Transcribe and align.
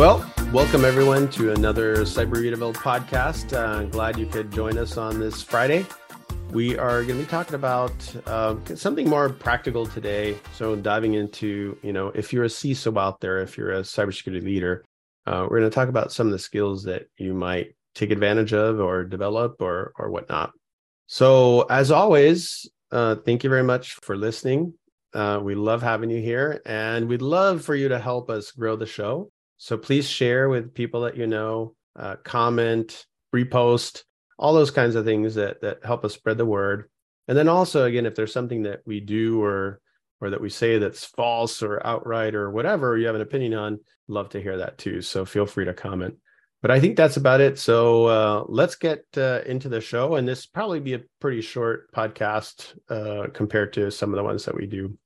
Well, 0.00 0.24
welcome 0.50 0.86
everyone 0.86 1.28
to 1.32 1.52
another 1.52 1.98
Cyberitaville 1.98 2.72
podcast. 2.72 3.52
Uh, 3.52 3.84
glad 3.84 4.18
you 4.18 4.24
could 4.24 4.50
join 4.50 4.78
us 4.78 4.96
on 4.96 5.20
this 5.20 5.42
Friday. 5.42 5.84
We 6.52 6.78
are 6.78 7.04
going 7.04 7.18
to 7.18 7.24
be 7.24 7.30
talking 7.30 7.54
about 7.54 7.92
uh, 8.24 8.56
something 8.74 9.06
more 9.06 9.28
practical 9.28 9.84
today. 9.84 10.38
So, 10.54 10.74
diving 10.74 11.12
into, 11.12 11.76
you 11.82 11.92
know, 11.92 12.08
if 12.14 12.32
you're 12.32 12.44
a 12.44 12.48
CISO 12.48 12.98
out 12.98 13.20
there, 13.20 13.42
if 13.42 13.58
you're 13.58 13.72
a 13.72 13.82
cybersecurity 13.82 14.42
leader, 14.42 14.86
uh, 15.26 15.46
we're 15.50 15.58
going 15.58 15.70
to 15.70 15.74
talk 15.74 15.90
about 15.90 16.12
some 16.12 16.28
of 16.28 16.32
the 16.32 16.38
skills 16.38 16.82
that 16.84 17.02
you 17.18 17.34
might 17.34 17.76
take 17.94 18.10
advantage 18.10 18.54
of 18.54 18.80
or 18.80 19.04
develop 19.04 19.60
or 19.60 19.92
or 19.98 20.10
whatnot. 20.10 20.52
So, 21.08 21.66
as 21.68 21.90
always, 21.90 22.66
uh, 22.90 23.16
thank 23.16 23.44
you 23.44 23.50
very 23.50 23.64
much 23.64 23.96
for 23.96 24.16
listening. 24.16 24.72
Uh, 25.12 25.40
we 25.42 25.54
love 25.54 25.82
having 25.82 26.08
you 26.08 26.22
here, 26.22 26.62
and 26.64 27.06
we'd 27.06 27.20
love 27.20 27.62
for 27.62 27.74
you 27.74 27.90
to 27.90 27.98
help 27.98 28.30
us 28.30 28.50
grow 28.52 28.76
the 28.76 28.86
show. 28.86 29.30
So 29.62 29.76
please 29.76 30.08
share 30.08 30.48
with 30.48 30.72
people 30.72 31.02
that 31.02 31.18
you 31.18 31.26
know, 31.26 31.74
uh, 31.94 32.16
comment, 32.24 33.04
repost, 33.36 34.04
all 34.38 34.54
those 34.54 34.70
kinds 34.70 34.94
of 34.94 35.04
things 35.04 35.34
that 35.34 35.60
that 35.60 35.84
help 35.84 36.02
us 36.02 36.14
spread 36.14 36.38
the 36.38 36.46
word. 36.46 36.88
And 37.28 37.36
then 37.36 37.46
also, 37.46 37.84
again, 37.84 38.06
if 38.06 38.14
there's 38.14 38.32
something 38.32 38.62
that 38.62 38.80
we 38.86 39.00
do 39.00 39.42
or 39.42 39.82
or 40.22 40.30
that 40.30 40.40
we 40.40 40.48
say 40.48 40.78
that's 40.78 41.04
false 41.04 41.62
or 41.62 41.86
outright 41.86 42.34
or 42.34 42.50
whatever 42.50 42.96
you 42.96 43.04
have 43.04 43.14
an 43.14 43.20
opinion 43.20 43.52
on, 43.52 43.80
love 44.08 44.30
to 44.30 44.40
hear 44.40 44.56
that 44.56 44.78
too. 44.78 45.02
So 45.02 45.26
feel 45.26 45.44
free 45.44 45.66
to 45.66 45.74
comment. 45.74 46.14
But 46.62 46.70
I 46.70 46.80
think 46.80 46.96
that's 46.96 47.18
about 47.18 47.42
it. 47.42 47.58
So 47.58 48.06
uh, 48.06 48.44
let's 48.48 48.76
get 48.76 49.04
uh, 49.18 49.42
into 49.44 49.68
the 49.68 49.82
show, 49.82 50.14
and 50.14 50.26
this 50.26 50.46
probably 50.46 50.80
be 50.80 50.94
a 50.94 51.02
pretty 51.20 51.42
short 51.42 51.92
podcast 51.92 52.78
uh, 52.88 53.28
compared 53.34 53.74
to 53.74 53.90
some 53.90 54.08
of 54.08 54.16
the 54.16 54.24
ones 54.24 54.46
that 54.46 54.56
we 54.56 54.66
do. 54.66 54.96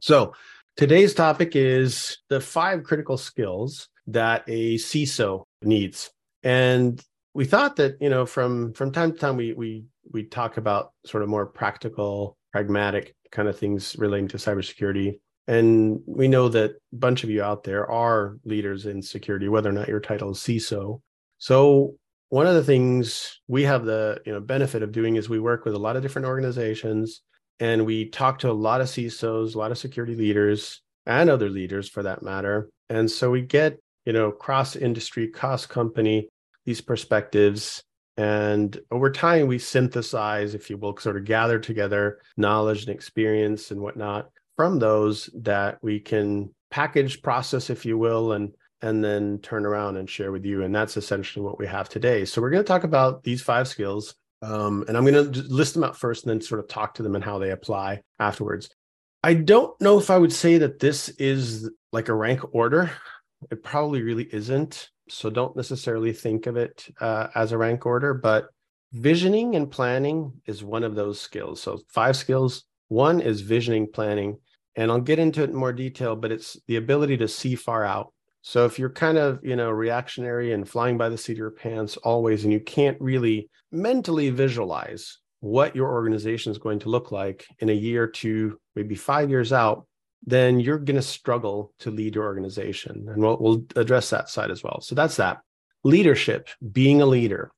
So 0.00 0.34
today's 0.76 1.14
topic 1.14 1.56
is 1.56 2.18
the 2.28 2.42
five 2.42 2.84
critical 2.84 3.16
skills 3.16 3.88
that 4.08 4.44
a 4.48 4.76
CISO 4.76 5.44
needs, 5.62 6.10
and 6.42 7.02
we 7.34 7.44
thought 7.44 7.76
that 7.76 7.96
you 8.00 8.10
know 8.10 8.26
from 8.26 8.72
from 8.72 8.92
time 8.92 9.12
to 9.12 9.18
time 9.18 9.36
we 9.36 9.52
we 9.52 9.84
we 10.10 10.24
talk 10.24 10.56
about 10.56 10.92
sort 11.06 11.22
of 11.22 11.28
more 11.28 11.46
practical, 11.46 12.36
pragmatic 12.52 13.14
kind 13.30 13.48
of 13.48 13.58
things 13.58 13.96
relating 13.98 14.28
to 14.28 14.36
cybersecurity. 14.36 15.18
And 15.48 16.00
we 16.06 16.28
know 16.28 16.48
that 16.50 16.70
a 16.70 16.96
bunch 16.96 17.24
of 17.24 17.30
you 17.30 17.42
out 17.42 17.64
there 17.64 17.90
are 17.90 18.36
leaders 18.44 18.86
in 18.86 19.02
security, 19.02 19.48
whether 19.48 19.70
or 19.70 19.72
not 19.72 19.88
your 19.88 20.00
title 20.00 20.30
is 20.30 20.38
CISO. 20.38 21.00
So 21.38 21.96
one 22.28 22.46
of 22.46 22.54
the 22.54 22.62
things 22.64 23.40
we 23.48 23.64
have 23.64 23.84
the 23.84 24.20
you 24.24 24.32
know 24.32 24.40
benefit 24.40 24.82
of 24.82 24.92
doing 24.92 25.16
is 25.16 25.28
we 25.28 25.40
work 25.40 25.64
with 25.64 25.74
a 25.74 25.78
lot 25.78 25.96
of 25.96 26.02
different 26.02 26.26
organizations 26.26 27.22
and 27.60 27.84
we 27.84 28.08
talk 28.08 28.38
to 28.40 28.50
a 28.50 28.52
lot 28.52 28.80
of 28.80 28.86
CISOs, 28.86 29.54
a 29.54 29.58
lot 29.58 29.70
of 29.70 29.78
security 29.78 30.14
leaders, 30.14 30.80
and 31.06 31.30
other 31.30 31.48
leaders 31.48 31.88
for 31.88 32.02
that 32.02 32.22
matter. 32.22 32.68
And 32.88 33.10
so 33.10 33.30
we 33.30 33.42
get 33.42 33.78
you 34.04 34.12
know 34.12 34.30
cross 34.30 34.76
industry, 34.76 35.28
cross 35.28 35.66
company 35.66 36.28
these 36.64 36.80
perspectives 36.80 37.82
and 38.16 38.78
over 38.90 39.10
time, 39.10 39.46
we 39.46 39.58
synthesize, 39.58 40.54
if 40.54 40.68
you 40.68 40.76
will, 40.76 40.96
sort 40.98 41.16
of 41.16 41.24
gather 41.24 41.58
together 41.58 42.20
knowledge 42.36 42.82
and 42.82 42.94
experience 42.94 43.70
and 43.70 43.80
whatnot 43.80 44.28
from 44.56 44.78
those 44.78 45.30
that 45.34 45.78
we 45.82 45.98
can 45.98 46.50
package, 46.70 47.22
process, 47.22 47.70
if 47.70 47.86
you 47.86 47.96
will, 47.96 48.32
and 48.32 48.52
and 48.82 49.02
then 49.02 49.38
turn 49.38 49.64
around 49.64 49.96
and 49.96 50.10
share 50.10 50.32
with 50.32 50.44
you. 50.44 50.64
And 50.64 50.74
that's 50.74 50.96
essentially 50.96 51.44
what 51.44 51.58
we 51.58 51.68
have 51.68 51.88
today. 51.88 52.24
So 52.24 52.42
we're 52.42 52.50
going 52.50 52.64
to 52.64 52.68
talk 52.68 52.82
about 52.82 53.22
these 53.22 53.40
five 53.40 53.68
skills. 53.68 54.16
Um, 54.42 54.84
and 54.88 54.96
I'm 54.96 55.04
going 55.04 55.32
to 55.32 55.42
list 55.42 55.74
them 55.74 55.84
out 55.84 55.96
first 55.96 56.24
and 56.24 56.30
then 56.30 56.40
sort 56.40 56.58
of 56.58 56.66
talk 56.66 56.94
to 56.94 57.04
them 57.04 57.14
and 57.14 57.22
how 57.22 57.38
they 57.38 57.52
apply 57.52 58.02
afterwards. 58.18 58.68
I 59.22 59.34
don't 59.34 59.80
know 59.80 60.00
if 60.00 60.10
I 60.10 60.18
would 60.18 60.32
say 60.32 60.58
that 60.58 60.80
this 60.80 61.10
is 61.10 61.70
like 61.92 62.08
a 62.08 62.14
rank 62.14 62.40
order. 62.52 62.90
It 63.50 63.62
probably 63.62 64.02
really 64.02 64.28
isn't. 64.32 64.88
So 65.08 65.30
don't 65.30 65.56
necessarily 65.56 66.12
think 66.12 66.46
of 66.46 66.56
it 66.56 66.86
uh, 67.00 67.28
as 67.34 67.52
a 67.52 67.58
rank 67.58 67.84
order, 67.86 68.14
but 68.14 68.46
visioning 68.92 69.56
and 69.56 69.70
planning 69.70 70.32
is 70.46 70.62
one 70.62 70.84
of 70.84 70.94
those 70.94 71.20
skills. 71.20 71.60
So 71.60 71.80
five 71.88 72.16
skills. 72.16 72.64
One 72.88 73.20
is 73.20 73.40
visioning, 73.40 73.88
planning, 73.90 74.38
and 74.76 74.90
I'll 74.90 75.00
get 75.00 75.18
into 75.18 75.42
it 75.42 75.50
in 75.50 75.56
more 75.56 75.72
detail, 75.72 76.14
but 76.14 76.30
it's 76.30 76.58
the 76.68 76.76
ability 76.76 77.16
to 77.18 77.28
see 77.28 77.54
far 77.54 77.84
out. 77.84 78.12
So 78.42 78.66
if 78.66 78.78
you're 78.78 78.90
kind 78.90 79.18
of, 79.18 79.40
you 79.42 79.56
know, 79.56 79.70
reactionary 79.70 80.52
and 80.52 80.68
flying 80.68 80.98
by 80.98 81.08
the 81.08 81.16
seat 81.16 81.32
of 81.32 81.38
your 81.38 81.52
pants 81.52 81.96
always, 81.96 82.44
and 82.44 82.52
you 82.52 82.60
can't 82.60 83.00
really 83.00 83.48
mentally 83.70 84.30
visualize 84.30 85.18
what 85.40 85.74
your 85.74 85.90
organization 85.90 86.52
is 86.52 86.58
going 86.58 86.80
to 86.80 86.88
look 86.90 87.12
like 87.12 87.46
in 87.60 87.68
a 87.68 87.72
year, 87.72 88.06
two, 88.06 88.58
maybe 88.76 88.94
five 88.94 89.30
years 89.30 89.52
out, 89.52 89.86
then 90.24 90.60
you're 90.60 90.78
going 90.78 90.96
to 90.96 91.02
struggle 91.02 91.72
to 91.80 91.90
lead 91.90 92.14
your 92.14 92.24
organization. 92.24 93.06
And 93.08 93.22
we'll, 93.22 93.38
we'll 93.40 93.64
address 93.76 94.10
that 94.10 94.28
side 94.28 94.50
as 94.50 94.62
well. 94.62 94.80
So 94.80 94.94
that's 94.94 95.16
that. 95.16 95.40
Leadership, 95.84 96.48
being 96.72 97.02
a 97.02 97.06
leader. 97.06 97.50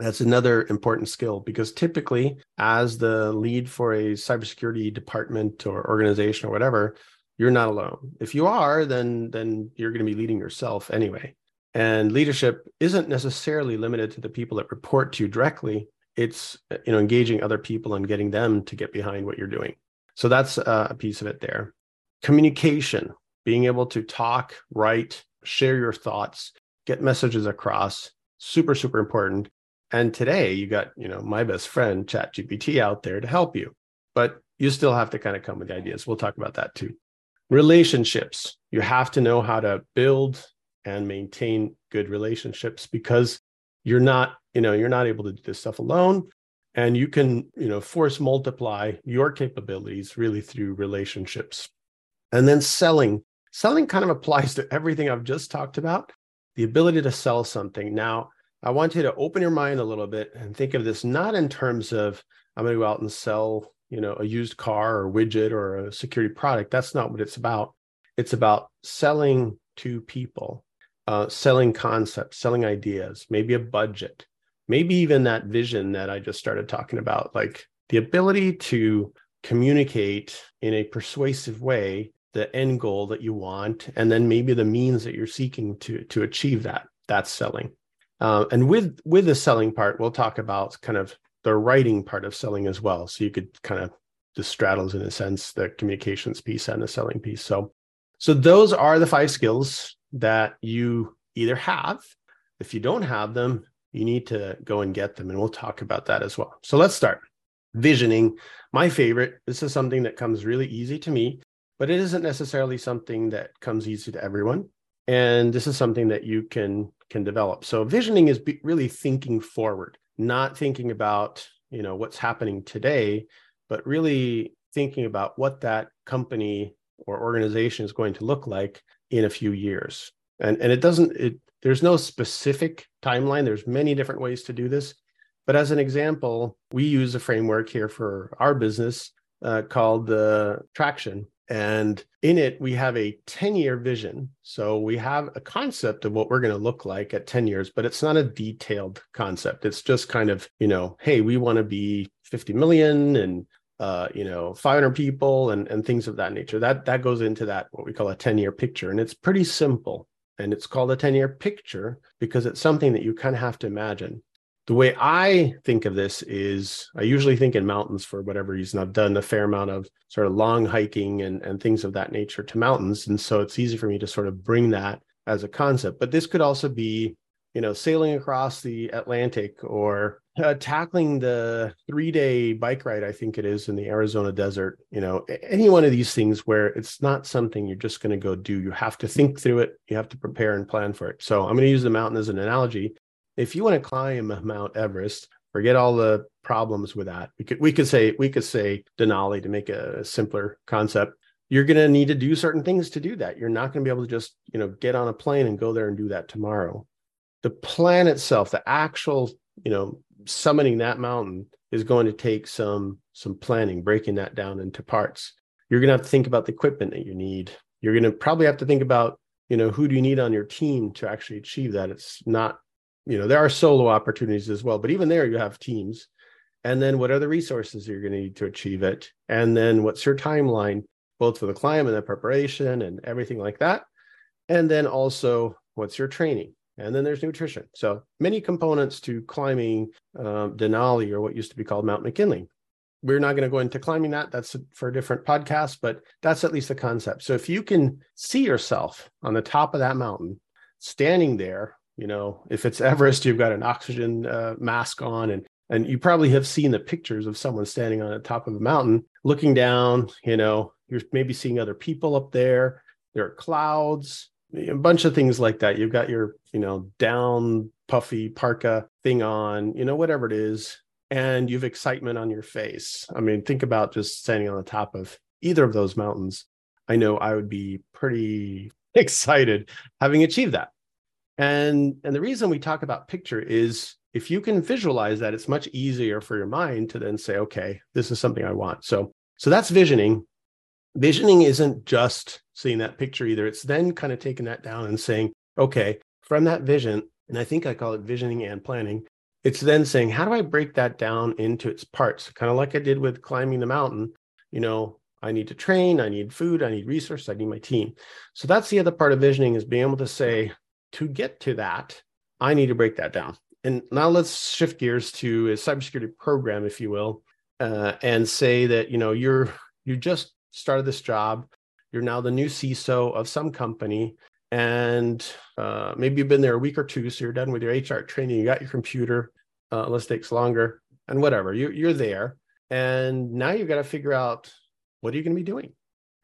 That's 0.00 0.20
another 0.20 0.64
important 0.68 1.08
skill 1.08 1.40
because 1.40 1.72
typically, 1.72 2.36
as 2.56 2.98
the 2.98 3.32
lead 3.32 3.68
for 3.68 3.92
a 3.92 4.12
cybersecurity 4.12 4.94
department 4.94 5.66
or 5.66 5.88
organization 5.88 6.48
or 6.48 6.52
whatever, 6.52 6.96
you're 7.36 7.50
not 7.50 7.68
alone. 7.68 8.12
If 8.20 8.34
you 8.34 8.46
are, 8.46 8.84
then 8.84 9.30
then 9.30 9.70
you're 9.74 9.90
going 9.90 10.04
to 10.04 10.12
be 10.12 10.16
leading 10.16 10.38
yourself 10.38 10.90
anyway. 10.92 11.34
And 11.74 12.12
leadership 12.12 12.64
isn't 12.78 13.08
necessarily 13.08 13.76
limited 13.76 14.12
to 14.12 14.20
the 14.20 14.28
people 14.28 14.58
that 14.58 14.70
report 14.70 15.14
to 15.14 15.24
you 15.24 15.28
directly. 15.28 15.88
It's 16.16 16.56
you 16.86 16.92
know 16.92 16.98
engaging 16.98 17.42
other 17.42 17.58
people 17.58 17.94
and 17.94 18.06
getting 18.06 18.30
them 18.30 18.64
to 18.66 18.76
get 18.76 18.92
behind 18.92 19.26
what 19.26 19.36
you're 19.36 19.48
doing. 19.48 19.74
So 20.14 20.28
that's 20.28 20.58
uh, 20.58 20.88
a 20.90 20.94
piece 20.94 21.22
of 21.22 21.26
it 21.26 21.40
there 21.40 21.74
communication, 22.22 23.12
being 23.44 23.64
able 23.64 23.86
to 23.86 24.02
talk, 24.02 24.54
write, 24.72 25.24
share 25.44 25.76
your 25.76 25.92
thoughts, 25.92 26.52
get 26.86 27.02
messages 27.02 27.46
across, 27.46 28.10
super, 28.38 28.74
super 28.74 28.98
important. 28.98 29.48
And 29.90 30.12
today 30.12 30.52
you 30.52 30.66
got, 30.66 30.88
you 30.96 31.08
know, 31.08 31.20
my 31.20 31.44
best 31.44 31.68
friend, 31.68 32.06
ChatGPT 32.06 32.80
out 32.80 33.02
there 33.02 33.20
to 33.20 33.28
help 33.28 33.56
you, 33.56 33.74
but 34.14 34.40
you 34.58 34.70
still 34.70 34.94
have 34.94 35.10
to 35.10 35.18
kind 35.18 35.36
of 35.36 35.42
come 35.42 35.58
with 35.58 35.70
ideas. 35.70 36.06
We'll 36.06 36.16
talk 36.16 36.36
about 36.36 36.54
that 36.54 36.74
too. 36.74 36.94
Relationships. 37.50 38.56
You 38.70 38.80
have 38.80 39.10
to 39.12 39.20
know 39.20 39.40
how 39.40 39.60
to 39.60 39.82
build 39.94 40.44
and 40.84 41.08
maintain 41.08 41.74
good 41.90 42.08
relationships 42.08 42.86
because 42.86 43.40
you're 43.84 44.00
not, 44.00 44.34
you 44.52 44.60
know, 44.60 44.72
you're 44.72 44.88
not 44.88 45.06
able 45.06 45.24
to 45.24 45.32
do 45.32 45.42
this 45.42 45.60
stuff 45.60 45.78
alone 45.78 46.28
and 46.74 46.96
you 46.96 47.08
can 47.08 47.48
you 47.56 47.68
know 47.68 47.80
force 47.80 48.20
multiply 48.20 48.92
your 49.04 49.32
capabilities 49.32 50.16
really 50.16 50.40
through 50.40 50.74
relationships 50.74 51.68
and 52.32 52.46
then 52.46 52.60
selling. 52.60 53.22
Selling 53.50 53.86
kind 53.86 54.04
of 54.04 54.10
applies 54.16 54.54
to 54.54 54.68
everything 54.72 55.08
I've 55.08 55.24
just 55.24 55.50
talked 55.50 55.78
about 55.78 56.12
the 56.58 56.64
ability 56.64 57.00
to 57.00 57.12
sell 57.12 57.44
something. 57.44 57.94
Now, 57.94 58.30
I 58.64 58.70
want 58.70 58.96
you 58.96 59.02
to 59.02 59.14
open 59.14 59.42
your 59.42 59.52
mind 59.52 59.78
a 59.78 59.84
little 59.84 60.08
bit 60.08 60.32
and 60.34 60.56
think 60.56 60.74
of 60.74 60.84
this 60.84 61.04
not 61.04 61.36
in 61.36 61.48
terms 61.48 61.92
of 61.92 62.20
I'm 62.56 62.64
going 62.64 62.74
to 62.74 62.80
go 62.80 62.84
out 62.84 63.00
and 63.00 63.12
sell, 63.12 63.72
you 63.90 64.00
know, 64.00 64.16
a 64.18 64.24
used 64.24 64.56
car 64.56 64.98
or 64.98 65.12
widget 65.12 65.52
or 65.52 65.76
a 65.76 65.92
security 65.92 66.34
product. 66.34 66.72
That's 66.72 66.96
not 66.96 67.12
what 67.12 67.20
it's 67.20 67.36
about. 67.36 67.74
It's 68.16 68.32
about 68.32 68.70
selling 68.82 69.56
to 69.76 70.00
people, 70.00 70.64
uh, 71.06 71.28
selling 71.28 71.72
concepts, 71.72 72.38
selling 72.38 72.64
ideas, 72.64 73.26
maybe 73.30 73.54
a 73.54 73.60
budget, 73.60 74.26
maybe 74.66 74.96
even 74.96 75.22
that 75.22 75.44
vision 75.44 75.92
that 75.92 76.10
I 76.10 76.18
just 76.18 76.40
started 76.40 76.68
talking 76.68 76.98
about, 76.98 77.36
like 77.36 77.64
the 77.90 77.98
ability 77.98 78.54
to 78.54 79.12
communicate 79.44 80.42
in 80.60 80.74
a 80.74 80.82
persuasive 80.82 81.62
way 81.62 82.10
the 82.34 82.54
end 82.54 82.80
goal 82.80 83.06
that 83.06 83.22
you 83.22 83.32
want 83.32 83.88
and 83.96 84.10
then 84.10 84.28
maybe 84.28 84.52
the 84.52 84.64
means 84.64 85.04
that 85.04 85.14
you're 85.14 85.26
seeking 85.26 85.78
to 85.78 86.04
to 86.04 86.22
achieve 86.22 86.62
that 86.62 86.86
that's 87.06 87.30
selling. 87.30 87.72
Uh, 88.20 88.44
and 88.52 88.68
with 88.68 88.98
with 89.04 89.26
the 89.26 89.34
selling 89.34 89.72
part 89.72 89.98
we'll 89.98 90.10
talk 90.10 90.38
about 90.38 90.80
kind 90.82 90.98
of 90.98 91.16
the 91.44 91.54
writing 91.54 92.02
part 92.02 92.24
of 92.24 92.34
selling 92.34 92.66
as 92.66 92.80
well. 92.80 93.06
So 93.06 93.24
you 93.24 93.30
could 93.30 93.60
kind 93.62 93.82
of 93.82 93.90
the 94.36 94.44
straddles 94.44 94.94
in 94.94 95.02
a 95.02 95.10
sense 95.10 95.52
the 95.52 95.70
communications 95.70 96.40
piece 96.40 96.68
and 96.68 96.82
the 96.82 96.88
selling 96.88 97.20
piece. 97.20 97.42
So 97.42 97.72
so 98.18 98.34
those 98.34 98.72
are 98.72 98.98
the 98.98 99.06
five 99.06 99.30
skills 99.30 99.96
that 100.12 100.54
you 100.60 101.16
either 101.34 101.56
have. 101.56 102.00
If 102.60 102.74
you 102.74 102.80
don't 102.80 103.02
have 103.02 103.34
them 103.34 103.64
you 103.92 104.04
need 104.04 104.26
to 104.26 104.58
go 104.64 104.82
and 104.82 104.94
get 104.94 105.16
them 105.16 105.30
and 105.30 105.38
we'll 105.38 105.48
talk 105.48 105.80
about 105.80 106.06
that 106.06 106.22
as 106.22 106.36
well. 106.36 106.58
So 106.62 106.76
let's 106.76 106.94
start. 106.94 107.20
Visioning. 107.74 108.36
My 108.72 108.90
favorite 108.90 109.38
this 109.46 109.62
is 109.62 109.72
something 109.72 110.02
that 110.02 110.16
comes 110.16 110.44
really 110.44 110.66
easy 110.66 110.98
to 111.00 111.10
me 111.10 111.40
but 111.78 111.90
it 111.90 112.00
isn't 112.00 112.22
necessarily 112.22 112.78
something 112.78 113.30
that 113.30 113.58
comes 113.60 113.88
easy 113.88 114.12
to 114.12 114.22
everyone. 114.22 114.68
And 115.06 115.52
this 115.52 115.66
is 115.66 115.76
something 115.76 116.08
that 116.08 116.24
you 116.24 116.42
can 116.42 116.92
can 117.10 117.24
develop. 117.24 117.64
So 117.64 117.84
visioning 117.84 118.28
is 118.28 118.40
really 118.62 118.88
thinking 118.88 119.40
forward 119.40 119.96
not 120.18 120.58
thinking 120.58 120.90
about 120.90 121.48
you 121.70 121.82
know 121.82 121.94
what's 121.94 122.18
happening 122.18 122.64
today 122.64 123.26
but 123.68 123.86
really 123.86 124.54
thinking 124.74 125.04
about 125.04 125.38
what 125.38 125.60
that 125.60 125.88
company 126.06 126.74
or 127.06 127.20
organization 127.20 127.84
is 127.84 127.92
going 127.92 128.14
to 128.14 128.24
look 128.24 128.46
like 128.46 128.82
in 129.10 129.24
a 129.24 129.30
few 129.30 129.52
years. 129.52 130.10
And 130.40 130.58
and 130.60 130.72
it 130.72 130.80
doesn't 130.80 131.16
it 131.16 131.38
there's 131.62 131.82
no 131.82 131.96
specific 131.96 132.86
timeline. 133.02 133.44
There's 133.44 133.66
many 133.66 133.94
different 133.94 134.20
ways 134.20 134.44
to 134.44 134.52
do 134.52 134.68
this. 134.68 134.94
But 135.46 135.56
as 135.56 135.70
an 135.70 135.78
example 135.78 136.58
we 136.72 136.84
use 136.84 137.14
a 137.14 137.20
framework 137.20 137.68
here 137.68 137.88
for 137.88 138.36
our 138.38 138.54
business 138.54 139.12
uh, 139.42 139.62
called 139.62 140.06
the 140.06 140.60
traction 140.74 141.26
And 141.48 142.04
in 142.20 142.36
it, 142.36 142.60
we 142.60 142.74
have 142.74 142.96
a 142.96 143.18
10 143.26 143.56
year 143.56 143.76
vision. 143.76 144.30
So 144.42 144.78
we 144.78 144.98
have 144.98 145.30
a 145.34 145.40
concept 145.40 146.04
of 146.04 146.12
what 146.12 146.28
we're 146.28 146.40
going 146.40 146.54
to 146.54 146.58
look 146.58 146.84
like 146.84 147.14
at 147.14 147.26
10 147.26 147.46
years, 147.46 147.70
but 147.70 147.86
it's 147.86 148.02
not 148.02 148.16
a 148.16 148.24
detailed 148.24 149.02
concept. 149.14 149.64
It's 149.64 149.82
just 149.82 150.08
kind 150.08 150.28
of, 150.28 150.48
you 150.58 150.68
know, 150.68 150.96
hey, 151.00 151.20
we 151.22 151.36
want 151.38 151.56
to 151.56 151.64
be 151.64 152.10
50 152.24 152.52
million 152.52 153.16
and 153.16 153.46
uh, 153.80 154.08
you 154.12 154.24
know, 154.24 154.54
500 154.54 154.90
people 154.90 155.50
and, 155.50 155.68
and 155.68 155.86
things 155.86 156.08
of 156.08 156.16
that 156.16 156.32
nature. 156.32 156.58
That 156.58 156.84
that 156.86 157.02
goes 157.02 157.20
into 157.20 157.46
that 157.46 157.68
what 157.70 157.86
we 157.86 157.92
call 157.92 158.08
a 158.08 158.16
10 158.16 158.36
year 158.38 158.52
picture. 158.52 158.90
And 158.90 158.98
it's 158.98 159.14
pretty 159.14 159.44
simple. 159.44 160.08
And 160.38 160.52
it's 160.52 160.66
called 160.66 160.90
a 160.90 160.96
10 160.96 161.14
year 161.14 161.28
picture 161.28 162.00
because 162.18 162.44
it's 162.44 162.60
something 162.60 162.92
that 162.92 163.02
you 163.02 163.14
kind 163.14 163.34
of 163.34 163.40
have 163.40 163.58
to 163.60 163.66
imagine 163.66 164.22
the 164.68 164.74
way 164.74 164.94
I 165.00 165.54
think 165.64 165.86
of 165.86 165.94
this 165.94 166.20
is 166.24 166.90
I 166.94 167.00
usually 167.00 167.38
think 167.38 167.54
in 167.54 167.64
mountains 167.64 168.04
for 168.04 168.20
whatever 168.20 168.52
reason. 168.52 168.78
I've 168.78 168.92
done 168.92 169.16
a 169.16 169.22
fair 169.22 169.44
amount 169.44 169.70
of 169.70 169.88
sort 170.08 170.26
of 170.26 170.34
long 170.34 170.66
hiking 170.66 171.22
and, 171.22 171.40
and 171.40 171.58
things 171.58 171.84
of 171.84 171.94
that 171.94 172.12
nature 172.12 172.42
to 172.42 172.58
mountains. 172.58 173.06
And 173.06 173.18
so 173.18 173.40
it's 173.40 173.58
easy 173.58 173.78
for 173.78 173.86
me 173.86 173.98
to 173.98 174.06
sort 174.06 174.28
of 174.28 174.44
bring 174.44 174.68
that 174.70 175.00
as 175.26 175.42
a 175.42 175.48
concept. 175.48 175.98
But 175.98 176.10
this 176.10 176.26
could 176.26 176.42
also 176.42 176.68
be, 176.68 177.16
you 177.54 177.62
know, 177.62 177.72
sailing 177.72 178.12
across 178.12 178.60
the 178.60 178.88
Atlantic 178.88 179.56
or 179.64 180.20
uh, 180.38 180.52
tackling 180.60 181.18
the 181.18 181.72
three 181.86 182.10
day 182.10 182.52
bike 182.52 182.84
ride, 182.84 183.04
I 183.04 183.10
think 183.12 183.38
it 183.38 183.46
is 183.46 183.70
in 183.70 183.74
the 183.74 183.88
Arizona 183.88 184.32
desert. 184.32 184.80
You 184.90 185.00
know, 185.00 185.24
any 185.42 185.70
one 185.70 185.86
of 185.86 185.92
these 185.92 186.12
things 186.12 186.46
where 186.46 186.66
it's 186.66 187.00
not 187.00 187.26
something 187.26 187.66
you're 187.66 187.76
just 187.76 188.02
going 188.02 188.10
to 188.10 188.22
go 188.22 188.36
do. 188.36 188.60
You 188.60 188.70
have 188.72 188.98
to 188.98 189.08
think 189.08 189.40
through 189.40 189.60
it, 189.60 189.80
you 189.88 189.96
have 189.96 190.10
to 190.10 190.18
prepare 190.18 190.56
and 190.56 190.68
plan 190.68 190.92
for 190.92 191.08
it. 191.08 191.22
So 191.22 191.40
I'm 191.46 191.54
going 191.54 191.64
to 191.64 191.70
use 191.70 191.82
the 191.82 191.88
mountain 191.88 192.18
as 192.18 192.28
an 192.28 192.38
analogy 192.38 192.94
if 193.38 193.54
you 193.54 193.62
want 193.62 193.74
to 193.74 193.88
climb 193.88 194.32
Mount 194.44 194.76
Everest, 194.76 195.28
forget 195.52 195.76
all 195.76 195.94
the 195.94 196.26
problems 196.42 196.96
with 196.96 197.06
that. 197.06 197.30
We 197.38 197.44
could 197.44 197.60
we 197.60 197.72
could 197.72 197.86
say 197.86 198.14
we 198.18 198.28
could 198.28 198.44
say 198.44 198.84
Denali 198.98 199.42
to 199.42 199.48
make 199.48 199.68
a 199.68 200.04
simpler 200.04 200.58
concept. 200.66 201.14
You're 201.48 201.64
going 201.64 201.78
to 201.78 201.88
need 201.88 202.08
to 202.08 202.14
do 202.14 202.34
certain 202.34 202.62
things 202.62 202.90
to 202.90 203.00
do 203.00 203.16
that. 203.16 203.38
You're 203.38 203.48
not 203.48 203.72
going 203.72 203.82
to 203.82 203.88
be 203.88 203.94
able 203.94 204.04
to 204.04 204.10
just 204.10 204.34
you 204.52 204.58
know 204.58 204.68
get 204.68 204.96
on 204.96 205.08
a 205.08 205.12
plane 205.12 205.46
and 205.46 205.58
go 205.58 205.72
there 205.72 205.88
and 205.88 205.96
do 205.96 206.08
that 206.08 206.28
tomorrow. 206.28 206.84
The 207.42 207.50
plan 207.50 208.08
itself, 208.08 208.50
the 208.50 208.68
actual 208.68 209.30
you 209.64 209.70
know 209.70 210.00
summiting 210.24 210.78
that 210.78 210.98
mountain 210.98 211.46
is 211.70 211.84
going 211.84 212.06
to 212.06 212.12
take 212.12 212.48
some 212.48 212.98
some 213.12 213.36
planning, 213.36 213.82
breaking 213.82 214.16
that 214.16 214.34
down 214.34 214.58
into 214.58 214.82
parts. 214.82 215.32
You're 215.70 215.80
going 215.80 215.88
to 215.88 215.94
have 215.94 216.02
to 216.02 216.08
think 216.08 216.26
about 216.26 216.46
the 216.46 216.52
equipment 216.52 216.92
that 216.92 217.06
you 217.06 217.14
need. 217.14 217.52
You're 217.82 217.92
going 217.92 218.02
to 218.02 218.12
probably 218.12 218.46
have 218.46 218.56
to 218.58 218.66
think 218.66 218.82
about 218.82 219.20
you 219.48 219.56
know 219.56 219.70
who 219.70 219.86
do 219.86 219.94
you 219.94 220.02
need 220.02 220.18
on 220.18 220.32
your 220.32 220.44
team 220.44 220.92
to 220.94 221.08
actually 221.08 221.38
achieve 221.38 221.72
that. 221.74 221.90
It's 221.90 222.20
not 222.26 222.58
you 223.08 223.18
know 223.18 223.26
there 223.26 223.38
are 223.38 223.48
solo 223.48 223.88
opportunities 223.88 224.50
as 224.50 224.62
well 224.62 224.78
but 224.78 224.90
even 224.90 225.08
there 225.08 225.26
you 225.26 225.38
have 225.38 225.58
teams. 225.58 226.06
And 226.64 226.82
then 226.82 226.98
what 226.98 227.10
are 227.10 227.18
the 227.18 227.28
resources 227.28 227.86
you're 227.86 228.00
going 228.00 228.12
to 228.12 228.20
need 228.20 228.36
to 228.36 228.46
achieve 228.46 228.82
it? 228.82 229.10
And 229.28 229.56
then 229.56 229.82
what's 229.84 230.04
your 230.04 230.16
timeline 230.16 230.82
both 231.18 231.38
for 231.38 231.46
the 231.46 231.54
climb 231.54 231.86
and 231.86 231.96
the 231.96 232.02
preparation 232.02 232.82
and 232.82 233.00
everything 233.04 233.38
like 233.38 233.60
that? 233.60 233.84
And 234.48 234.70
then 234.70 234.86
also 234.86 235.56
what's 235.76 235.98
your 235.98 236.08
training? 236.08 236.54
And 236.76 236.94
then 236.94 237.04
there's 237.04 237.22
nutrition. 237.22 237.64
So 237.74 238.02
many 238.20 238.40
components 238.40 239.00
to 239.02 239.22
climbing 239.22 239.90
um, 240.18 240.56
denali 240.56 241.10
or 241.12 241.20
what 241.20 241.36
used 241.36 241.50
to 241.50 241.56
be 241.56 241.64
called 241.64 241.84
mount 241.84 242.04
mckinley. 242.04 242.48
We're 243.02 243.20
not 243.20 243.34
going 243.34 243.44
to 243.44 243.48
go 243.48 243.60
into 243.60 243.78
climbing 243.78 244.10
that. 244.10 244.32
That's 244.32 244.56
for 244.74 244.88
a 244.88 244.92
different 244.92 245.24
podcast 245.24 245.78
but 245.80 246.00
that's 246.22 246.44
at 246.44 246.52
least 246.52 246.68
the 246.68 246.74
concept. 246.74 247.22
So 247.22 247.34
if 247.34 247.48
you 247.48 247.62
can 247.62 248.00
see 248.14 248.44
yourself 248.44 249.08
on 249.22 249.32
the 249.32 249.42
top 249.42 249.74
of 249.74 249.80
that 249.80 249.96
mountain 249.96 250.40
standing 250.80 251.36
there 251.36 251.77
you 251.98 252.06
know 252.06 252.42
if 252.48 252.64
it's 252.64 252.80
everest 252.80 253.24
you've 253.24 253.38
got 253.38 253.52
an 253.52 253.62
oxygen 253.62 254.24
uh, 254.26 254.54
mask 254.58 255.02
on 255.02 255.30
and 255.30 255.46
and 255.70 255.86
you 255.86 255.98
probably 255.98 256.30
have 256.30 256.46
seen 256.46 256.70
the 256.70 256.78
pictures 256.78 257.26
of 257.26 257.36
someone 257.36 257.66
standing 257.66 258.00
on 258.00 258.10
the 258.10 258.18
top 258.18 258.46
of 258.46 258.54
a 258.54 258.60
mountain 258.60 259.04
looking 259.24 259.52
down 259.52 260.08
you 260.24 260.36
know 260.36 260.72
you're 260.88 261.02
maybe 261.12 261.34
seeing 261.34 261.58
other 261.58 261.74
people 261.74 262.16
up 262.16 262.32
there 262.32 262.82
there 263.14 263.26
are 263.26 263.34
clouds 263.34 264.30
a 264.54 264.74
bunch 264.74 265.04
of 265.04 265.14
things 265.14 265.38
like 265.38 265.58
that. 265.60 265.78
You've 265.78 265.92
got 265.92 266.08
your 266.08 266.36
you 266.52 266.60
know 266.60 266.90
down 266.98 267.70
puffy 267.86 268.28
parka 268.28 268.88
thing 269.02 269.22
on 269.22 269.74
you 269.74 269.84
know 269.84 269.96
whatever 269.96 270.26
it 270.26 270.32
is 270.32 270.78
and 271.10 271.48
you've 271.48 271.64
excitement 271.64 272.18
on 272.18 272.30
your 272.30 272.42
face. 272.42 273.06
I 273.14 273.20
mean 273.20 273.42
think 273.42 273.62
about 273.62 273.92
just 273.92 274.20
standing 274.20 274.48
on 274.48 274.56
the 274.56 274.62
top 274.62 274.94
of 274.94 275.18
either 275.42 275.64
of 275.64 275.72
those 275.72 275.96
mountains. 275.96 276.46
I 276.90 276.96
know 276.96 277.18
i 277.18 277.34
would 277.34 277.50
be 277.50 277.80
pretty 277.92 278.72
excited 278.94 279.68
having 280.00 280.22
achieved 280.24 280.52
that 280.52 280.70
and 281.38 281.94
and 282.04 282.14
the 282.14 282.20
reason 282.20 282.50
we 282.50 282.58
talk 282.58 282.82
about 282.82 283.08
picture 283.08 283.40
is 283.40 283.94
if 284.12 284.30
you 284.30 284.40
can 284.40 284.60
visualize 284.60 285.20
that, 285.20 285.34
it's 285.34 285.48
much 285.48 285.68
easier 285.68 286.20
for 286.20 286.36
your 286.36 286.46
mind 286.46 286.90
to 286.90 286.98
then 286.98 287.16
say, 287.16 287.36
okay, 287.38 287.80
this 287.94 288.10
is 288.10 288.18
something 288.18 288.44
I 288.44 288.52
want. 288.52 288.84
So 288.84 289.12
so 289.36 289.48
that's 289.48 289.70
visioning. 289.70 290.26
Visioning 290.96 291.42
isn't 291.42 291.84
just 291.84 292.42
seeing 292.54 292.78
that 292.78 292.98
picture 292.98 293.24
either. 293.24 293.46
It's 293.46 293.62
then 293.62 293.92
kind 293.92 294.12
of 294.12 294.18
taking 294.18 294.46
that 294.46 294.64
down 294.64 294.86
and 294.86 294.98
saying, 294.98 295.32
okay, 295.56 295.98
from 296.22 296.44
that 296.44 296.62
vision, 296.62 297.02
and 297.28 297.38
I 297.38 297.44
think 297.44 297.66
I 297.66 297.74
call 297.74 297.92
it 297.92 298.00
visioning 298.00 298.42
and 298.44 298.64
planning. 298.64 299.04
It's 299.44 299.60
then 299.60 299.84
saying, 299.84 300.10
how 300.10 300.24
do 300.24 300.32
I 300.32 300.42
break 300.42 300.74
that 300.74 300.98
down 300.98 301.34
into 301.38 301.68
its 301.68 301.84
parts? 301.84 302.30
Kind 302.32 302.50
of 302.50 302.56
like 302.56 302.74
I 302.74 302.80
did 302.80 302.98
with 302.98 303.22
climbing 303.22 303.60
the 303.60 303.66
mountain. 303.66 304.12
You 304.50 304.60
know, 304.60 304.98
I 305.22 305.30
need 305.30 305.48
to 305.48 305.54
train, 305.54 306.00
I 306.00 306.08
need 306.08 306.32
food, 306.32 306.62
I 306.62 306.70
need 306.70 306.86
resources, 306.86 307.28
I 307.28 307.34
need 307.34 307.48
my 307.48 307.58
team. 307.58 307.94
So 308.34 308.48
that's 308.48 308.68
the 308.68 308.80
other 308.80 308.90
part 308.90 309.12
of 309.12 309.20
visioning 309.20 309.54
is 309.54 309.64
being 309.64 309.82
able 309.82 309.96
to 309.98 310.06
say, 310.06 310.52
to 310.92 311.08
get 311.08 311.40
to 311.40 311.54
that, 311.54 312.00
I 312.40 312.54
need 312.54 312.66
to 312.66 312.74
break 312.74 312.96
that 312.96 313.12
down. 313.12 313.36
And 313.64 313.82
now 313.90 314.08
let's 314.08 314.50
shift 314.54 314.78
gears 314.78 315.12
to 315.12 315.50
a 315.50 315.54
cybersecurity 315.54 316.16
program, 316.16 316.64
if 316.64 316.80
you 316.80 316.90
will, 316.90 317.22
uh, 317.60 317.94
and 318.02 318.28
say 318.28 318.66
that 318.66 318.90
you 318.90 318.98
know 318.98 319.12
you're 319.12 319.52
you 319.84 319.96
just 319.96 320.32
started 320.50 320.84
this 320.84 321.00
job, 321.00 321.46
you're 321.92 322.02
now 322.02 322.20
the 322.20 322.30
new 322.30 322.46
CISO 322.46 323.12
of 323.14 323.28
some 323.28 323.50
company, 323.50 324.16
and 324.50 325.24
uh, 325.56 325.94
maybe 325.96 326.18
you've 326.18 326.28
been 326.28 326.40
there 326.40 326.54
a 326.54 326.58
week 326.58 326.78
or 326.78 326.84
two, 326.84 327.10
so 327.10 327.24
you're 327.24 327.32
done 327.32 327.50
with 327.50 327.62
your 327.62 327.72
HR 327.72 328.02
training, 328.02 328.38
you 328.38 328.44
got 328.44 328.60
your 328.60 328.70
computer, 328.70 329.32
uh, 329.72 329.84
unless 329.86 330.04
it 330.04 330.08
takes 330.08 330.32
longer, 330.32 330.80
and 331.08 331.20
whatever, 331.20 331.52
you, 331.52 331.70
you're 331.70 331.92
there, 331.92 332.36
and 332.70 333.32
now 333.32 333.50
you've 333.50 333.68
got 333.68 333.76
to 333.76 333.84
figure 333.84 334.12
out 334.12 334.52
what 335.00 335.14
are 335.14 335.16
you 335.16 335.22
going 335.22 335.36
to 335.36 335.40
be 335.40 335.44
doing, 335.44 335.72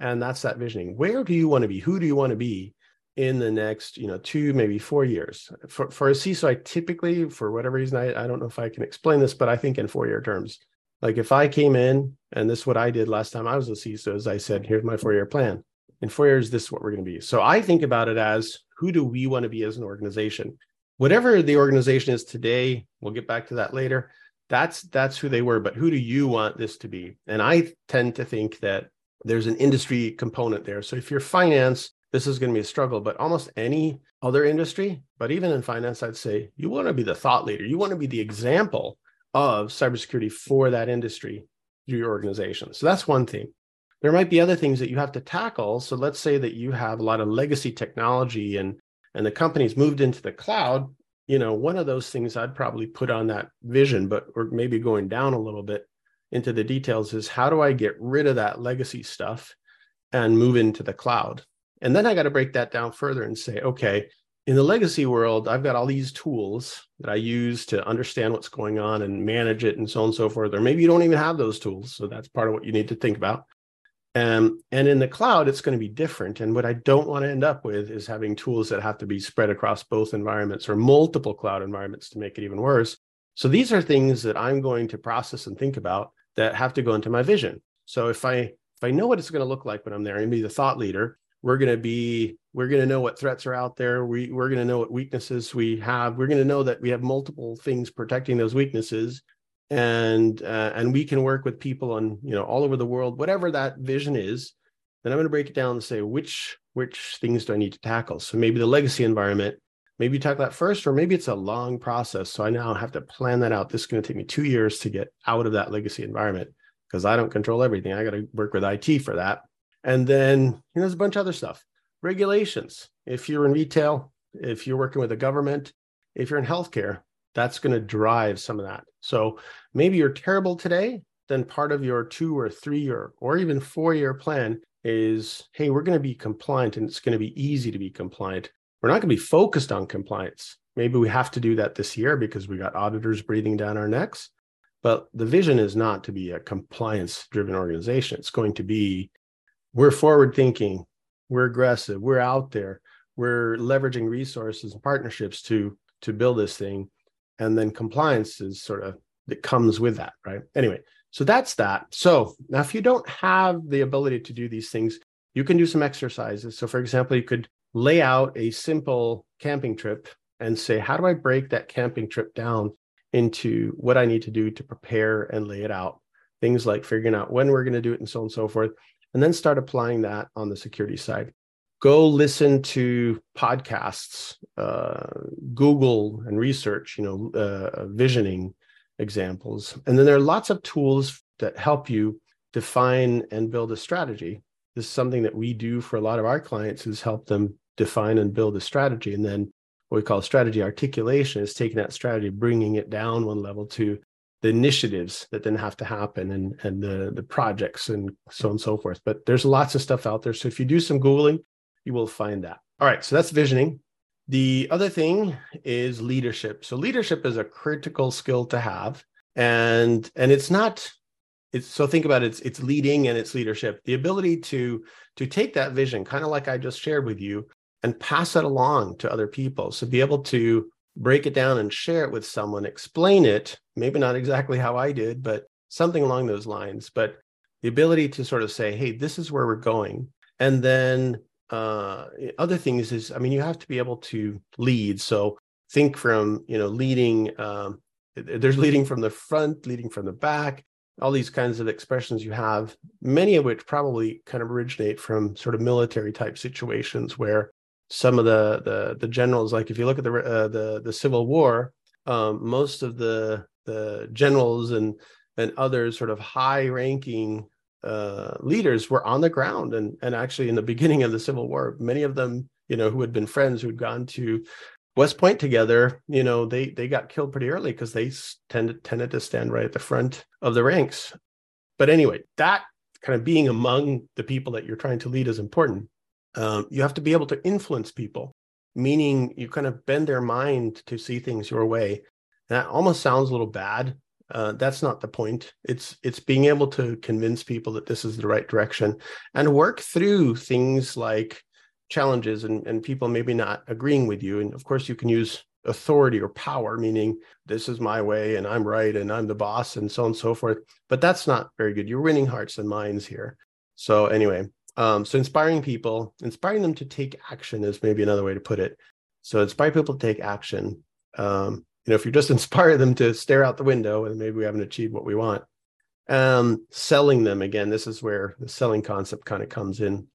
and 0.00 0.20
that's 0.20 0.42
that 0.42 0.58
visioning. 0.58 0.96
Where 0.96 1.24
do 1.24 1.34
you 1.34 1.48
want 1.48 1.62
to 1.62 1.68
be? 1.68 1.80
Who 1.80 1.98
do 1.98 2.06
you 2.06 2.16
want 2.16 2.30
to 2.30 2.36
be? 2.36 2.73
In 3.16 3.38
the 3.38 3.50
next, 3.50 3.96
you 3.96 4.06
know, 4.06 4.18
two, 4.18 4.52
maybe 4.54 4.78
four 4.78 5.04
years. 5.04 5.50
For, 5.68 5.90
for 5.90 6.08
a 6.08 6.12
CISO, 6.12 6.48
I 6.48 6.54
typically, 6.54 7.28
for 7.30 7.52
whatever 7.52 7.76
reason, 7.76 7.96
I, 7.96 8.24
I 8.24 8.26
don't 8.26 8.40
know 8.40 8.46
if 8.46 8.58
I 8.58 8.68
can 8.68 8.82
explain 8.82 9.20
this, 9.20 9.34
but 9.34 9.48
I 9.48 9.56
think 9.56 9.78
in 9.78 9.86
four 9.86 10.06
year 10.06 10.20
terms. 10.20 10.58
Like 11.00 11.18
if 11.18 11.32
I 11.32 11.48
came 11.48 11.76
in, 11.76 12.16
and 12.32 12.48
this 12.48 12.60
is 12.60 12.66
what 12.66 12.76
I 12.76 12.90
did 12.90 13.08
last 13.08 13.30
time 13.30 13.46
I 13.46 13.56
was 13.56 13.68
a 13.68 13.72
CISO, 13.72 14.16
is 14.16 14.26
I 14.26 14.38
said, 14.38 14.66
here's 14.66 14.84
my 14.84 14.96
four 14.96 15.12
year 15.12 15.26
plan. 15.26 15.62
In 16.02 16.08
four 16.08 16.26
years, 16.26 16.50
this 16.50 16.64
is 16.64 16.72
what 16.72 16.82
we're 16.82 16.90
going 16.90 17.04
to 17.04 17.10
be. 17.10 17.20
So 17.20 17.40
I 17.40 17.62
think 17.62 17.82
about 17.82 18.08
it 18.08 18.16
as 18.16 18.58
who 18.76 18.90
do 18.90 19.04
we 19.04 19.26
want 19.26 19.44
to 19.44 19.48
be 19.48 19.62
as 19.62 19.76
an 19.76 19.84
organization? 19.84 20.58
Whatever 20.96 21.42
the 21.42 21.56
organization 21.56 22.14
is 22.14 22.24
today, 22.24 22.86
we'll 23.00 23.12
get 23.12 23.28
back 23.28 23.48
to 23.48 23.54
that 23.56 23.74
later. 23.74 24.10
That's 24.48 24.82
that's 24.82 25.16
who 25.16 25.28
they 25.28 25.42
were, 25.42 25.60
but 25.60 25.74
who 25.74 25.90
do 25.90 25.96
you 25.96 26.28
want 26.28 26.58
this 26.58 26.76
to 26.78 26.88
be? 26.88 27.16
And 27.26 27.40
I 27.40 27.72
tend 27.88 28.16
to 28.16 28.24
think 28.24 28.60
that 28.60 28.88
there's 29.24 29.46
an 29.46 29.56
industry 29.56 30.12
component 30.12 30.64
there. 30.64 30.82
So 30.82 30.96
if 30.96 31.10
you're 31.10 31.20
finance, 31.20 31.90
this 32.14 32.28
is 32.28 32.38
going 32.38 32.50
to 32.50 32.54
be 32.54 32.60
a 32.60 32.64
struggle, 32.64 33.00
but 33.00 33.16
almost 33.16 33.50
any 33.56 34.00
other 34.22 34.44
industry, 34.44 35.02
but 35.18 35.32
even 35.32 35.50
in 35.50 35.62
finance, 35.62 36.00
I'd 36.00 36.16
say 36.16 36.52
you 36.54 36.70
want 36.70 36.86
to 36.86 36.94
be 36.94 37.02
the 37.02 37.12
thought 37.12 37.44
leader. 37.44 37.64
You 37.64 37.76
want 37.76 37.90
to 37.90 37.96
be 37.96 38.06
the 38.06 38.20
example 38.20 38.98
of 39.34 39.70
cybersecurity 39.70 40.30
for 40.30 40.70
that 40.70 40.88
industry 40.88 41.44
through 41.88 41.98
your 41.98 42.10
organization. 42.10 42.72
So 42.72 42.86
that's 42.86 43.08
one 43.08 43.26
thing. 43.26 43.52
There 44.00 44.12
might 44.12 44.30
be 44.30 44.40
other 44.40 44.54
things 44.54 44.78
that 44.78 44.90
you 44.90 44.96
have 44.98 45.10
to 45.10 45.20
tackle. 45.20 45.80
So 45.80 45.96
let's 45.96 46.20
say 46.20 46.38
that 46.38 46.54
you 46.54 46.70
have 46.70 47.00
a 47.00 47.02
lot 47.02 47.20
of 47.20 47.26
legacy 47.26 47.72
technology 47.72 48.58
and 48.58 48.78
and 49.16 49.26
the 49.26 49.32
company's 49.32 49.76
moved 49.76 50.00
into 50.00 50.22
the 50.22 50.30
cloud. 50.30 50.94
You 51.26 51.40
know, 51.40 51.54
one 51.54 51.76
of 51.76 51.86
those 51.86 52.10
things 52.10 52.36
I'd 52.36 52.54
probably 52.54 52.86
put 52.86 53.10
on 53.10 53.26
that 53.26 53.48
vision, 53.64 54.06
but 54.06 54.28
or 54.36 54.44
maybe 54.52 54.78
going 54.78 55.08
down 55.08 55.34
a 55.34 55.40
little 55.40 55.64
bit 55.64 55.84
into 56.30 56.52
the 56.52 56.62
details 56.62 57.12
is 57.12 57.26
how 57.26 57.50
do 57.50 57.60
I 57.60 57.72
get 57.72 57.96
rid 57.98 58.28
of 58.28 58.36
that 58.36 58.60
legacy 58.60 59.02
stuff 59.02 59.52
and 60.12 60.38
move 60.38 60.54
into 60.54 60.84
the 60.84 60.92
cloud? 60.92 61.42
And 61.84 61.94
then 61.94 62.06
I 62.06 62.14
got 62.14 62.24
to 62.24 62.30
break 62.30 62.54
that 62.54 62.72
down 62.72 62.92
further 62.92 63.22
and 63.22 63.38
say, 63.38 63.60
okay, 63.60 64.08
in 64.46 64.56
the 64.56 64.62
legacy 64.62 65.06
world, 65.06 65.48
I've 65.48 65.62
got 65.62 65.76
all 65.76 65.86
these 65.86 66.12
tools 66.12 66.86
that 67.00 67.10
I 67.10 67.14
use 67.14 67.66
to 67.66 67.86
understand 67.86 68.32
what's 68.32 68.48
going 68.48 68.78
on 68.78 69.02
and 69.02 69.24
manage 69.24 69.64
it 69.64 69.78
and 69.78 69.88
so 69.88 70.00
on 70.00 70.06
and 70.06 70.14
so 70.14 70.28
forth. 70.28 70.54
Or 70.54 70.60
maybe 70.60 70.82
you 70.82 70.88
don't 70.88 71.02
even 71.02 71.18
have 71.18 71.38
those 71.38 71.58
tools. 71.58 71.94
So 71.94 72.06
that's 72.06 72.28
part 72.28 72.48
of 72.48 72.54
what 72.54 72.64
you 72.64 72.72
need 72.72 72.88
to 72.88 72.94
think 72.94 73.16
about. 73.16 73.44
Um, 74.14 74.60
and 74.70 74.88
in 74.88 74.98
the 74.98 75.08
cloud, 75.08 75.48
it's 75.48 75.60
going 75.60 75.76
to 75.76 75.78
be 75.78 75.88
different. 75.88 76.40
And 76.40 76.54
what 76.54 76.64
I 76.64 76.72
don't 76.72 77.08
want 77.08 77.24
to 77.24 77.30
end 77.30 77.44
up 77.44 77.64
with 77.64 77.90
is 77.90 78.06
having 78.06 78.34
tools 78.34 78.68
that 78.70 78.82
have 78.82 78.98
to 78.98 79.06
be 79.06 79.18
spread 79.18 79.50
across 79.50 79.82
both 79.82 80.14
environments 80.14 80.68
or 80.68 80.76
multiple 80.76 81.34
cloud 81.34 81.62
environments 81.62 82.10
to 82.10 82.18
make 82.18 82.38
it 82.38 82.44
even 82.44 82.60
worse. 82.60 82.96
So 83.34 83.48
these 83.48 83.72
are 83.72 83.82
things 83.82 84.22
that 84.22 84.36
I'm 84.36 84.60
going 84.60 84.88
to 84.88 84.98
process 84.98 85.46
and 85.46 85.58
think 85.58 85.76
about 85.76 86.12
that 86.36 86.54
have 86.54 86.74
to 86.74 86.82
go 86.82 86.94
into 86.94 87.10
my 87.10 87.22
vision. 87.22 87.60
So 87.86 88.08
if 88.08 88.24
I 88.24 88.36
if 88.36 88.82
I 88.82 88.90
know 88.90 89.06
what 89.06 89.18
it's 89.18 89.30
going 89.30 89.42
to 89.44 89.48
look 89.48 89.64
like 89.64 89.84
when 89.84 89.94
I'm 89.94 90.04
there 90.04 90.16
and 90.16 90.30
be 90.30 90.42
the 90.42 90.48
thought 90.48 90.78
leader, 90.78 91.18
we're 91.44 91.58
going 91.58 91.70
to 91.70 91.76
be 91.76 92.36
we're 92.52 92.68
going 92.68 92.80
to 92.80 92.86
know 92.86 93.00
what 93.00 93.18
threats 93.18 93.46
are 93.46 93.54
out 93.54 93.76
there 93.76 94.04
we, 94.04 94.32
we're 94.32 94.48
going 94.48 94.58
to 94.58 94.64
know 94.64 94.78
what 94.78 94.90
weaknesses 94.90 95.54
we 95.54 95.78
have 95.78 96.16
we're 96.16 96.26
going 96.26 96.38
to 96.38 96.44
know 96.44 96.62
that 96.62 96.80
we 96.80 96.90
have 96.90 97.02
multiple 97.02 97.56
things 97.56 97.90
protecting 97.90 98.36
those 98.36 98.54
weaknesses 98.54 99.22
and 99.70 100.42
uh, 100.42 100.72
and 100.74 100.92
we 100.92 101.04
can 101.04 101.22
work 101.22 101.44
with 101.44 101.60
people 101.60 101.92
on 101.92 102.18
you 102.22 102.34
know 102.34 102.42
all 102.42 102.64
over 102.64 102.76
the 102.76 102.86
world 102.86 103.18
whatever 103.18 103.50
that 103.50 103.78
vision 103.78 104.16
is 104.16 104.54
then 105.04 105.12
I'm 105.12 105.18
going 105.18 105.26
to 105.26 105.30
break 105.30 105.48
it 105.48 105.54
down 105.54 105.72
and 105.72 105.84
say 105.84 106.00
which 106.00 106.56
which 106.72 107.18
things 107.20 107.44
do 107.44 107.54
I 107.54 107.56
need 107.56 107.74
to 107.74 107.80
tackle. 107.80 108.18
So 108.18 108.36
maybe 108.36 108.58
the 108.58 108.66
legacy 108.66 109.04
environment, 109.04 109.56
maybe 109.98 110.16
you 110.16 110.20
tackle 110.20 110.44
that 110.44 110.54
first, 110.54 110.86
or 110.86 110.92
maybe 110.92 111.14
it's 111.14 111.28
a 111.28 111.34
long 111.34 111.78
process. 111.78 112.30
So 112.30 112.42
I 112.42 112.50
now 112.50 112.74
have 112.74 112.92
to 112.92 113.00
plan 113.00 113.40
that 113.40 113.52
out. 113.52 113.68
This 113.68 113.82
is 113.82 113.86
going 113.86 114.02
to 114.02 114.06
take 114.06 114.16
me 114.16 114.24
two 114.24 114.44
years 114.44 114.78
to 114.80 114.90
get 114.90 115.12
out 115.26 115.46
of 115.46 115.52
that 115.52 115.70
legacy 115.70 116.02
environment 116.02 116.50
because 116.88 117.04
I 117.04 117.16
don't 117.16 117.30
control 117.30 117.62
everything. 117.62 117.92
I 117.92 118.02
got 118.02 118.10
to 118.10 118.26
work 118.32 118.54
with 118.54 118.64
IT 118.64 119.00
for 119.00 119.16
that. 119.16 119.42
And 119.84 120.06
then 120.06 120.40
you 120.40 120.46
know, 120.46 120.80
there's 120.80 120.94
a 120.94 120.98
bunch 120.98 121.16
of 121.16 121.20
other 121.20 121.32
stuff. 121.32 121.64
Regulations. 122.02 122.88
If 123.06 123.28
you're 123.28 123.46
in 123.46 123.52
retail, 123.52 124.12
if 124.34 124.66
you're 124.66 124.76
working 124.76 125.00
with 125.00 125.10
the 125.10 125.16
government, 125.16 125.72
if 126.14 126.30
you're 126.30 126.38
in 126.38 126.46
healthcare, 126.46 127.00
that's 127.34 127.58
going 127.58 127.72
to 127.72 127.80
drive 127.80 128.40
some 128.40 128.58
of 128.58 128.66
that. 128.66 128.84
So 129.00 129.38
maybe 129.74 129.96
you're 129.96 130.10
terrible 130.10 130.56
today, 130.56 131.02
then 131.28 131.44
part 131.44 131.72
of 131.72 131.84
your 131.84 132.04
two 132.04 132.38
or 132.38 132.48
three 132.48 132.80
year 132.80 133.12
or 133.20 133.36
even 133.36 133.60
four 133.60 133.94
year 133.94 134.14
plan 134.14 134.60
is 134.84 135.48
hey, 135.52 135.70
we're 135.70 135.82
going 135.82 135.98
to 135.98 136.02
be 136.02 136.14
compliant 136.14 136.76
and 136.76 136.88
it's 136.88 137.00
going 137.00 137.12
to 137.12 137.18
be 137.18 137.40
easy 137.42 137.70
to 137.70 137.78
be 137.78 137.90
compliant. 137.90 138.50
We're 138.82 138.90
not 138.90 139.00
going 139.00 139.02
to 139.02 139.06
be 139.08 139.16
focused 139.16 139.72
on 139.72 139.86
compliance. 139.86 140.58
Maybe 140.76 140.98
we 140.98 141.08
have 141.08 141.30
to 141.32 141.40
do 141.40 141.56
that 141.56 141.74
this 141.74 141.96
year 141.96 142.16
because 142.16 142.48
we 142.48 142.58
got 142.58 142.76
auditors 142.76 143.22
breathing 143.22 143.56
down 143.56 143.76
our 143.76 143.88
necks. 143.88 144.30
But 144.82 145.06
the 145.14 145.24
vision 145.24 145.58
is 145.58 145.74
not 145.74 146.04
to 146.04 146.12
be 146.12 146.32
a 146.32 146.40
compliance 146.40 147.26
driven 147.30 147.54
organization. 147.54 148.18
It's 148.18 148.30
going 148.30 148.52
to 148.54 148.62
be 148.62 149.10
we're 149.74 149.90
forward 149.90 150.34
thinking, 150.34 150.84
we're 151.28 151.44
aggressive, 151.44 152.00
we're 152.00 152.18
out 152.18 152.50
there, 152.52 152.80
we're 153.16 153.56
leveraging 153.56 154.08
resources 154.08 154.72
and 154.72 154.82
partnerships 154.82 155.42
to 155.42 155.76
to 156.02 156.12
build 156.12 156.38
this 156.38 156.56
thing. 156.56 156.90
And 157.38 157.58
then 157.58 157.70
compliance 157.70 158.40
is 158.40 158.62
sort 158.62 158.84
of 158.84 158.96
that 159.26 159.42
comes 159.42 159.80
with 159.80 159.96
that, 159.96 160.12
right? 160.24 160.42
Anyway, 160.54 160.80
so 161.10 161.24
that's 161.24 161.54
that. 161.56 161.86
So 161.90 162.34
now, 162.48 162.60
if 162.60 162.74
you 162.74 162.80
don't 162.80 163.08
have 163.08 163.60
the 163.68 163.80
ability 163.80 164.20
to 164.20 164.32
do 164.32 164.48
these 164.48 164.70
things, 164.70 164.98
you 165.34 165.44
can 165.44 165.56
do 165.56 165.66
some 165.66 165.82
exercises. 165.82 166.56
So, 166.58 166.66
for 166.66 166.78
example, 166.80 167.16
you 167.16 167.22
could 167.22 167.48
lay 167.72 168.02
out 168.02 168.36
a 168.36 168.50
simple 168.50 169.26
camping 169.40 169.76
trip 169.76 170.08
and 170.40 170.58
say, 170.58 170.78
how 170.78 170.96
do 170.96 171.06
I 171.06 171.14
break 171.14 171.50
that 171.50 171.68
camping 171.68 172.08
trip 172.08 172.34
down 172.34 172.72
into 173.12 173.72
what 173.76 173.96
I 173.96 174.06
need 174.06 174.22
to 174.22 174.30
do 174.30 174.50
to 174.50 174.64
prepare 174.64 175.22
and 175.22 175.48
lay 175.48 175.62
it 175.62 175.70
out? 175.70 176.00
Things 176.40 176.66
like 176.66 176.84
figuring 176.84 177.14
out 177.14 177.32
when 177.32 177.48
we're 177.48 177.64
going 177.64 177.74
to 177.74 177.80
do 177.80 177.94
it 177.94 178.00
and 178.00 178.08
so 178.08 178.20
on 178.20 178.24
and 178.24 178.32
so 178.32 178.48
forth. 178.48 178.72
And 179.14 179.22
then 179.22 179.32
start 179.32 179.58
applying 179.58 180.02
that 180.02 180.28
on 180.36 180.48
the 180.48 180.56
security 180.56 180.96
side. 180.96 181.32
Go 181.80 182.06
listen 182.08 182.62
to 182.62 183.20
podcasts, 183.36 184.36
uh, 184.56 185.06
Google 185.54 186.22
and 186.26 186.38
research, 186.38 186.96
you 186.98 187.04
know, 187.04 187.30
uh, 187.38 187.86
visioning, 187.86 188.54
examples. 188.98 189.78
And 189.86 189.98
then 189.98 190.06
there 190.06 190.16
are 190.16 190.20
lots 190.20 190.50
of 190.50 190.62
tools 190.62 191.22
that 191.38 191.58
help 191.58 191.90
you 191.90 192.20
define 192.52 193.24
and 193.30 193.50
build 193.50 193.72
a 193.72 193.76
strategy. 193.76 194.42
This 194.74 194.86
is 194.86 194.90
something 194.90 195.22
that 195.22 195.34
we 195.34 195.52
do 195.52 195.80
for 195.80 195.96
a 195.96 196.00
lot 196.00 196.18
of 196.18 196.24
our 196.24 196.40
clients 196.40 196.86
is 196.86 197.02
help 197.02 197.26
them 197.26 197.58
define 197.76 198.18
and 198.18 198.32
build 198.32 198.56
a 198.56 198.60
strategy. 198.60 199.14
And 199.14 199.24
then 199.24 199.52
what 199.88 199.96
we 199.96 200.02
call 200.02 200.22
strategy 200.22 200.62
articulation 200.62 201.42
is 201.42 201.54
taking 201.54 201.76
that 201.76 201.92
strategy, 201.92 202.30
bringing 202.30 202.76
it 202.76 202.90
down 202.90 203.26
one 203.26 203.42
level 203.42 203.66
to 203.66 203.98
the 204.44 204.50
initiatives 204.50 205.26
that 205.30 205.42
then 205.42 205.56
have 205.56 205.74
to 205.74 205.86
happen 205.86 206.32
and, 206.32 206.60
and 206.64 206.82
the, 206.82 207.10
the 207.14 207.22
projects 207.22 207.88
and 207.88 208.10
so 208.28 208.48
on 208.48 208.50
and 208.52 208.60
so 208.60 208.76
forth. 208.76 209.00
But 209.02 209.24
there's 209.24 209.46
lots 209.46 209.74
of 209.74 209.80
stuff 209.80 210.06
out 210.06 210.20
there. 210.20 210.34
So 210.34 210.48
if 210.48 210.60
you 210.60 210.66
do 210.66 210.80
some 210.80 211.00
Googling, 211.00 211.38
you 211.86 211.94
will 211.94 212.06
find 212.06 212.44
that. 212.44 212.58
All 212.78 212.86
right. 212.86 213.02
So 213.02 213.16
that's 213.16 213.30
visioning. 213.30 213.80
The 214.28 214.68
other 214.70 214.90
thing 214.90 215.34
is 215.64 216.02
leadership. 216.02 216.62
So 216.62 216.76
leadership 216.76 217.24
is 217.24 217.38
a 217.38 217.44
critical 217.44 218.10
skill 218.10 218.44
to 218.46 218.60
have. 218.60 219.02
And 219.34 220.10
and 220.14 220.30
it's 220.30 220.50
not 220.50 220.92
it's 221.54 221.66
so 221.66 221.86
think 221.86 222.04
about 222.04 222.22
it, 222.22 222.26
it's 222.26 222.40
it's 222.40 222.62
leading 222.62 223.08
and 223.08 223.16
it's 223.16 223.34
leadership. 223.34 223.80
The 223.86 223.94
ability 223.94 224.40
to 224.52 224.84
to 225.16 225.26
take 225.26 225.54
that 225.54 225.72
vision, 225.72 226.04
kind 226.04 226.22
of 226.22 226.28
like 226.28 226.48
I 226.48 226.58
just 226.58 226.82
shared 226.82 227.06
with 227.06 227.18
you, 227.18 227.46
and 227.82 227.98
pass 227.98 228.36
it 228.36 228.44
along 228.44 228.98
to 228.98 229.10
other 229.10 229.26
people. 229.26 229.72
So 229.72 229.86
be 229.86 230.02
able 230.02 230.22
to 230.24 230.70
break 230.96 231.26
it 231.26 231.34
down 231.34 231.58
and 231.58 231.72
share 231.72 232.04
it 232.04 232.12
with 232.12 232.26
someone, 232.26 232.64
explain 232.64 233.24
it, 233.24 233.58
maybe 233.76 233.98
not 233.98 234.16
exactly 234.16 234.58
how 234.58 234.76
I 234.76 234.92
did, 234.92 235.22
but 235.22 235.44
something 235.68 236.02
along 236.02 236.26
those 236.26 236.46
lines. 236.46 236.90
But 236.94 237.16
the 237.62 237.68
ability 237.68 238.08
to 238.10 238.24
sort 238.24 238.42
of 238.42 238.52
say, 238.52 238.76
hey, 238.76 238.92
this 238.92 239.18
is 239.18 239.32
where 239.32 239.46
we're 239.46 239.56
going. 239.56 240.08
And 240.38 240.62
then 240.62 241.20
uh, 241.50 242.06
other 242.38 242.56
things 242.56 242.92
is, 242.92 243.10
I 243.10 243.18
mean, 243.18 243.32
you 243.32 243.40
have 243.40 243.58
to 243.58 243.68
be 243.68 243.78
able 243.78 243.96
to 243.98 244.40
lead. 244.58 245.00
So 245.00 245.38
think 245.70 245.96
from, 245.96 246.44
you 246.46 246.58
know, 246.58 246.68
leading, 246.68 247.30
um, 247.40 247.80
there's 248.14 248.58
leading 248.58 248.84
from 248.84 249.00
the 249.00 249.10
front, 249.10 249.66
leading 249.66 249.88
from 249.88 250.06
the 250.06 250.12
back, 250.12 250.64
all 251.00 251.10
these 251.10 251.30
kinds 251.30 251.58
of 251.58 251.66
expressions 251.66 252.24
you 252.24 252.30
have, 252.30 252.76
many 253.02 253.34
of 253.36 253.44
which 253.44 253.66
probably 253.66 254.22
kind 254.26 254.42
of 254.42 254.50
originate 254.50 255.00
from 255.00 255.34
sort 255.34 255.54
of 255.54 255.60
military 255.60 256.12
type 256.12 256.38
situations 256.38 257.18
where 257.18 257.50
some 257.94 258.18
of 258.18 258.24
the 258.24 258.60
the, 258.64 258.96
the 258.98 259.08
generals, 259.08 259.52
like 259.52 259.70
if 259.70 259.78
you 259.78 259.86
look 259.86 259.98
at 259.98 260.04
the 260.04 260.12
uh, 260.12 260.48
the 260.48 260.80
the 260.82 260.92
Civil 260.92 261.26
War, 261.26 261.72
um, 262.06 262.46
most 262.46 262.82
of 262.82 262.96
the 262.96 263.46
the 263.66 264.08
generals 264.12 264.72
and 264.72 264.94
and 265.36 265.52
others 265.56 265.96
sort 265.96 266.10
of 266.10 266.18
high 266.18 266.68
ranking 266.68 267.46
uh, 267.82 268.36
leaders 268.40 268.88
were 268.90 269.06
on 269.06 269.20
the 269.20 269.30
ground 269.30 269.74
and 269.74 269.96
and 270.02 270.14
actually 270.14 270.48
in 270.48 270.54
the 270.54 270.62
beginning 270.62 271.02
of 271.02 271.12
the 271.12 271.20
civil 271.20 271.48
war 271.48 271.76
many 271.78 272.02
of 272.02 272.14
them 272.14 272.48
you 272.68 272.76
know 272.76 272.90
who 272.90 273.00
had 273.00 273.12
been 273.12 273.26
friends 273.26 273.60
who'd 273.60 273.76
gone 273.76 274.06
to 274.06 274.42
west 274.96 275.18
point 275.18 275.38
together 275.38 276.00
you 276.08 276.24
know 276.24 276.46
they 276.46 276.70
they 276.70 276.88
got 276.88 277.10
killed 277.10 277.32
pretty 277.32 277.50
early 277.50 277.72
because 277.72 277.92
they 277.92 278.10
tended 278.48 278.82
tended 278.84 279.10
to 279.10 279.20
stand 279.20 279.52
right 279.52 279.66
at 279.66 279.72
the 279.72 279.78
front 279.78 280.24
of 280.40 280.54
the 280.54 280.64
ranks. 280.64 281.12
But 281.78 281.90
anyway 281.90 282.20
that 282.36 282.62
kind 283.02 283.18
of 283.18 283.24
being 283.24 283.48
among 283.48 284.08
the 284.16 284.24
people 284.24 284.54
that 284.54 284.64
you're 284.64 284.76
trying 284.76 285.00
to 285.00 285.10
lead 285.10 285.28
is 285.28 285.38
important 285.38 285.88
um, 286.36 286.66
you 286.70 286.82
have 286.82 286.94
to 286.94 287.00
be 287.00 287.12
able 287.12 287.26
to 287.26 287.44
influence 287.44 287.90
people 287.90 288.34
meaning 288.76 289.32
you 289.36 289.48
kind 289.48 289.68
of 289.68 289.86
bend 289.86 290.08
their 290.08 290.20
mind 290.20 290.82
to 290.84 290.98
see 290.98 291.20
things 291.20 291.48
your 291.48 291.64
way. 291.64 292.02
That 292.48 292.66
almost 292.66 293.02
sounds 293.02 293.28
a 293.28 293.32
little 293.32 293.46
bad 293.46 293.96
uh, 294.30 294.52
that's 294.52 294.82
not 294.82 295.00
the 295.00 295.08
point. 295.08 295.52
It's 295.64 295.96
it's 296.02 296.20
being 296.20 296.46
able 296.46 296.68
to 296.68 296.96
convince 296.96 297.42
people 297.42 297.74
that 297.74 297.86
this 297.86 298.04
is 298.04 298.16
the 298.16 298.26
right 298.26 298.46
direction 298.48 298.96
and 299.34 299.54
work 299.54 299.80
through 299.80 300.36
things 300.36 300.96
like 300.96 301.42
challenges 301.90 302.44
and, 302.44 302.66
and 302.66 302.82
people 302.82 303.08
maybe 303.08 303.34
not 303.34 303.62
agreeing 303.68 304.06
with 304.06 304.22
you. 304.22 304.40
And 304.40 304.54
of 304.54 304.64
course 304.64 304.88
you 304.88 304.94
can 304.94 305.08
use 305.08 305.44
authority 305.66 306.20
or 306.20 306.28
power 306.28 306.76
meaning 306.76 307.18
this 307.46 307.70
is 307.70 307.80
my 307.80 308.02
way 308.02 308.36
and 308.36 308.46
i'm 308.46 308.68
right 308.68 308.94
and 308.96 309.10
i'm 309.10 309.26
the 309.26 309.34
boss 309.34 309.76
and 309.76 309.90
so 309.90 310.02
on 310.04 310.08
and 310.08 310.16
so 310.16 310.34
forth. 310.34 310.58
But 310.88 311.00
that's 311.00 311.26
not 311.26 311.50
very 311.58 311.74
good. 311.74 311.88
You're 311.88 312.00
winning 312.00 312.26
hearts 312.26 312.58
and 312.58 312.68
minds 312.68 313.06
here. 313.06 313.36
So 313.74 314.06
anyway 314.06 314.48
um, 314.76 315.04
so 315.04 315.18
inspiring 315.18 315.62
people 315.62 316.14
inspiring 316.22 316.62
them 316.62 316.74
to 316.74 316.84
take 316.84 317.20
action 317.30 317.64
is 317.64 317.82
maybe 317.82 318.02
another 318.02 318.24
way 318.24 318.34
to 318.34 318.40
put 318.40 318.58
it. 318.58 318.76
So 319.22 319.40
inspire 319.40 319.70
people 319.70 319.96
to 319.96 320.06
take 320.06 320.20
action. 320.20 320.82
Um, 321.16 321.64
you 321.86 321.90
know 321.90 321.94
if 321.94 322.04
you 322.04 322.12
just 322.12 322.30
inspire 322.38 322.76
them 322.76 322.94
to 322.96 323.14
stare 323.14 323.44
out 323.44 323.56
the 323.56 323.64
window 323.64 324.04
and 324.04 324.18
maybe 324.18 324.36
we 324.36 324.44
haven't 324.44 324.62
achieved 324.62 324.92
what 324.92 325.04
we 325.04 325.14
want. 325.14 325.42
Um 326.08 326.66
selling 326.70 327.24
them 327.24 327.40
again 327.40 327.70
this 327.70 327.86
is 327.86 328.02
where 328.02 328.36
the 328.38 328.48
selling 328.48 328.82
concept 328.82 329.24
kind 329.24 329.42
of 329.42 329.48
comes 329.48 329.80
in. 329.80 330.08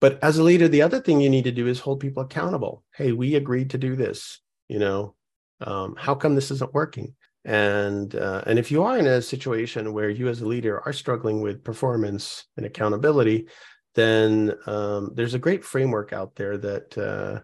But 0.00 0.22
as 0.22 0.38
a 0.38 0.42
leader 0.42 0.68
the 0.68 0.82
other 0.82 1.00
thing 1.00 1.20
you 1.20 1.30
need 1.30 1.44
to 1.44 1.52
do 1.52 1.66
is 1.66 1.80
hold 1.80 2.00
people 2.00 2.22
accountable. 2.22 2.84
Hey 2.94 3.12
we 3.12 3.34
agreed 3.34 3.70
to 3.70 3.78
do 3.78 3.96
this 3.96 4.40
you 4.72 4.78
know? 4.78 5.14
Um, 5.60 5.94
how 5.96 6.14
come 6.14 6.34
this 6.34 6.50
isn't 6.50 6.74
working? 6.74 7.14
And 7.44 8.14
uh, 8.14 8.42
and 8.46 8.58
if 8.58 8.70
you 8.70 8.84
are 8.84 8.98
in 8.98 9.06
a 9.06 9.20
situation 9.20 9.92
where 9.92 10.08
you 10.08 10.28
as 10.28 10.40
a 10.40 10.46
leader 10.46 10.80
are 10.80 10.92
struggling 10.92 11.40
with 11.40 11.64
performance 11.64 12.46
and 12.56 12.64
accountability 12.64 13.48
then 13.94 14.54
um, 14.66 15.12
there's 15.14 15.34
a 15.34 15.38
great 15.38 15.64
framework 15.64 16.12
out 16.12 16.34
there 16.34 16.56
that 16.58 16.98
uh, 16.98 17.40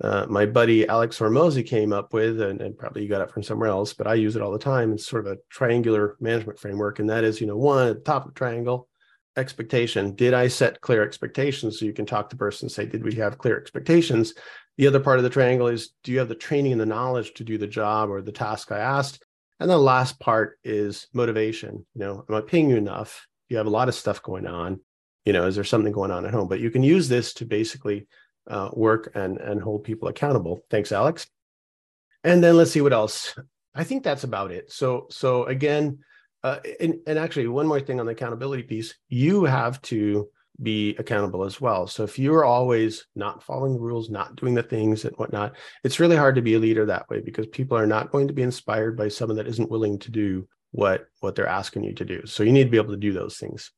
uh, 0.00 0.26
my 0.28 0.46
buddy 0.46 0.88
Alex 0.88 1.18
Hormozi 1.18 1.66
came 1.66 1.92
up 1.92 2.12
with, 2.12 2.40
and, 2.40 2.60
and, 2.60 2.76
probably 2.76 3.02
you 3.02 3.08
got 3.08 3.20
it 3.20 3.30
from 3.30 3.42
somewhere 3.42 3.68
else, 3.68 3.92
but 3.92 4.06
I 4.06 4.14
use 4.14 4.36
it 4.36 4.42
all 4.42 4.50
the 4.50 4.58
time. 4.58 4.92
It's 4.92 5.06
sort 5.06 5.26
of 5.26 5.32
a 5.32 5.38
triangular 5.50 6.16
management 6.18 6.58
framework. 6.58 6.98
And 6.98 7.08
that 7.10 7.24
is, 7.24 7.40
you 7.40 7.46
know, 7.46 7.56
one 7.56 7.88
at 7.88 7.94
the 7.96 8.00
top 8.00 8.24
of 8.24 8.34
the 8.34 8.38
triangle, 8.38 8.88
expectation. 9.36 10.14
Did 10.14 10.34
I 10.34 10.48
set 10.48 10.80
clear 10.80 11.02
expectations? 11.02 11.78
So 11.78 11.84
you 11.84 11.92
can 11.92 12.06
talk 12.06 12.30
to 12.30 12.36
the 12.36 12.38
person 12.38 12.66
and 12.66 12.72
say, 12.72 12.86
did 12.86 13.04
we 13.04 13.14
have 13.16 13.38
clear 13.38 13.58
expectations? 13.58 14.34
The 14.78 14.86
other 14.86 15.00
part 15.00 15.18
of 15.18 15.24
the 15.24 15.30
triangle 15.30 15.68
is, 15.68 15.90
do 16.02 16.12
you 16.12 16.18
have 16.18 16.28
the 16.28 16.34
training 16.34 16.72
and 16.72 16.80
the 16.80 16.86
knowledge 16.86 17.34
to 17.34 17.44
do 17.44 17.58
the 17.58 17.66
job 17.66 18.10
or 18.10 18.22
the 18.22 18.32
task 18.32 18.72
I 18.72 18.78
asked? 18.78 19.22
And 19.60 19.70
the 19.70 19.78
last 19.78 20.18
part 20.18 20.58
is 20.64 21.06
motivation. 21.12 21.86
You 21.94 22.00
know, 22.00 22.24
am 22.28 22.34
I 22.34 22.40
paying 22.40 22.70
you 22.70 22.76
enough? 22.76 23.28
You 23.48 23.58
have 23.58 23.66
a 23.66 23.70
lot 23.70 23.88
of 23.88 23.94
stuff 23.94 24.22
going 24.22 24.46
on. 24.46 24.80
You 25.24 25.32
know, 25.32 25.46
is 25.46 25.54
there 25.54 25.64
something 25.64 25.92
going 25.92 26.10
on 26.10 26.26
at 26.26 26.32
home? 26.32 26.48
But 26.48 26.60
you 26.60 26.70
can 26.70 26.82
use 26.82 27.08
this 27.08 27.32
to 27.34 27.44
basically 27.44 28.06
uh, 28.48 28.70
work 28.72 29.12
and 29.14 29.38
and 29.38 29.62
hold 29.62 29.84
people 29.84 30.08
accountable. 30.08 30.60
Thanks, 30.70 30.92
Alex. 30.92 31.26
And 32.24 32.42
then 32.42 32.56
let's 32.56 32.70
see 32.70 32.80
what 32.80 32.92
else. 32.92 33.34
I 33.74 33.84
think 33.84 34.02
that's 34.02 34.24
about 34.24 34.50
it. 34.50 34.70
So 34.70 35.06
so 35.10 35.44
again, 35.44 35.98
uh, 36.42 36.58
and, 36.80 36.96
and 37.06 37.18
actually 37.18 37.48
one 37.48 37.66
more 37.66 37.80
thing 37.80 38.00
on 38.00 38.06
the 38.06 38.12
accountability 38.12 38.64
piece, 38.64 38.94
you 39.08 39.44
have 39.44 39.80
to 39.82 40.28
be 40.60 40.94
accountable 40.96 41.44
as 41.44 41.60
well. 41.60 41.86
So 41.86 42.04
if 42.04 42.18
you're 42.18 42.44
always 42.44 43.06
not 43.16 43.42
following 43.42 43.72
the 43.74 43.80
rules, 43.80 44.10
not 44.10 44.36
doing 44.36 44.54
the 44.54 44.62
things 44.62 45.04
and 45.04 45.16
whatnot, 45.16 45.56
it's 45.82 45.98
really 45.98 46.16
hard 46.16 46.34
to 46.34 46.42
be 46.42 46.54
a 46.54 46.58
leader 46.58 46.86
that 46.86 47.08
way 47.08 47.20
because 47.20 47.46
people 47.46 47.76
are 47.76 47.86
not 47.86 48.10
going 48.10 48.28
to 48.28 48.34
be 48.34 48.42
inspired 48.42 48.96
by 48.96 49.08
someone 49.08 49.36
that 49.36 49.48
isn't 49.48 49.70
willing 49.70 49.98
to 50.00 50.10
do 50.10 50.46
what 50.72 51.06
what 51.20 51.34
they're 51.34 51.46
asking 51.46 51.84
you 51.84 51.94
to 51.94 52.04
do. 52.04 52.26
So 52.26 52.42
you 52.42 52.52
need 52.52 52.64
to 52.64 52.70
be 52.70 52.76
able 52.76 52.92
to 52.92 52.96
do 52.96 53.12
those 53.12 53.36
things. 53.38 53.70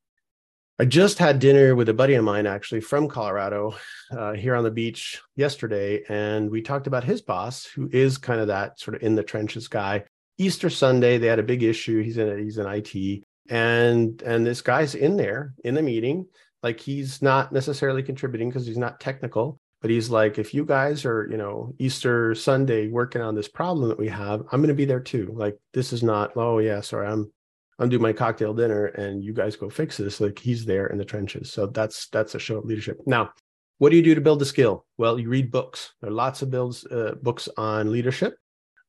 I 0.76 0.84
just 0.84 1.18
had 1.18 1.38
dinner 1.38 1.76
with 1.76 1.88
a 1.88 1.94
buddy 1.94 2.14
of 2.14 2.24
mine, 2.24 2.46
actually 2.46 2.80
from 2.80 3.06
Colorado, 3.06 3.76
uh, 4.10 4.32
here 4.32 4.56
on 4.56 4.64
the 4.64 4.72
beach 4.72 5.22
yesterday, 5.36 6.02
and 6.08 6.50
we 6.50 6.62
talked 6.62 6.88
about 6.88 7.04
his 7.04 7.22
boss, 7.22 7.64
who 7.64 7.88
is 7.92 8.18
kind 8.18 8.40
of 8.40 8.48
that 8.48 8.80
sort 8.80 8.96
of 8.96 9.02
in 9.04 9.14
the 9.14 9.22
trenches 9.22 9.68
guy. 9.68 10.02
Easter 10.36 10.68
Sunday, 10.68 11.18
they 11.18 11.28
had 11.28 11.38
a 11.38 11.44
big 11.44 11.62
issue. 11.62 12.02
He's 12.02 12.18
in 12.18 12.42
he's 12.42 12.58
in 12.58 12.66
IT, 12.66 13.22
and 13.48 14.20
and 14.22 14.44
this 14.44 14.62
guy's 14.62 14.96
in 14.96 15.16
there 15.16 15.54
in 15.62 15.74
the 15.74 15.82
meeting, 15.82 16.26
like 16.64 16.80
he's 16.80 17.22
not 17.22 17.52
necessarily 17.52 18.02
contributing 18.02 18.48
because 18.48 18.66
he's 18.66 18.76
not 18.76 18.98
technical, 18.98 19.60
but 19.80 19.92
he's 19.92 20.10
like, 20.10 20.40
if 20.40 20.54
you 20.54 20.64
guys 20.64 21.04
are, 21.04 21.28
you 21.30 21.36
know, 21.36 21.72
Easter 21.78 22.34
Sunday 22.34 22.88
working 22.88 23.22
on 23.22 23.36
this 23.36 23.48
problem 23.48 23.90
that 23.90 23.98
we 23.98 24.08
have, 24.08 24.40
I'm 24.50 24.60
going 24.60 24.68
to 24.68 24.74
be 24.74 24.86
there 24.86 24.98
too. 24.98 25.30
Like 25.36 25.56
this 25.72 25.92
is 25.92 26.02
not, 26.02 26.32
oh 26.36 26.58
yeah, 26.58 26.80
sorry, 26.80 27.06
I'm 27.06 27.30
I'm 27.78 28.00
my 28.00 28.12
cocktail 28.12 28.54
dinner 28.54 28.86
and 28.86 29.22
you 29.22 29.32
guys 29.32 29.56
go 29.56 29.68
fix 29.68 29.96
this. 29.96 30.20
Like 30.20 30.38
he's 30.38 30.64
there 30.64 30.86
in 30.86 30.98
the 30.98 31.04
trenches. 31.04 31.52
So 31.52 31.66
that's 31.66 32.08
that's 32.08 32.34
a 32.34 32.38
show 32.38 32.58
of 32.58 32.64
leadership. 32.64 33.00
Now, 33.06 33.30
what 33.78 33.90
do 33.90 33.96
you 33.96 34.02
do 34.02 34.14
to 34.14 34.20
build 34.20 34.40
a 34.42 34.44
skill? 34.44 34.86
Well, 34.96 35.18
you 35.18 35.28
read 35.28 35.50
books. 35.50 35.92
There 36.00 36.10
are 36.10 36.14
lots 36.14 36.42
of 36.42 36.50
builds 36.50 36.86
uh, 36.86 37.14
books 37.20 37.48
on 37.56 37.90
leadership. 37.90 38.36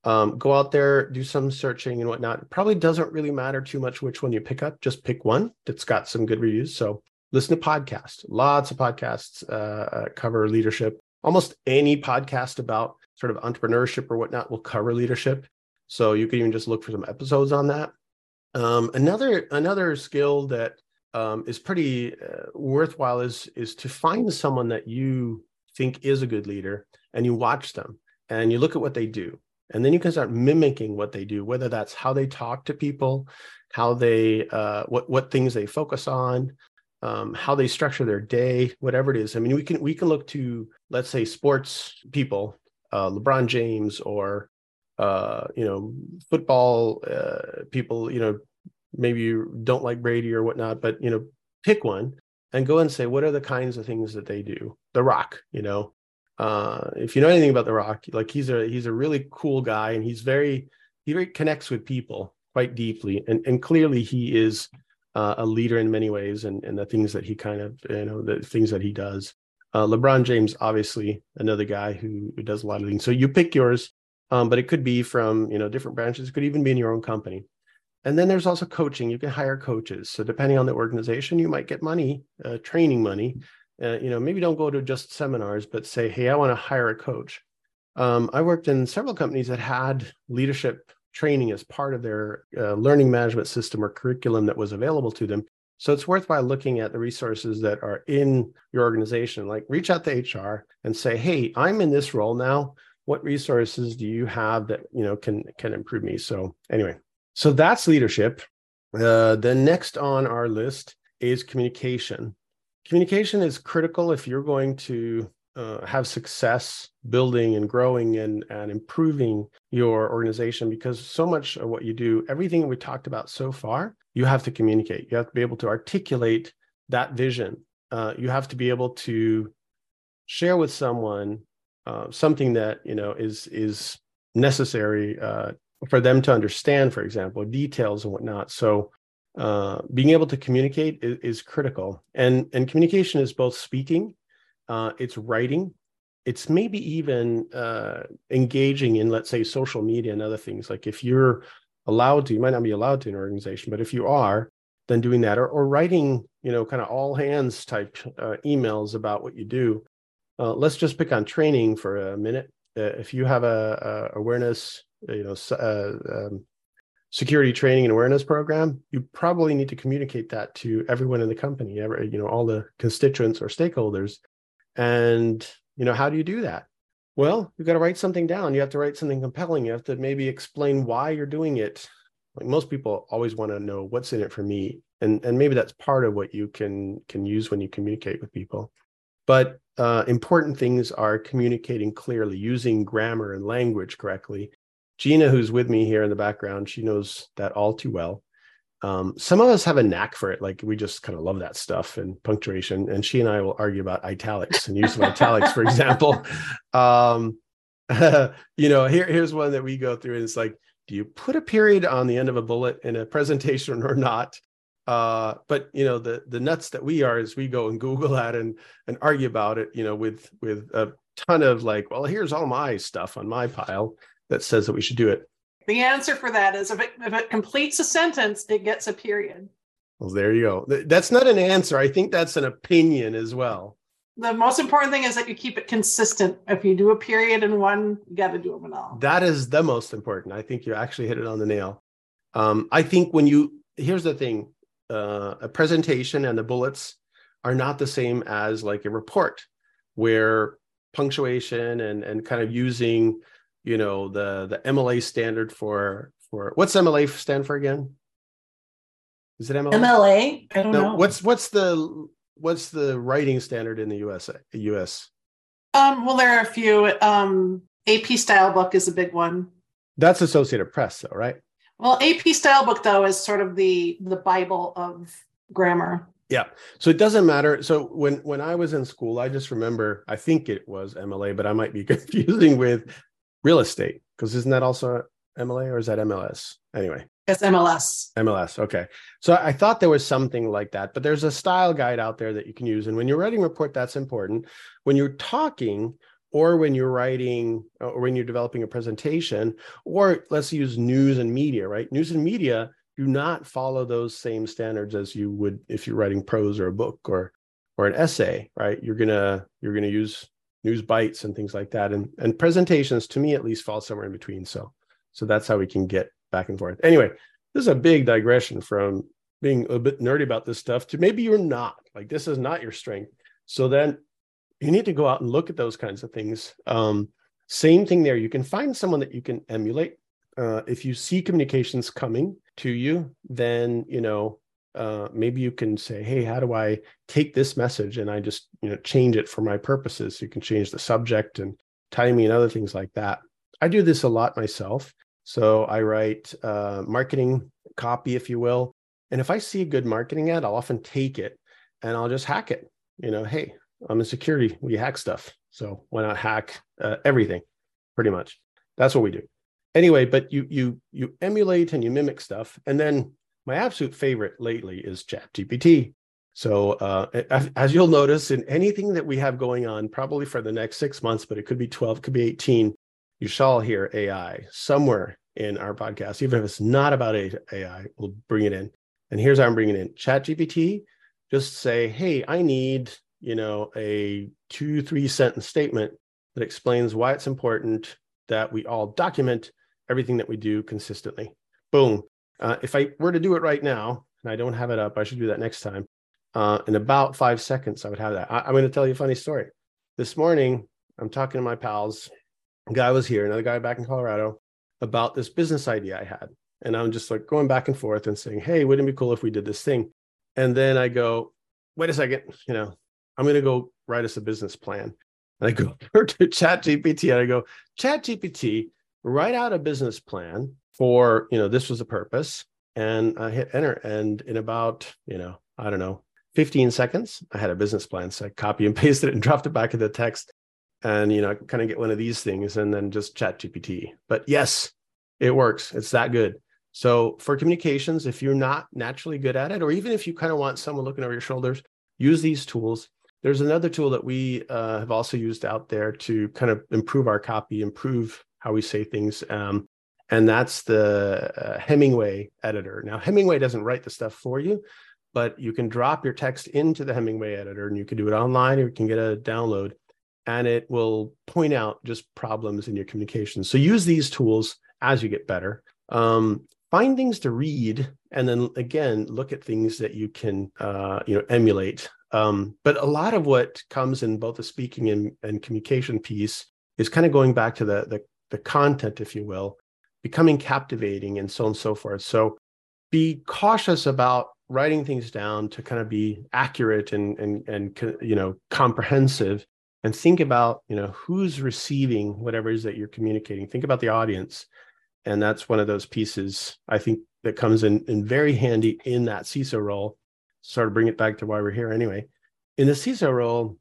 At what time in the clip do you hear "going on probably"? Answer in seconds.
369.37-370.25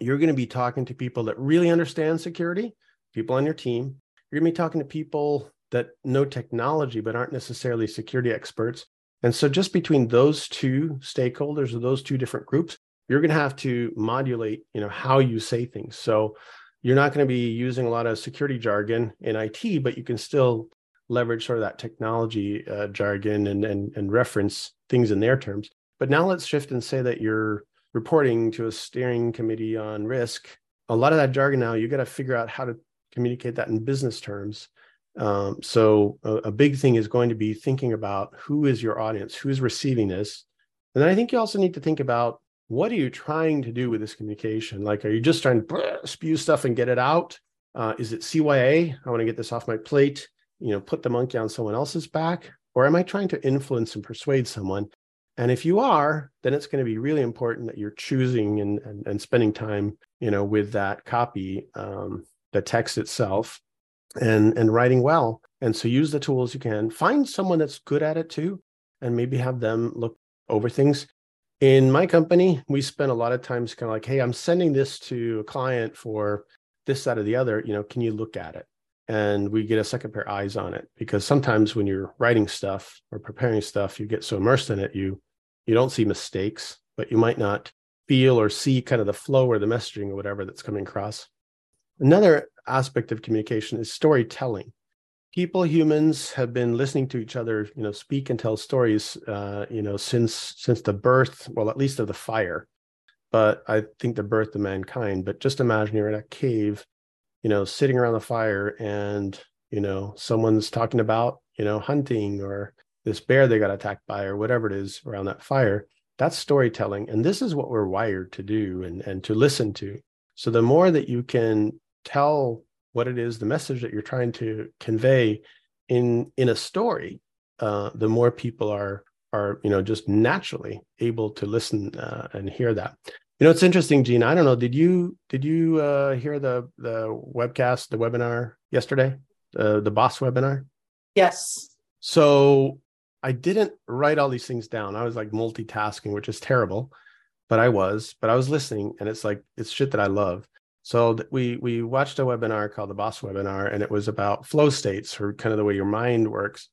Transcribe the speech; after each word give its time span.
you're 0.00 0.18
going 0.18 0.28
to 0.28 0.34
be 0.34 0.46
talking 0.46 0.84
to 0.86 0.94
people 0.94 1.24
that 1.24 1.38
really 1.38 1.70
understand 1.70 2.20
security, 2.20 2.74
people 3.12 3.36
on 3.36 3.44
your 3.44 3.54
team. 3.54 3.96
You're 4.30 4.40
going 4.40 4.52
to 4.52 4.54
be 4.54 4.62
talking 4.62 4.80
to 4.80 4.86
people 4.86 5.50
that 5.72 5.90
know 6.04 6.24
technology 6.24 7.00
but 7.00 7.16
aren't 7.16 7.32
necessarily 7.32 7.86
security 7.86 8.30
experts. 8.30 8.86
And 9.22 9.34
so, 9.34 9.48
just 9.48 9.72
between 9.72 10.08
those 10.08 10.48
two 10.48 10.98
stakeholders 11.02 11.74
or 11.74 11.80
those 11.80 12.02
two 12.02 12.16
different 12.16 12.46
groups, 12.46 12.78
you're 13.08 13.20
going 13.20 13.30
to 13.30 13.34
have 13.34 13.56
to 13.56 13.92
modulate, 13.96 14.62
you 14.72 14.80
know, 14.80 14.88
how 14.88 15.18
you 15.18 15.40
say 15.40 15.66
things. 15.66 15.96
So, 15.96 16.36
you're 16.82 16.96
not 16.96 17.12
going 17.12 17.26
to 17.26 17.28
be 17.28 17.50
using 17.50 17.86
a 17.86 17.90
lot 17.90 18.06
of 18.06 18.18
security 18.18 18.58
jargon 18.58 19.12
in 19.20 19.36
IT, 19.36 19.82
but 19.82 19.98
you 19.98 20.04
can 20.04 20.16
still 20.16 20.68
leverage 21.10 21.44
sort 21.44 21.58
of 21.58 21.64
that 21.64 21.78
technology 21.78 22.66
uh, 22.66 22.86
jargon 22.86 23.48
and, 23.48 23.64
and 23.64 23.92
and 23.96 24.12
reference 24.12 24.72
things 24.88 25.10
in 25.10 25.20
their 25.20 25.36
terms. 25.36 25.68
But 26.00 26.10
now 26.10 26.26
let's 26.26 26.46
shift 26.46 26.72
and 26.72 26.82
say 26.82 27.02
that 27.02 27.20
you're 27.20 27.64
reporting 27.92 28.50
to 28.52 28.66
a 28.66 28.72
steering 28.72 29.32
committee 29.32 29.76
on 29.76 30.06
risk. 30.06 30.48
A 30.88 30.96
lot 30.96 31.12
of 31.12 31.18
that 31.18 31.32
jargon 31.32 31.60
now, 31.60 31.74
you 31.74 31.86
got 31.86 31.98
to 31.98 32.06
figure 32.06 32.34
out 32.34 32.48
how 32.48 32.64
to 32.64 32.76
communicate 33.12 33.54
that 33.56 33.68
in 33.68 33.84
business 33.84 34.20
terms. 34.20 34.68
Um, 35.18 35.58
so 35.62 36.18
a, 36.22 36.34
a, 36.36 36.52
big 36.52 36.76
thing 36.76 36.94
is 36.94 37.08
going 37.08 37.28
to 37.30 37.34
be 37.34 37.52
thinking 37.52 37.92
about 37.92 38.32
who 38.38 38.66
is 38.66 38.82
your 38.82 39.00
audience, 39.00 39.34
who's 39.34 39.60
receiving 39.60 40.06
this. 40.06 40.44
And 40.94 41.02
then 41.02 41.10
I 41.10 41.16
think 41.16 41.32
you 41.32 41.38
also 41.38 41.58
need 41.58 41.74
to 41.74 41.80
think 41.80 41.98
about 41.98 42.40
what 42.68 42.92
are 42.92 42.96
you 42.96 43.10
trying 43.10 43.62
to 43.62 43.72
do 43.72 43.90
with 43.90 44.00
this 44.00 44.14
communication? 44.14 44.84
Like, 44.84 45.04
are 45.04 45.10
you 45.10 45.20
just 45.20 45.42
trying 45.42 45.66
to 45.66 46.00
spew 46.04 46.36
stuff 46.36 46.64
and 46.64 46.76
get 46.76 46.88
it 46.88 46.98
out? 46.98 47.38
Uh, 47.74 47.94
is 47.98 48.12
it 48.12 48.20
CYA? 48.20 48.94
I 49.04 49.10
want 49.10 49.20
to 49.20 49.26
get 49.26 49.36
this 49.36 49.50
off 49.50 49.66
my 49.66 49.76
plate, 49.76 50.28
you 50.60 50.70
know, 50.70 50.80
put 50.80 51.02
the 51.02 51.10
monkey 51.10 51.38
on 51.38 51.48
someone 51.48 51.74
else's 51.74 52.06
back? 52.06 52.52
Or 52.74 52.86
am 52.86 52.94
I 52.94 53.02
trying 53.02 53.28
to 53.28 53.44
influence 53.44 53.96
and 53.96 54.04
persuade 54.04 54.46
someone? 54.46 54.86
And 55.40 55.50
if 55.50 55.64
you 55.64 55.80
are, 55.80 56.30
then 56.42 56.52
it's 56.52 56.66
going 56.66 56.84
to 56.84 56.88
be 56.88 56.98
really 56.98 57.22
important 57.22 57.66
that 57.68 57.78
you're 57.78 57.92
choosing 57.92 58.60
and, 58.60 58.78
and, 58.80 59.06
and 59.06 59.18
spending 59.18 59.54
time, 59.54 59.96
you 60.20 60.30
know, 60.30 60.44
with 60.44 60.72
that 60.72 61.06
copy, 61.06 61.66
um, 61.74 62.24
the 62.52 62.60
text 62.60 62.98
itself, 62.98 63.58
and 64.20 64.58
and 64.58 64.70
writing 64.70 65.00
well. 65.00 65.40
And 65.62 65.74
so 65.74 65.88
use 65.88 66.10
the 66.10 66.20
tools 66.20 66.52
you 66.52 66.60
can. 66.60 66.90
Find 66.90 67.26
someone 67.26 67.58
that's 67.58 67.78
good 67.78 68.02
at 68.02 68.18
it 68.18 68.28
too, 68.28 68.62
and 69.00 69.16
maybe 69.16 69.38
have 69.38 69.60
them 69.60 69.92
look 69.96 70.18
over 70.50 70.68
things. 70.68 71.06
In 71.62 71.90
my 71.90 72.06
company, 72.06 72.62
we 72.68 72.82
spend 72.82 73.10
a 73.10 73.14
lot 73.14 73.32
of 73.32 73.40
times 73.40 73.74
kind 73.74 73.88
of 73.88 73.94
like, 73.94 74.04
hey, 74.04 74.18
I'm 74.18 74.34
sending 74.34 74.74
this 74.74 74.98
to 75.08 75.40
a 75.40 75.44
client 75.44 75.96
for 75.96 76.44
this, 76.84 77.04
that, 77.04 77.16
or 77.16 77.22
the 77.22 77.36
other. 77.36 77.62
You 77.64 77.72
know, 77.72 77.82
can 77.82 78.02
you 78.02 78.12
look 78.12 78.36
at 78.36 78.56
it? 78.56 78.66
and 79.08 79.48
we 79.48 79.64
get 79.64 79.76
a 79.76 79.82
second 79.82 80.12
pair 80.12 80.22
of 80.22 80.32
eyes 80.32 80.56
on 80.56 80.72
it 80.72 80.88
because 80.96 81.24
sometimes 81.24 81.74
when 81.74 81.84
you're 81.84 82.14
writing 82.18 82.46
stuff 82.46 83.00
or 83.10 83.18
preparing 83.18 83.60
stuff 83.60 83.98
you 83.98 84.06
get 84.06 84.22
so 84.22 84.36
immersed 84.36 84.70
in 84.70 84.78
it 84.78 84.94
you 84.94 85.20
you 85.66 85.74
don't 85.74 85.90
see 85.90 86.04
mistakes 86.04 86.78
but 86.96 87.10
you 87.10 87.16
might 87.16 87.38
not 87.38 87.72
feel 88.08 88.38
or 88.38 88.50
see 88.50 88.82
kind 88.82 89.00
of 89.00 89.06
the 89.06 89.12
flow 89.12 89.46
or 89.46 89.58
the 89.58 89.66
messaging 89.66 90.10
or 90.10 90.16
whatever 90.16 90.44
that's 90.44 90.62
coming 90.62 90.82
across. 90.82 91.28
Another 92.00 92.48
aspect 92.66 93.12
of 93.12 93.22
communication 93.22 93.78
is 93.78 93.92
storytelling. 93.92 94.72
People 95.32 95.64
humans 95.64 96.32
have 96.32 96.52
been 96.52 96.76
listening 96.76 97.06
to 97.08 97.18
each 97.18 97.36
other 97.36 97.68
you 97.76 97.82
know 97.82 97.92
speak 97.92 98.30
and 98.30 98.38
tell 98.38 98.56
stories 98.56 99.16
uh, 99.28 99.66
you 99.70 99.82
know 99.82 99.96
since 99.96 100.54
since 100.58 100.82
the 100.82 100.92
birth 100.92 101.48
well 101.52 101.70
at 101.70 101.76
least 101.76 102.00
of 102.00 102.06
the 102.06 102.14
fire. 102.14 102.66
But 103.32 103.62
i 103.68 103.84
think 104.00 104.16
the 104.16 104.24
birth 104.24 104.54
of 104.56 104.60
mankind 104.60 105.24
but 105.24 105.40
just 105.40 105.60
imagine 105.60 105.96
you're 105.96 106.08
in 106.08 106.14
a 106.14 106.22
cave 106.24 106.84
you 107.42 107.50
know, 107.50 107.64
sitting 107.64 107.96
around 107.96 108.12
the 108.14 108.20
fire 108.20 108.76
and, 108.78 109.40
you 109.70 109.80
know, 109.80 110.14
someone's 110.16 110.70
talking 110.70 111.00
about, 111.00 111.40
you 111.58 111.64
know, 111.64 111.78
hunting 111.78 112.42
or 112.42 112.74
this 113.04 113.20
bear 113.20 113.48
they 113.48 113.58
got 113.58 113.70
attacked 113.70 114.06
by 114.06 114.24
or 114.24 114.36
whatever 114.36 114.66
it 114.66 114.72
is 114.72 115.00
around 115.06 115.26
that 115.26 115.42
fire. 115.42 115.86
That's 116.18 116.36
storytelling. 116.36 117.08
And 117.08 117.24
this 117.24 117.40
is 117.40 117.54
what 117.54 117.70
we're 117.70 117.86
wired 117.86 118.32
to 118.32 118.42
do 118.42 118.82
and, 118.82 119.00
and 119.02 119.24
to 119.24 119.34
listen 119.34 119.72
to. 119.74 119.98
So 120.34 120.50
the 120.50 120.62
more 120.62 120.90
that 120.90 121.08
you 121.08 121.22
can 121.22 121.80
tell 122.04 122.62
what 122.92 123.08
it 123.08 123.18
is, 123.18 123.38
the 123.38 123.46
message 123.46 123.82
that 123.82 123.92
you're 123.92 124.02
trying 124.02 124.32
to 124.32 124.68
convey 124.80 125.42
in 125.88 126.32
in 126.36 126.48
a 126.48 126.56
story, 126.56 127.20
uh, 127.58 127.90
the 127.94 128.08
more 128.08 128.30
people 128.30 128.70
are 128.70 129.04
are 129.32 129.60
you 129.62 129.70
know 129.70 129.82
just 129.82 130.08
naturally 130.08 130.80
able 130.98 131.30
to 131.30 131.46
listen 131.46 131.94
uh, 131.98 132.28
and 132.32 132.48
hear 132.48 132.74
that. 132.74 132.96
You 133.38 133.44
know, 133.44 133.50
it's 133.50 133.62
interesting, 133.62 134.04
Gene. 134.04 134.22
I 134.22 134.34
don't 134.34 134.44
know. 134.44 134.56
Did 134.56 134.74
you 134.74 135.16
did 135.28 135.44
you 135.44 135.80
uh, 135.80 136.14
hear 136.14 136.38
the 136.38 136.68
the 136.78 137.08
webcast, 137.08 137.88
the 137.88 137.98
webinar 137.98 138.52
yesterday, 138.70 139.16
uh, 139.56 139.80
the 139.80 139.90
boss 139.90 140.18
webinar? 140.18 140.66
Yes. 141.14 141.74
So 142.00 142.80
I 143.22 143.32
didn't 143.32 143.72
write 143.86 144.18
all 144.18 144.28
these 144.28 144.46
things 144.46 144.68
down. 144.68 144.96
I 144.96 145.04
was 145.04 145.16
like 145.16 145.30
multitasking, 145.30 146.12
which 146.12 146.28
is 146.28 146.40
terrible, 146.40 146.92
but 147.48 147.58
I 147.58 147.68
was. 147.68 148.14
But 148.20 148.30
I 148.30 148.34
was 148.34 148.48
listening, 148.48 148.94
and 149.00 149.08
it's 149.08 149.24
like 149.24 149.42
it's 149.56 149.70
shit 149.70 149.90
that 149.92 150.00
I 150.00 150.06
love. 150.06 150.46
So 150.82 151.18
we 151.30 151.56
we 151.56 151.82
watched 151.82 152.18
a 152.18 152.24
webinar 152.24 152.72
called 152.72 152.90
the 152.90 152.94
Boss 152.94 153.20
Webinar, 153.20 153.72
and 153.72 153.82
it 153.82 153.90
was 153.90 154.08
about 154.08 154.46
flow 154.46 154.70
states 154.70 155.20
or 155.20 155.34
kind 155.34 155.52
of 155.52 155.58
the 155.58 155.64
way 155.64 155.74
your 155.74 155.84
mind 155.84 156.30
works. 156.30 156.68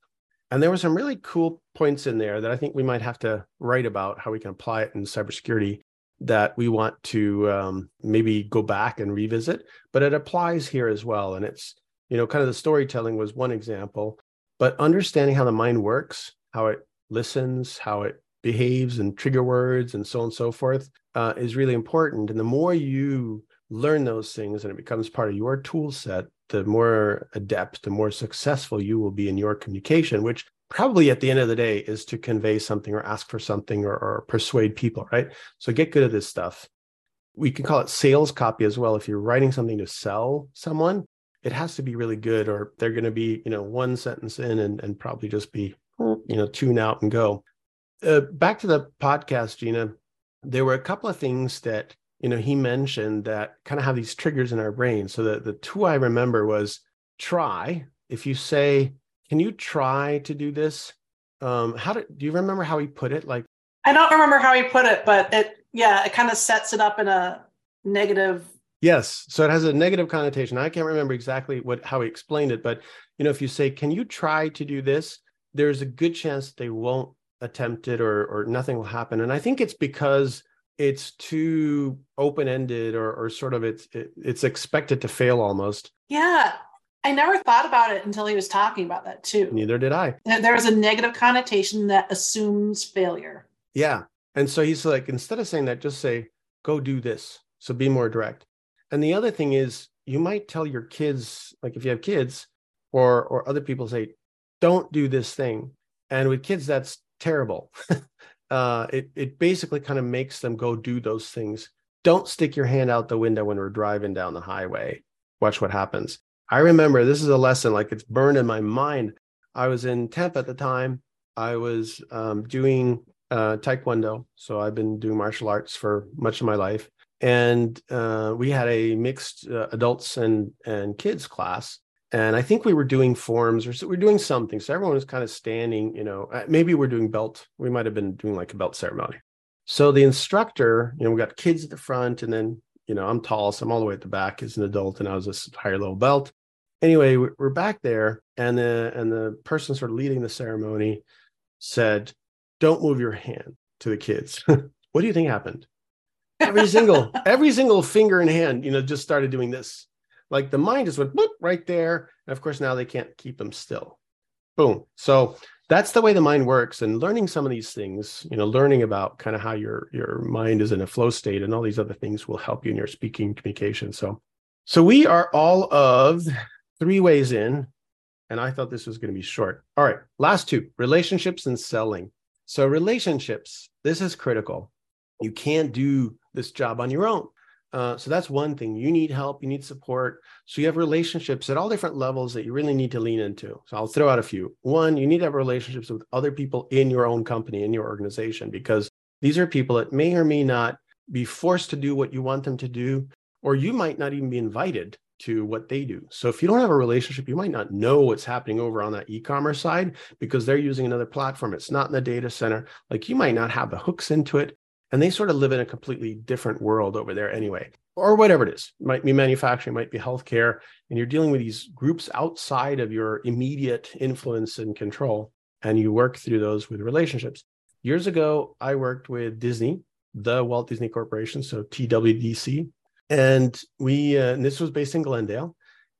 And 0.50 0.62
there 0.62 0.70
were 0.70 0.78
some 0.78 0.96
really 0.96 1.16
cool 1.16 1.60
points 1.74 2.06
in 2.06 2.16
there 2.16 2.40
that 2.40 2.50
I 2.50 2.56
think 2.56 2.74
we 2.74 2.82
might 2.82 3.02
have 3.02 3.18
to 3.20 3.44
write 3.58 3.84
about 3.84 4.18
how 4.18 4.30
we 4.30 4.40
can 4.40 4.50
apply 4.50 4.82
it 4.82 4.92
in 4.94 5.02
cybersecurity 5.02 5.80
that 6.20 6.56
we 6.56 6.68
want 6.68 7.00
to 7.04 7.50
um, 7.50 7.90
maybe 8.02 8.44
go 8.44 8.62
back 8.62 8.98
and 8.98 9.14
revisit, 9.14 9.64
but 9.92 10.02
it 10.02 10.14
applies 10.14 10.66
here 10.66 10.88
as 10.88 11.04
well. 11.04 11.34
And 11.34 11.44
it's, 11.44 11.74
you 12.08 12.16
know, 12.16 12.26
kind 12.26 12.40
of 12.40 12.48
the 12.48 12.54
storytelling 12.54 13.16
was 13.16 13.34
one 13.34 13.52
example, 13.52 14.18
but 14.58 14.80
understanding 14.80 15.36
how 15.36 15.44
the 15.44 15.52
mind 15.52 15.82
works, 15.82 16.32
how 16.58 16.66
it 16.66 16.80
listens, 17.08 17.78
how 17.78 18.02
it 18.02 18.20
behaves 18.42 18.98
and 18.98 19.16
trigger 19.16 19.44
words 19.44 19.94
and 19.94 20.04
so 20.04 20.18
on 20.18 20.24
and 20.24 20.34
so 20.34 20.50
forth 20.50 20.90
uh, 21.14 21.32
is 21.36 21.54
really 21.54 21.72
important. 21.72 22.30
And 22.30 22.38
the 22.38 22.44
more 22.44 22.74
you 22.74 23.44
learn 23.70 24.02
those 24.04 24.32
things 24.32 24.64
and 24.64 24.72
it 24.72 24.76
becomes 24.76 25.08
part 25.08 25.28
of 25.28 25.36
your 25.36 25.58
tool 25.58 25.92
set, 25.92 26.24
the 26.48 26.64
more 26.64 27.28
adept, 27.34 27.84
the 27.84 27.90
more 27.90 28.10
successful 28.10 28.82
you 28.82 28.98
will 28.98 29.12
be 29.12 29.28
in 29.28 29.38
your 29.38 29.54
communication, 29.54 30.24
which 30.24 30.46
probably 30.68 31.12
at 31.12 31.20
the 31.20 31.30
end 31.30 31.38
of 31.38 31.46
the 31.46 31.54
day 31.54 31.78
is 31.78 32.04
to 32.06 32.18
convey 32.18 32.58
something 32.58 32.92
or 32.92 33.06
ask 33.06 33.30
for 33.30 33.38
something 33.38 33.84
or, 33.84 33.96
or, 33.96 34.24
persuade 34.26 34.74
people, 34.74 35.08
right? 35.12 35.28
So 35.58 35.72
get 35.72 35.92
good 35.92 36.02
at 36.02 36.10
this 36.10 36.26
stuff. 36.26 36.68
We 37.36 37.52
can 37.52 37.64
call 37.64 37.80
it 37.80 37.88
sales 37.88 38.32
copy 38.32 38.64
as 38.64 38.76
well. 38.76 38.96
If 38.96 39.06
you're 39.06 39.20
writing 39.20 39.52
something 39.52 39.78
to 39.78 39.86
sell 39.86 40.48
someone, 40.54 41.04
it 41.44 41.52
has 41.52 41.76
to 41.76 41.82
be 41.82 41.94
really 41.94 42.16
good, 42.16 42.48
or 42.48 42.72
they're 42.78 42.90
going 42.90 43.04
to 43.04 43.12
be, 43.12 43.42
you 43.44 43.50
know, 43.52 43.62
one 43.62 43.96
sentence 43.96 44.40
in 44.40 44.58
and, 44.58 44.82
and 44.82 44.98
probably 44.98 45.28
just 45.28 45.52
be, 45.52 45.76
you 45.98 46.36
know, 46.36 46.46
tune 46.46 46.78
out 46.78 47.02
and 47.02 47.10
go. 47.10 47.44
Uh, 48.02 48.20
back 48.20 48.58
to 48.60 48.66
the 48.66 48.90
podcast, 49.00 49.58
Gina, 49.58 49.92
there 50.42 50.64
were 50.64 50.74
a 50.74 50.80
couple 50.80 51.08
of 51.08 51.16
things 51.16 51.60
that, 51.60 51.94
you 52.20 52.28
know, 52.28 52.36
he 52.36 52.54
mentioned 52.54 53.24
that 53.24 53.54
kind 53.64 53.78
of 53.78 53.84
have 53.84 53.96
these 53.96 54.14
triggers 54.14 54.52
in 54.52 54.58
our 54.58 54.72
brain. 54.72 55.08
So 55.08 55.22
the, 55.22 55.40
the 55.40 55.54
two 55.54 55.84
I 55.84 55.94
remember 55.94 56.46
was 56.46 56.80
try. 57.18 57.84
If 58.08 58.26
you 58.26 58.34
say, 58.34 58.94
can 59.28 59.40
you 59.40 59.52
try 59.52 60.18
to 60.24 60.34
do 60.34 60.52
this? 60.52 60.92
Um, 61.40 61.76
how 61.76 61.92
did 61.92 62.06
do 62.16 62.26
you 62.26 62.32
remember 62.32 62.64
how 62.64 62.78
he 62.78 62.86
put 62.86 63.12
it? 63.12 63.26
Like 63.26 63.44
I 63.84 63.92
don't 63.92 64.10
remember 64.10 64.38
how 64.38 64.54
he 64.54 64.64
put 64.64 64.86
it, 64.86 65.04
but 65.04 65.32
it 65.32 65.64
yeah, 65.72 66.04
it 66.04 66.12
kind 66.12 66.30
of 66.30 66.36
sets 66.36 66.72
it 66.72 66.80
up 66.80 66.98
in 66.98 67.06
a 67.06 67.44
negative 67.84 68.44
Yes. 68.80 69.24
So 69.28 69.44
it 69.44 69.50
has 69.50 69.64
a 69.64 69.72
negative 69.72 70.08
connotation. 70.08 70.56
I 70.56 70.68
can't 70.68 70.86
remember 70.86 71.12
exactly 71.12 71.60
what 71.60 71.84
how 71.84 72.00
he 72.00 72.08
explained 72.08 72.52
it, 72.52 72.62
but 72.62 72.80
you 73.18 73.24
know, 73.24 73.30
if 73.30 73.42
you 73.42 73.48
say, 73.48 73.70
Can 73.70 73.90
you 73.90 74.04
try 74.04 74.48
to 74.50 74.64
do 74.64 74.82
this? 74.82 75.18
There's 75.58 75.82
a 75.82 75.86
good 75.86 76.14
chance 76.14 76.52
they 76.52 76.70
won't 76.70 77.10
attempt 77.40 77.88
it 77.88 78.00
or 78.00 78.24
or 78.26 78.44
nothing 78.44 78.76
will 78.76 78.84
happen. 78.84 79.20
And 79.20 79.32
I 79.32 79.40
think 79.40 79.60
it's 79.60 79.74
because 79.74 80.44
it's 80.78 81.10
too 81.12 81.98
open-ended 82.16 82.94
or 82.94 83.12
or 83.12 83.28
sort 83.28 83.54
of 83.54 83.64
it's 83.64 83.88
it, 83.92 84.12
it's 84.16 84.44
expected 84.44 85.00
to 85.02 85.08
fail 85.08 85.40
almost. 85.40 85.90
Yeah. 86.08 86.52
I 87.04 87.12
never 87.12 87.38
thought 87.38 87.66
about 87.66 87.90
it 87.90 88.04
until 88.06 88.26
he 88.26 88.36
was 88.36 88.48
talking 88.48 88.84
about 88.84 89.04
that 89.04 89.24
too. 89.24 89.48
Neither 89.52 89.78
did 89.78 89.92
I. 89.92 90.14
There 90.24 90.54
is 90.54 90.66
a 90.66 90.74
negative 90.74 91.14
connotation 91.14 91.88
that 91.88 92.10
assumes 92.10 92.84
failure. 92.84 93.48
Yeah. 93.74 94.02
And 94.34 94.48
so 94.48 94.62
he's 94.62 94.84
like, 94.84 95.08
instead 95.08 95.38
of 95.38 95.48
saying 95.48 95.64
that, 95.66 95.80
just 95.80 96.00
say, 96.00 96.28
go 96.64 96.80
do 96.80 97.00
this. 97.00 97.38
So 97.58 97.74
be 97.74 97.88
more 97.88 98.08
direct. 98.08 98.46
And 98.90 99.02
the 99.02 99.14
other 99.14 99.30
thing 99.30 99.52
is, 99.54 99.88
you 100.06 100.18
might 100.18 100.48
tell 100.48 100.66
your 100.66 100.82
kids, 100.82 101.54
like 101.62 101.76
if 101.76 101.84
you 101.84 101.90
have 101.90 102.02
kids 102.02 102.46
or 102.92 103.24
or 103.24 103.48
other 103.48 103.60
people 103.60 103.88
say, 103.88 104.14
don't 104.60 104.90
do 104.92 105.08
this 105.08 105.34
thing. 105.34 105.72
And 106.10 106.28
with 106.28 106.42
kids, 106.42 106.66
that's 106.66 106.98
terrible. 107.20 107.70
uh, 108.50 108.86
it 108.92 109.10
it 109.14 109.38
basically 109.38 109.80
kind 109.80 109.98
of 109.98 110.04
makes 110.04 110.40
them 110.40 110.56
go 110.56 110.74
do 110.76 111.00
those 111.00 111.28
things. 111.28 111.70
Don't 112.04 112.28
stick 112.28 112.56
your 112.56 112.66
hand 112.66 112.90
out 112.90 113.08
the 113.08 113.18
window 113.18 113.44
when 113.44 113.58
we're 113.58 113.70
driving 113.70 114.14
down 114.14 114.34
the 114.34 114.40
highway. 114.40 115.02
Watch 115.40 115.60
what 115.60 115.70
happens. 115.70 116.18
I 116.48 116.60
remember 116.60 117.04
this 117.04 117.22
is 117.22 117.28
a 117.28 117.36
lesson 117.36 117.72
like 117.72 117.92
it's 117.92 118.04
burned 118.04 118.38
in 118.38 118.46
my 118.46 118.60
mind. 118.60 119.12
I 119.54 119.68
was 119.68 119.84
in 119.84 120.08
Tampa 120.08 120.38
at 120.38 120.46
the 120.46 120.54
time. 120.54 121.02
I 121.36 121.56
was 121.56 122.02
um, 122.10 122.44
doing 122.44 123.04
uh, 123.30 123.58
Taekwondo. 123.58 124.24
So 124.36 124.60
I've 124.60 124.74
been 124.74 124.98
doing 124.98 125.18
martial 125.18 125.48
arts 125.48 125.76
for 125.76 126.08
much 126.16 126.40
of 126.40 126.46
my 126.46 126.54
life. 126.54 126.88
And 127.20 127.80
uh, 127.90 128.34
we 128.36 128.50
had 128.50 128.68
a 128.68 128.94
mixed 128.94 129.48
uh, 129.48 129.68
adults 129.72 130.16
and, 130.16 130.52
and 130.64 130.96
kids 130.96 131.26
class. 131.26 131.78
And 132.12 132.34
I 132.34 132.42
think 132.42 132.64
we 132.64 132.72
were 132.72 132.84
doing 132.84 133.14
forms 133.14 133.66
or 133.66 133.72
so 133.72 133.86
we 133.86 133.96
are 133.96 134.00
doing 134.00 134.18
something. 134.18 134.60
So 134.60 134.72
everyone 134.72 134.94
was 134.94 135.04
kind 135.04 135.22
of 135.22 135.30
standing, 135.30 135.94
you 135.94 136.04
know, 136.04 136.24
uh, 136.32 136.44
maybe 136.48 136.74
we're 136.74 136.86
doing 136.86 137.10
belt. 137.10 137.46
We 137.58 137.68
might 137.68 137.84
have 137.84 137.94
been 137.94 138.14
doing 138.14 138.34
like 138.34 138.54
a 138.54 138.56
belt 138.56 138.76
ceremony. 138.76 139.18
So 139.66 139.92
the 139.92 140.04
instructor, 140.04 140.94
you 140.98 141.04
know, 141.04 141.10
we 141.10 141.18
got 141.18 141.36
kids 141.36 141.64
at 141.64 141.70
the 141.70 141.76
front 141.76 142.22
and 142.22 142.32
then, 142.32 142.62
you 142.86 142.94
know, 142.94 143.06
I'm 143.06 143.20
tall, 143.20 143.52
so 143.52 143.66
I'm 143.66 143.72
all 143.72 143.80
the 143.80 143.84
way 143.84 143.94
at 143.94 144.00
the 144.00 144.08
back 144.08 144.42
as 144.42 144.56
an 144.56 144.64
adult 144.64 145.00
and 145.00 145.08
I 145.08 145.14
was 145.14 145.26
a 145.26 145.58
higher 145.58 145.76
level 145.76 145.96
belt 145.96 146.32
anyway, 146.82 147.16
we're 147.16 147.50
back 147.50 147.80
there, 147.82 148.22
and 148.36 148.56
the 148.56 148.92
and 148.94 149.10
the 149.10 149.38
person 149.44 149.74
sort 149.74 149.90
of 149.90 149.96
leading 149.96 150.22
the 150.22 150.28
ceremony 150.28 151.02
said, 151.58 152.12
"Don't 152.60 152.82
move 152.82 153.00
your 153.00 153.12
hand 153.12 153.56
to 153.80 153.90
the 153.90 153.96
kids." 153.96 154.44
what 154.46 155.00
do 155.00 155.06
you 155.06 155.12
think 155.12 155.28
happened? 155.28 155.66
Every 156.40 156.66
single 156.66 157.10
every 157.26 157.52
single 157.52 157.82
finger 157.82 158.20
and 158.20 158.30
hand, 158.30 158.64
you 158.64 158.70
know, 158.70 158.82
just 158.82 159.02
started 159.02 159.30
doing 159.30 159.50
this. 159.50 159.87
Like 160.30 160.50
the 160.50 160.58
mind 160.58 160.86
just 160.86 160.98
went 160.98 161.14
boop, 161.14 161.28
right 161.40 161.66
there, 161.66 162.10
and 162.26 162.32
of 162.32 162.40
course 162.40 162.60
now 162.60 162.74
they 162.74 162.84
can't 162.84 163.16
keep 163.16 163.38
them 163.38 163.52
still. 163.52 163.98
Boom. 164.56 164.84
So 164.96 165.36
that's 165.68 165.92
the 165.92 166.02
way 166.02 166.12
the 166.12 166.20
mind 166.20 166.46
works 166.46 166.82
and 166.82 166.98
learning 167.00 167.28
some 167.28 167.44
of 167.44 167.50
these 167.50 167.72
things 167.72 168.26
you 168.30 168.38
know 168.38 168.46
learning 168.46 168.82
about 168.82 169.18
kind 169.18 169.36
of 169.36 169.42
how 169.42 169.52
your 169.52 169.88
your 169.92 170.22
mind 170.22 170.62
is 170.62 170.72
in 170.72 170.80
a 170.80 170.86
flow 170.86 171.10
state 171.10 171.42
and 171.42 171.52
all 171.52 171.60
these 171.60 171.78
other 171.78 171.92
things 171.92 172.26
will 172.26 172.38
help 172.38 172.64
you 172.64 172.70
in 172.70 172.76
your 172.76 172.86
speaking 172.86 173.34
communication 173.34 173.92
so 173.92 174.18
so 174.68 174.82
we 174.84 175.06
are 175.06 175.30
all 175.32 175.72
of 175.72 176.24
three 176.78 177.00
ways 177.00 177.32
in, 177.32 177.66
and 178.28 178.38
I 178.38 178.50
thought 178.50 178.68
this 178.68 178.86
was 178.86 178.98
going 178.98 179.08
to 179.08 179.18
be 179.18 179.22
short. 179.22 179.64
All 179.78 179.84
right, 179.84 179.96
last 180.18 180.46
two 180.46 180.68
relationships 180.76 181.46
and 181.46 181.58
selling. 181.58 182.10
So, 182.44 182.66
relationships, 182.66 183.70
this 183.82 184.02
is 184.02 184.14
critical. 184.14 184.70
You 185.22 185.32
can't 185.32 185.72
do 185.72 186.18
this 186.34 186.52
job 186.52 186.82
on 186.82 186.90
your 186.90 187.08
own. 187.08 187.28
Uh, 187.72 187.96
so 187.96 188.08
that's 188.08 188.30
one 188.30 188.56
thing. 188.56 188.74
You 188.74 188.90
need 188.90 189.10
help, 189.10 189.42
you 189.42 189.48
need 189.48 189.64
support. 189.64 190.20
So 190.46 190.60
you 190.60 190.66
have 190.66 190.76
relationships 190.76 191.50
at 191.50 191.56
all 191.56 191.68
different 191.68 191.96
levels 191.96 192.32
that 192.34 192.44
you 192.44 192.52
really 192.52 192.74
need 192.74 192.92
to 192.92 193.00
lean 193.00 193.20
into. 193.20 193.60
So 193.66 193.76
I'll 193.76 193.86
throw 193.86 194.08
out 194.08 194.18
a 194.18 194.22
few. 194.22 194.56
One, 194.62 194.96
you 194.96 195.06
need 195.06 195.18
to 195.18 195.24
have 195.24 195.34
relationships 195.34 195.90
with 195.90 196.02
other 196.12 196.32
people 196.32 196.68
in 196.70 196.90
your 196.90 197.06
own 197.06 197.24
company, 197.24 197.64
in 197.64 197.72
your 197.74 197.86
organization, 197.86 198.50
because 198.50 198.88
these 199.20 199.38
are 199.38 199.46
people 199.46 199.76
that 199.76 199.92
may 199.92 200.14
or 200.14 200.24
may 200.24 200.44
not 200.44 200.78
be 201.10 201.24
forced 201.24 201.70
to 201.70 201.76
do 201.76 201.94
what 201.94 202.12
you 202.12 202.22
want 202.22 202.44
them 202.44 202.56
to 202.58 202.68
do, 202.68 203.08
or 203.42 203.54
you 203.54 203.72
might 203.72 203.98
not 203.98 204.12
even 204.12 204.30
be 204.30 204.38
invited 204.38 204.96
to 205.20 205.44
what 205.44 205.68
they 205.68 205.84
do. 205.84 206.06
So 206.10 206.28
if 206.28 206.42
you 206.42 206.48
don't 206.48 206.60
have 206.60 206.70
a 206.70 206.76
relationship, 206.76 207.28
you 207.28 207.36
might 207.36 207.50
not 207.50 207.72
know 207.72 208.02
what's 208.02 208.24
happening 208.24 208.60
over 208.60 208.82
on 208.82 208.92
that 208.92 209.10
e-commerce 209.10 209.60
side 209.60 209.96
because 210.20 210.46
they're 210.46 210.56
using 210.56 210.86
another 210.86 211.06
platform. 211.06 211.54
It's 211.54 211.70
not 211.70 211.86
in 211.86 211.92
the 211.92 212.00
data 212.00 212.30
center. 212.30 212.66
Like 212.88 213.08
you 213.08 213.16
might 213.16 213.34
not 213.34 213.50
have 213.50 213.70
the 213.70 213.78
hooks 213.78 214.10
into 214.10 214.38
it. 214.38 214.56
And 214.90 215.02
they 215.02 215.10
sort 215.10 215.30
of 215.30 215.36
live 215.36 215.52
in 215.52 215.60
a 215.60 215.66
completely 215.66 216.14
different 216.14 216.62
world 216.62 216.96
over 216.96 217.12
there 217.12 217.30
anyway, 217.30 217.70
or 217.94 218.14
whatever 218.14 218.46
it 218.46 218.54
is. 218.54 218.72
Might 218.80 219.04
be 219.04 219.12
manufacturing, 219.12 219.74
might 219.74 219.90
be 219.90 219.98
healthcare, 219.98 220.60
and 220.88 220.96
you're 220.96 221.06
dealing 221.06 221.30
with 221.30 221.40
these 221.40 221.68
groups 221.74 222.08
outside 222.14 222.80
of 222.80 222.92
your 222.92 223.20
immediate 223.24 223.90
influence 224.00 224.58
and 224.58 224.74
control. 224.74 225.32
And 225.62 225.78
you 225.78 225.92
work 225.92 226.16
through 226.16 226.40
those 226.40 226.70
with 226.70 226.80
relationships. 226.80 227.44
Years 227.82 228.06
ago, 228.06 228.56
I 228.60 228.76
worked 228.76 229.08
with 229.08 229.38
Disney, 229.38 229.80
the 230.14 230.42
Walt 230.42 230.68
Disney 230.68 230.88
Corporation, 230.88 231.42
so 231.42 231.64
TWDC, 231.64 232.70
and 233.10 233.60
we 233.78 234.18
uh, 234.18 234.32
and 234.34 234.44
this 234.44 234.60
was 234.60 234.70
based 234.70 234.94
in 234.94 235.02
Glendale. 235.02 235.56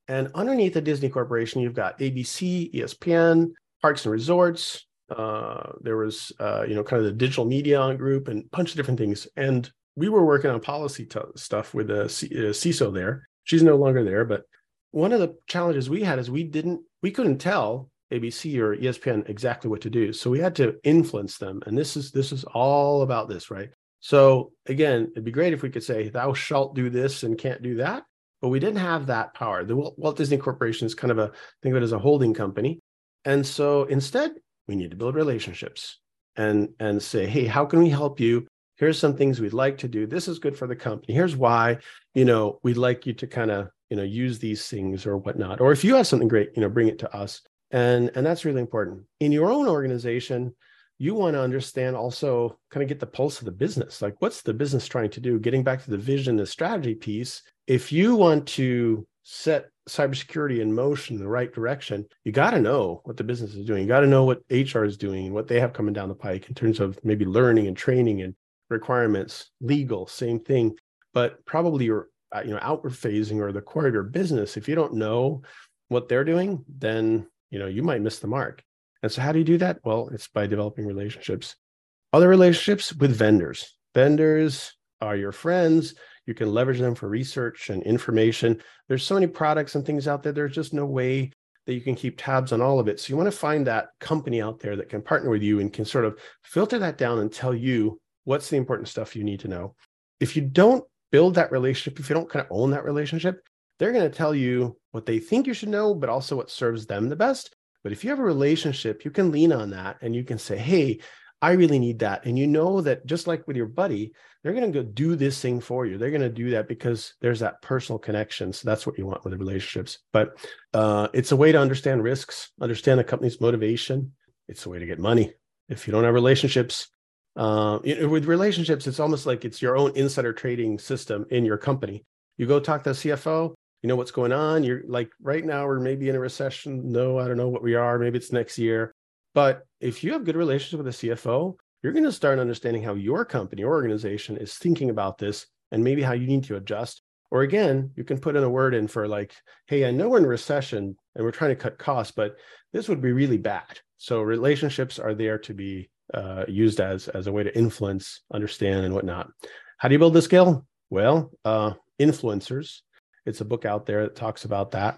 And 0.07 0.31
underneath 0.33 0.73
the 0.73 0.81
Disney 0.81 1.09
Corporation, 1.09 1.61
you've 1.61 1.75
got 1.75 1.99
ABC, 1.99 2.73
ESPN, 2.73 3.51
Parks 3.81 4.05
and 4.05 4.11
Resorts, 4.11 4.87
uh, 5.11 5.73
there 5.81 5.97
was, 5.97 6.31
uh, 6.39 6.63
you 6.67 6.75
know, 6.75 6.83
kind 6.83 6.99
of 6.99 7.05
the 7.05 7.17
digital 7.17 7.45
media 7.45 7.93
group 7.95 8.27
and 8.27 8.43
a 8.43 8.55
bunch 8.55 8.71
of 8.71 8.77
different 8.77 8.99
things. 8.99 9.27
And 9.35 9.69
we 9.95 10.09
were 10.09 10.25
working 10.25 10.49
on 10.49 10.59
policy 10.59 11.05
t- 11.05 11.19
stuff 11.35 11.73
with 11.73 11.87
the 11.87 12.07
C- 12.07 12.27
uh, 12.27 12.51
CISO 12.51 12.93
there. 12.93 13.27
She's 13.43 13.63
no 13.63 13.75
longer 13.75 14.03
there, 14.03 14.25
but 14.25 14.43
one 14.91 15.11
of 15.11 15.19
the 15.19 15.35
challenges 15.47 15.89
we 15.89 16.03
had 16.03 16.19
is 16.19 16.31
we 16.31 16.43
didn't, 16.43 16.81
we 17.01 17.11
couldn't 17.11 17.37
tell 17.39 17.89
ABC 18.11 18.57
or 18.57 18.75
ESPN 18.75 19.29
exactly 19.29 19.69
what 19.69 19.81
to 19.81 19.89
do. 19.89 20.13
So 20.13 20.29
we 20.29 20.39
had 20.39 20.55
to 20.55 20.75
influence 20.83 21.37
them. 21.37 21.61
And 21.65 21.77
this 21.77 21.95
is 21.95 22.11
this 22.11 22.31
is 22.31 22.43
all 22.43 23.01
about 23.01 23.29
this, 23.29 23.51
right? 23.51 23.69
So 23.99 24.51
again, 24.65 25.09
it'd 25.11 25.25
be 25.25 25.31
great 25.31 25.53
if 25.53 25.61
we 25.61 25.69
could 25.69 25.83
say, 25.83 26.09
thou 26.09 26.33
shalt 26.33 26.75
do 26.75 26.89
this 26.89 27.23
and 27.23 27.37
can't 27.37 27.61
do 27.61 27.75
that. 27.75 28.03
But 28.41 28.49
we 28.49 28.59
didn't 28.59 28.79
have 28.79 29.07
that 29.07 29.33
power. 29.33 29.65
The 29.65 29.75
Walt 29.75 30.17
Disney 30.17 30.37
Corporation 30.37 30.85
is 30.85 30.95
kind 30.95 31.11
of 31.11 31.19
a 31.19 31.31
think 31.61 31.75
of 31.75 31.81
it 31.81 31.83
as 31.83 31.91
a 31.91 31.99
holding 31.99 32.33
company. 32.33 32.79
And 33.25 33.45
so 33.45 33.83
instead, 33.83 34.31
we 34.69 34.75
need 34.75 34.91
to 34.91 34.97
build 34.97 35.15
relationships 35.15 35.97
and 36.35 36.69
and 36.79 37.01
say 37.01 37.25
hey 37.25 37.45
how 37.45 37.65
can 37.65 37.79
we 37.79 37.89
help 37.89 38.19
you? 38.19 38.45
Here's 38.77 38.99
some 38.99 39.17
things 39.17 39.41
we'd 39.41 39.51
like 39.51 39.79
to 39.79 39.89
do. 39.89 40.05
This 40.05 40.29
is 40.29 40.39
good 40.39 40.55
for 40.55 40.67
the 40.67 40.75
company. 40.75 41.13
Here's 41.13 41.35
why 41.35 41.79
you 42.13 42.23
know 42.23 42.59
we'd 42.61 42.77
like 42.77 43.07
you 43.07 43.13
to 43.13 43.27
kind 43.27 43.49
of 43.49 43.69
you 43.89 43.97
know 43.97 44.03
use 44.03 44.37
these 44.37 44.65
things 44.67 45.07
or 45.07 45.17
whatnot. 45.17 45.59
Or 45.59 45.71
if 45.71 45.83
you 45.83 45.95
have 45.95 46.05
something 46.05 46.27
great 46.27 46.51
you 46.55 46.61
know 46.61 46.69
bring 46.69 46.87
it 46.87 46.99
to 46.99 47.13
us. 47.13 47.41
And 47.71 48.11
and 48.13 48.23
that's 48.23 48.45
really 48.45 48.61
important. 48.61 49.05
In 49.19 49.31
your 49.31 49.51
own 49.51 49.67
organization 49.67 50.55
you 51.01 51.15
want 51.15 51.33
to 51.33 51.41
understand 51.41 51.95
also 51.95 52.59
kind 52.69 52.83
of 52.83 52.89
get 52.89 52.99
the 52.99 53.07
pulse 53.07 53.39
of 53.39 53.45
the 53.45 53.51
business. 53.51 54.03
Like 54.03 54.17
what's 54.19 54.43
the 54.43 54.53
business 54.53 54.87
trying 54.87 55.09
to 55.11 55.19
do? 55.19 55.39
Getting 55.39 55.63
back 55.63 55.83
to 55.83 55.89
the 55.89 55.97
vision 55.97 56.35
the 56.35 56.45
strategy 56.45 56.93
piece 56.93 57.41
if 57.65 57.91
you 57.91 58.15
want 58.15 58.45
to 58.59 59.07
set 59.23 59.69
cybersecurity 59.87 60.59
in 60.59 60.73
motion 60.73 61.15
in 61.15 61.21
the 61.21 61.27
right 61.27 61.53
direction, 61.53 62.05
you 62.23 62.31
got 62.31 62.51
to 62.51 62.59
know 62.59 63.01
what 63.03 63.17
the 63.17 63.23
business 63.23 63.53
is 63.53 63.65
doing. 63.65 63.83
You 63.83 63.87
got 63.87 64.01
to 64.01 64.07
know 64.07 64.23
what 64.23 64.41
HR 64.49 64.83
is 64.83 64.97
doing, 64.97 65.33
what 65.33 65.47
they 65.47 65.59
have 65.59 65.73
coming 65.73 65.93
down 65.93 66.09
the 66.09 66.15
pike 66.15 66.47
in 66.47 66.55
terms 66.55 66.79
of 66.79 66.99
maybe 67.03 67.25
learning 67.25 67.67
and 67.67 67.75
training 67.75 68.21
and 68.21 68.35
requirements, 68.69 69.51
legal, 69.61 70.07
same 70.07 70.39
thing. 70.39 70.75
But 71.13 71.43
probably 71.45 71.85
your 71.85 72.07
uh, 72.35 72.41
you 72.45 72.51
know 72.51 72.59
outward 72.61 72.93
phasing 72.93 73.39
or 73.39 73.51
the 73.51 73.61
core 73.61 73.87
of 73.87 73.93
your 73.93 74.03
business, 74.03 74.57
if 74.57 74.67
you 74.67 74.75
don't 74.75 74.93
know 74.93 75.41
what 75.87 76.07
they're 76.07 76.23
doing, 76.23 76.63
then 76.67 77.27
you 77.49 77.59
know 77.59 77.67
you 77.67 77.83
might 77.83 78.01
miss 78.01 78.19
the 78.19 78.27
mark. 78.27 78.63
And 79.01 79.11
so 79.11 79.21
how 79.21 79.31
do 79.31 79.39
you 79.39 79.45
do 79.45 79.57
that? 79.59 79.79
Well, 79.83 80.09
it's 80.11 80.27
by 80.27 80.45
developing 80.45 80.85
relationships. 80.85 81.55
Other 82.11 82.27
relationships 82.27 82.93
with 82.93 83.15
vendors. 83.15 83.75
Vendors 83.95 84.75
are 85.01 85.15
your 85.15 85.31
friends 85.31 85.95
you 86.25 86.33
can 86.33 86.53
leverage 86.53 86.79
them 86.79 86.95
for 86.95 87.09
research 87.09 87.69
and 87.69 87.83
information. 87.83 88.61
There's 88.87 89.03
so 89.03 89.15
many 89.15 89.27
products 89.27 89.75
and 89.75 89.85
things 89.85 90.07
out 90.07 90.23
there. 90.23 90.31
There's 90.31 90.55
just 90.55 90.73
no 90.73 90.85
way 90.85 91.31
that 91.65 91.73
you 91.73 91.81
can 91.81 91.95
keep 91.95 92.15
tabs 92.17 92.51
on 92.51 92.61
all 92.61 92.79
of 92.79 92.87
it. 92.87 92.99
So 92.99 93.11
you 93.11 93.17
want 93.17 93.27
to 93.27 93.37
find 93.37 93.67
that 93.67 93.89
company 93.99 94.41
out 94.41 94.59
there 94.59 94.75
that 94.75 94.89
can 94.89 95.01
partner 95.01 95.29
with 95.29 95.43
you 95.43 95.59
and 95.59 95.71
can 95.71 95.85
sort 95.85 96.05
of 96.05 96.17
filter 96.43 96.79
that 96.79 96.97
down 96.97 97.19
and 97.19 97.31
tell 97.31 97.53
you 97.53 97.99
what's 98.23 98.49
the 98.49 98.57
important 98.57 98.87
stuff 98.87 99.15
you 99.15 99.23
need 99.23 99.41
to 99.41 99.47
know. 99.47 99.75
If 100.19 100.35
you 100.35 100.41
don't 100.41 100.83
build 101.11 101.35
that 101.35 101.51
relationship, 101.51 101.99
if 101.99 102.09
you 102.09 102.15
don't 102.15 102.29
kind 102.29 102.45
of 102.45 102.51
own 102.51 102.71
that 102.71 102.85
relationship, 102.85 103.41
they're 103.77 103.91
going 103.91 104.09
to 104.09 104.15
tell 104.17 104.35
you 104.35 104.77
what 104.91 105.05
they 105.05 105.19
think 105.19 105.47
you 105.47 105.53
should 105.53 105.69
know, 105.69 105.93
but 105.93 106.09
also 106.09 106.35
what 106.35 106.51
serves 106.51 106.85
them 106.85 107.07
the 107.07 107.15
best. 107.15 107.55
But 107.83 107.91
if 107.91 108.03
you 108.03 108.09
have 108.09 108.19
a 108.19 108.23
relationship, 108.23 109.05
you 109.05 109.11
can 109.11 109.31
lean 109.31 109.53
on 109.53 109.69
that 109.69 109.97
and 110.01 110.15
you 110.15 110.23
can 110.23 110.37
say, 110.37 110.57
hey, 110.57 110.99
I 111.41 111.51
really 111.51 111.79
need 111.79 111.99
that. 111.99 112.25
And 112.25 112.37
you 112.37 112.47
know 112.47 112.81
that 112.81 113.05
just 113.05 113.27
like 113.27 113.47
with 113.47 113.55
your 113.55 113.67
buddy, 113.67 114.11
they're 114.43 114.53
going 114.53 114.71
to 114.71 114.83
go 114.83 114.87
do 114.87 115.15
this 115.15 115.41
thing 115.41 115.59
for 115.59 115.85
you. 115.85 115.97
They're 115.97 116.11
going 116.11 116.21
to 116.21 116.29
do 116.29 116.51
that 116.51 116.67
because 116.67 117.13
there's 117.21 117.39
that 117.41 117.61
personal 117.61 117.99
connection. 117.99 118.53
So 118.53 118.69
that's 118.69 118.87
what 118.87 118.97
you 118.97 119.05
want 119.05 119.23
with 119.23 119.31
the 119.31 119.37
relationships. 119.37 119.99
But 120.13 120.37
uh, 120.73 121.09
it's 121.13 121.31
a 121.31 121.35
way 121.35 121.51
to 121.51 121.59
understand 121.59 122.03
risks, 122.03 122.51
understand 122.61 122.99
the 122.99 123.03
company's 123.03 123.41
motivation. 123.41 124.13
It's 124.47 124.65
a 124.65 124.69
way 124.69 124.79
to 124.79 124.85
get 124.85 124.99
money. 124.99 125.33
If 125.67 125.87
you 125.87 125.91
don't 125.91 126.05
have 126.05 126.13
relationships, 126.13 126.89
uh, 127.35 127.79
know, 127.83 128.07
with 128.07 128.25
relationships, 128.25 128.87
it's 128.87 128.99
almost 128.99 129.25
like 129.25 129.45
it's 129.45 129.61
your 129.61 129.77
own 129.77 129.91
insider 129.95 130.33
trading 130.33 130.79
system 130.79 131.25
in 131.29 131.45
your 131.45 131.57
company. 131.57 132.03
You 132.37 132.47
go 132.47 132.59
talk 132.59 132.83
to 132.83 132.93
the 132.93 132.95
CFO, 132.95 133.53
you 133.81 133.87
know 133.87 133.95
what's 133.95 134.11
going 134.11 134.31
on. 134.31 134.63
You're 134.63 134.81
like 134.87 135.09
right 135.21 135.43
now, 135.43 135.65
we're 135.65 135.79
maybe 135.79 136.09
in 136.09 136.15
a 136.15 136.19
recession. 136.19 136.91
No, 136.91 137.17
I 137.17 137.27
don't 137.27 137.37
know 137.37 137.49
what 137.49 137.63
we 137.63 137.75
are. 137.75 137.97
Maybe 137.99 138.17
it's 138.17 138.31
next 138.31 138.57
year. 138.57 138.91
But 139.33 139.65
if 139.79 140.03
you 140.03 140.13
have 140.13 140.25
good 140.25 140.35
relationship 140.35 140.83
with 140.83 140.93
a 140.93 140.97
CFO, 140.97 141.55
you're 141.81 141.93
going 141.93 142.05
to 142.05 142.11
start 142.11 142.39
understanding 142.39 142.83
how 142.83 142.95
your 142.95 143.25
company 143.25 143.63
or 143.63 143.71
organization 143.71 144.37
is 144.37 144.55
thinking 144.55 144.89
about 144.89 145.17
this 145.17 145.47
and 145.71 145.83
maybe 145.83 146.01
how 146.01 146.13
you 146.13 146.27
need 146.27 146.43
to 146.45 146.55
adjust. 146.55 147.01
Or 147.31 147.43
again, 147.43 147.91
you 147.95 148.03
can 148.03 148.19
put 148.19 148.35
in 148.35 148.43
a 148.43 148.49
word 148.49 148.73
in 148.73 148.87
for 148.87 149.07
like, 149.07 149.33
hey, 149.67 149.85
I 149.85 149.91
know 149.91 150.09
we're 150.09 150.17
in 150.17 150.25
recession 150.25 150.97
and 151.15 151.23
we're 151.23 151.31
trying 151.31 151.51
to 151.51 151.55
cut 151.55 151.77
costs, 151.77 152.11
but 152.15 152.35
this 152.73 152.89
would 152.89 153.01
be 153.01 153.11
really 153.11 153.37
bad. 153.37 153.79
So 153.97 154.21
relationships 154.21 154.97
are 154.97 155.13
there 155.13 155.37
to 155.39 155.53
be 155.53 155.89
uh, 156.13 156.45
used 156.47 156.79
as 156.79 157.07
as 157.07 157.27
a 157.27 157.31
way 157.31 157.43
to 157.43 157.55
influence, 157.55 158.21
understand, 158.33 158.85
and 158.85 158.95
whatnot. 158.95 159.29
How 159.77 159.87
do 159.87 159.93
you 159.93 159.99
build 159.99 160.15
the 160.15 160.21
skill? 160.21 160.65
Well, 160.89 161.31
uh, 161.45 161.73
influencers. 161.99 162.79
It's 163.25 163.41
a 163.41 163.45
book 163.45 163.65
out 163.65 163.85
there 163.85 164.03
that 164.03 164.15
talks 164.15 164.45
about 164.45 164.71
that. 164.71 164.97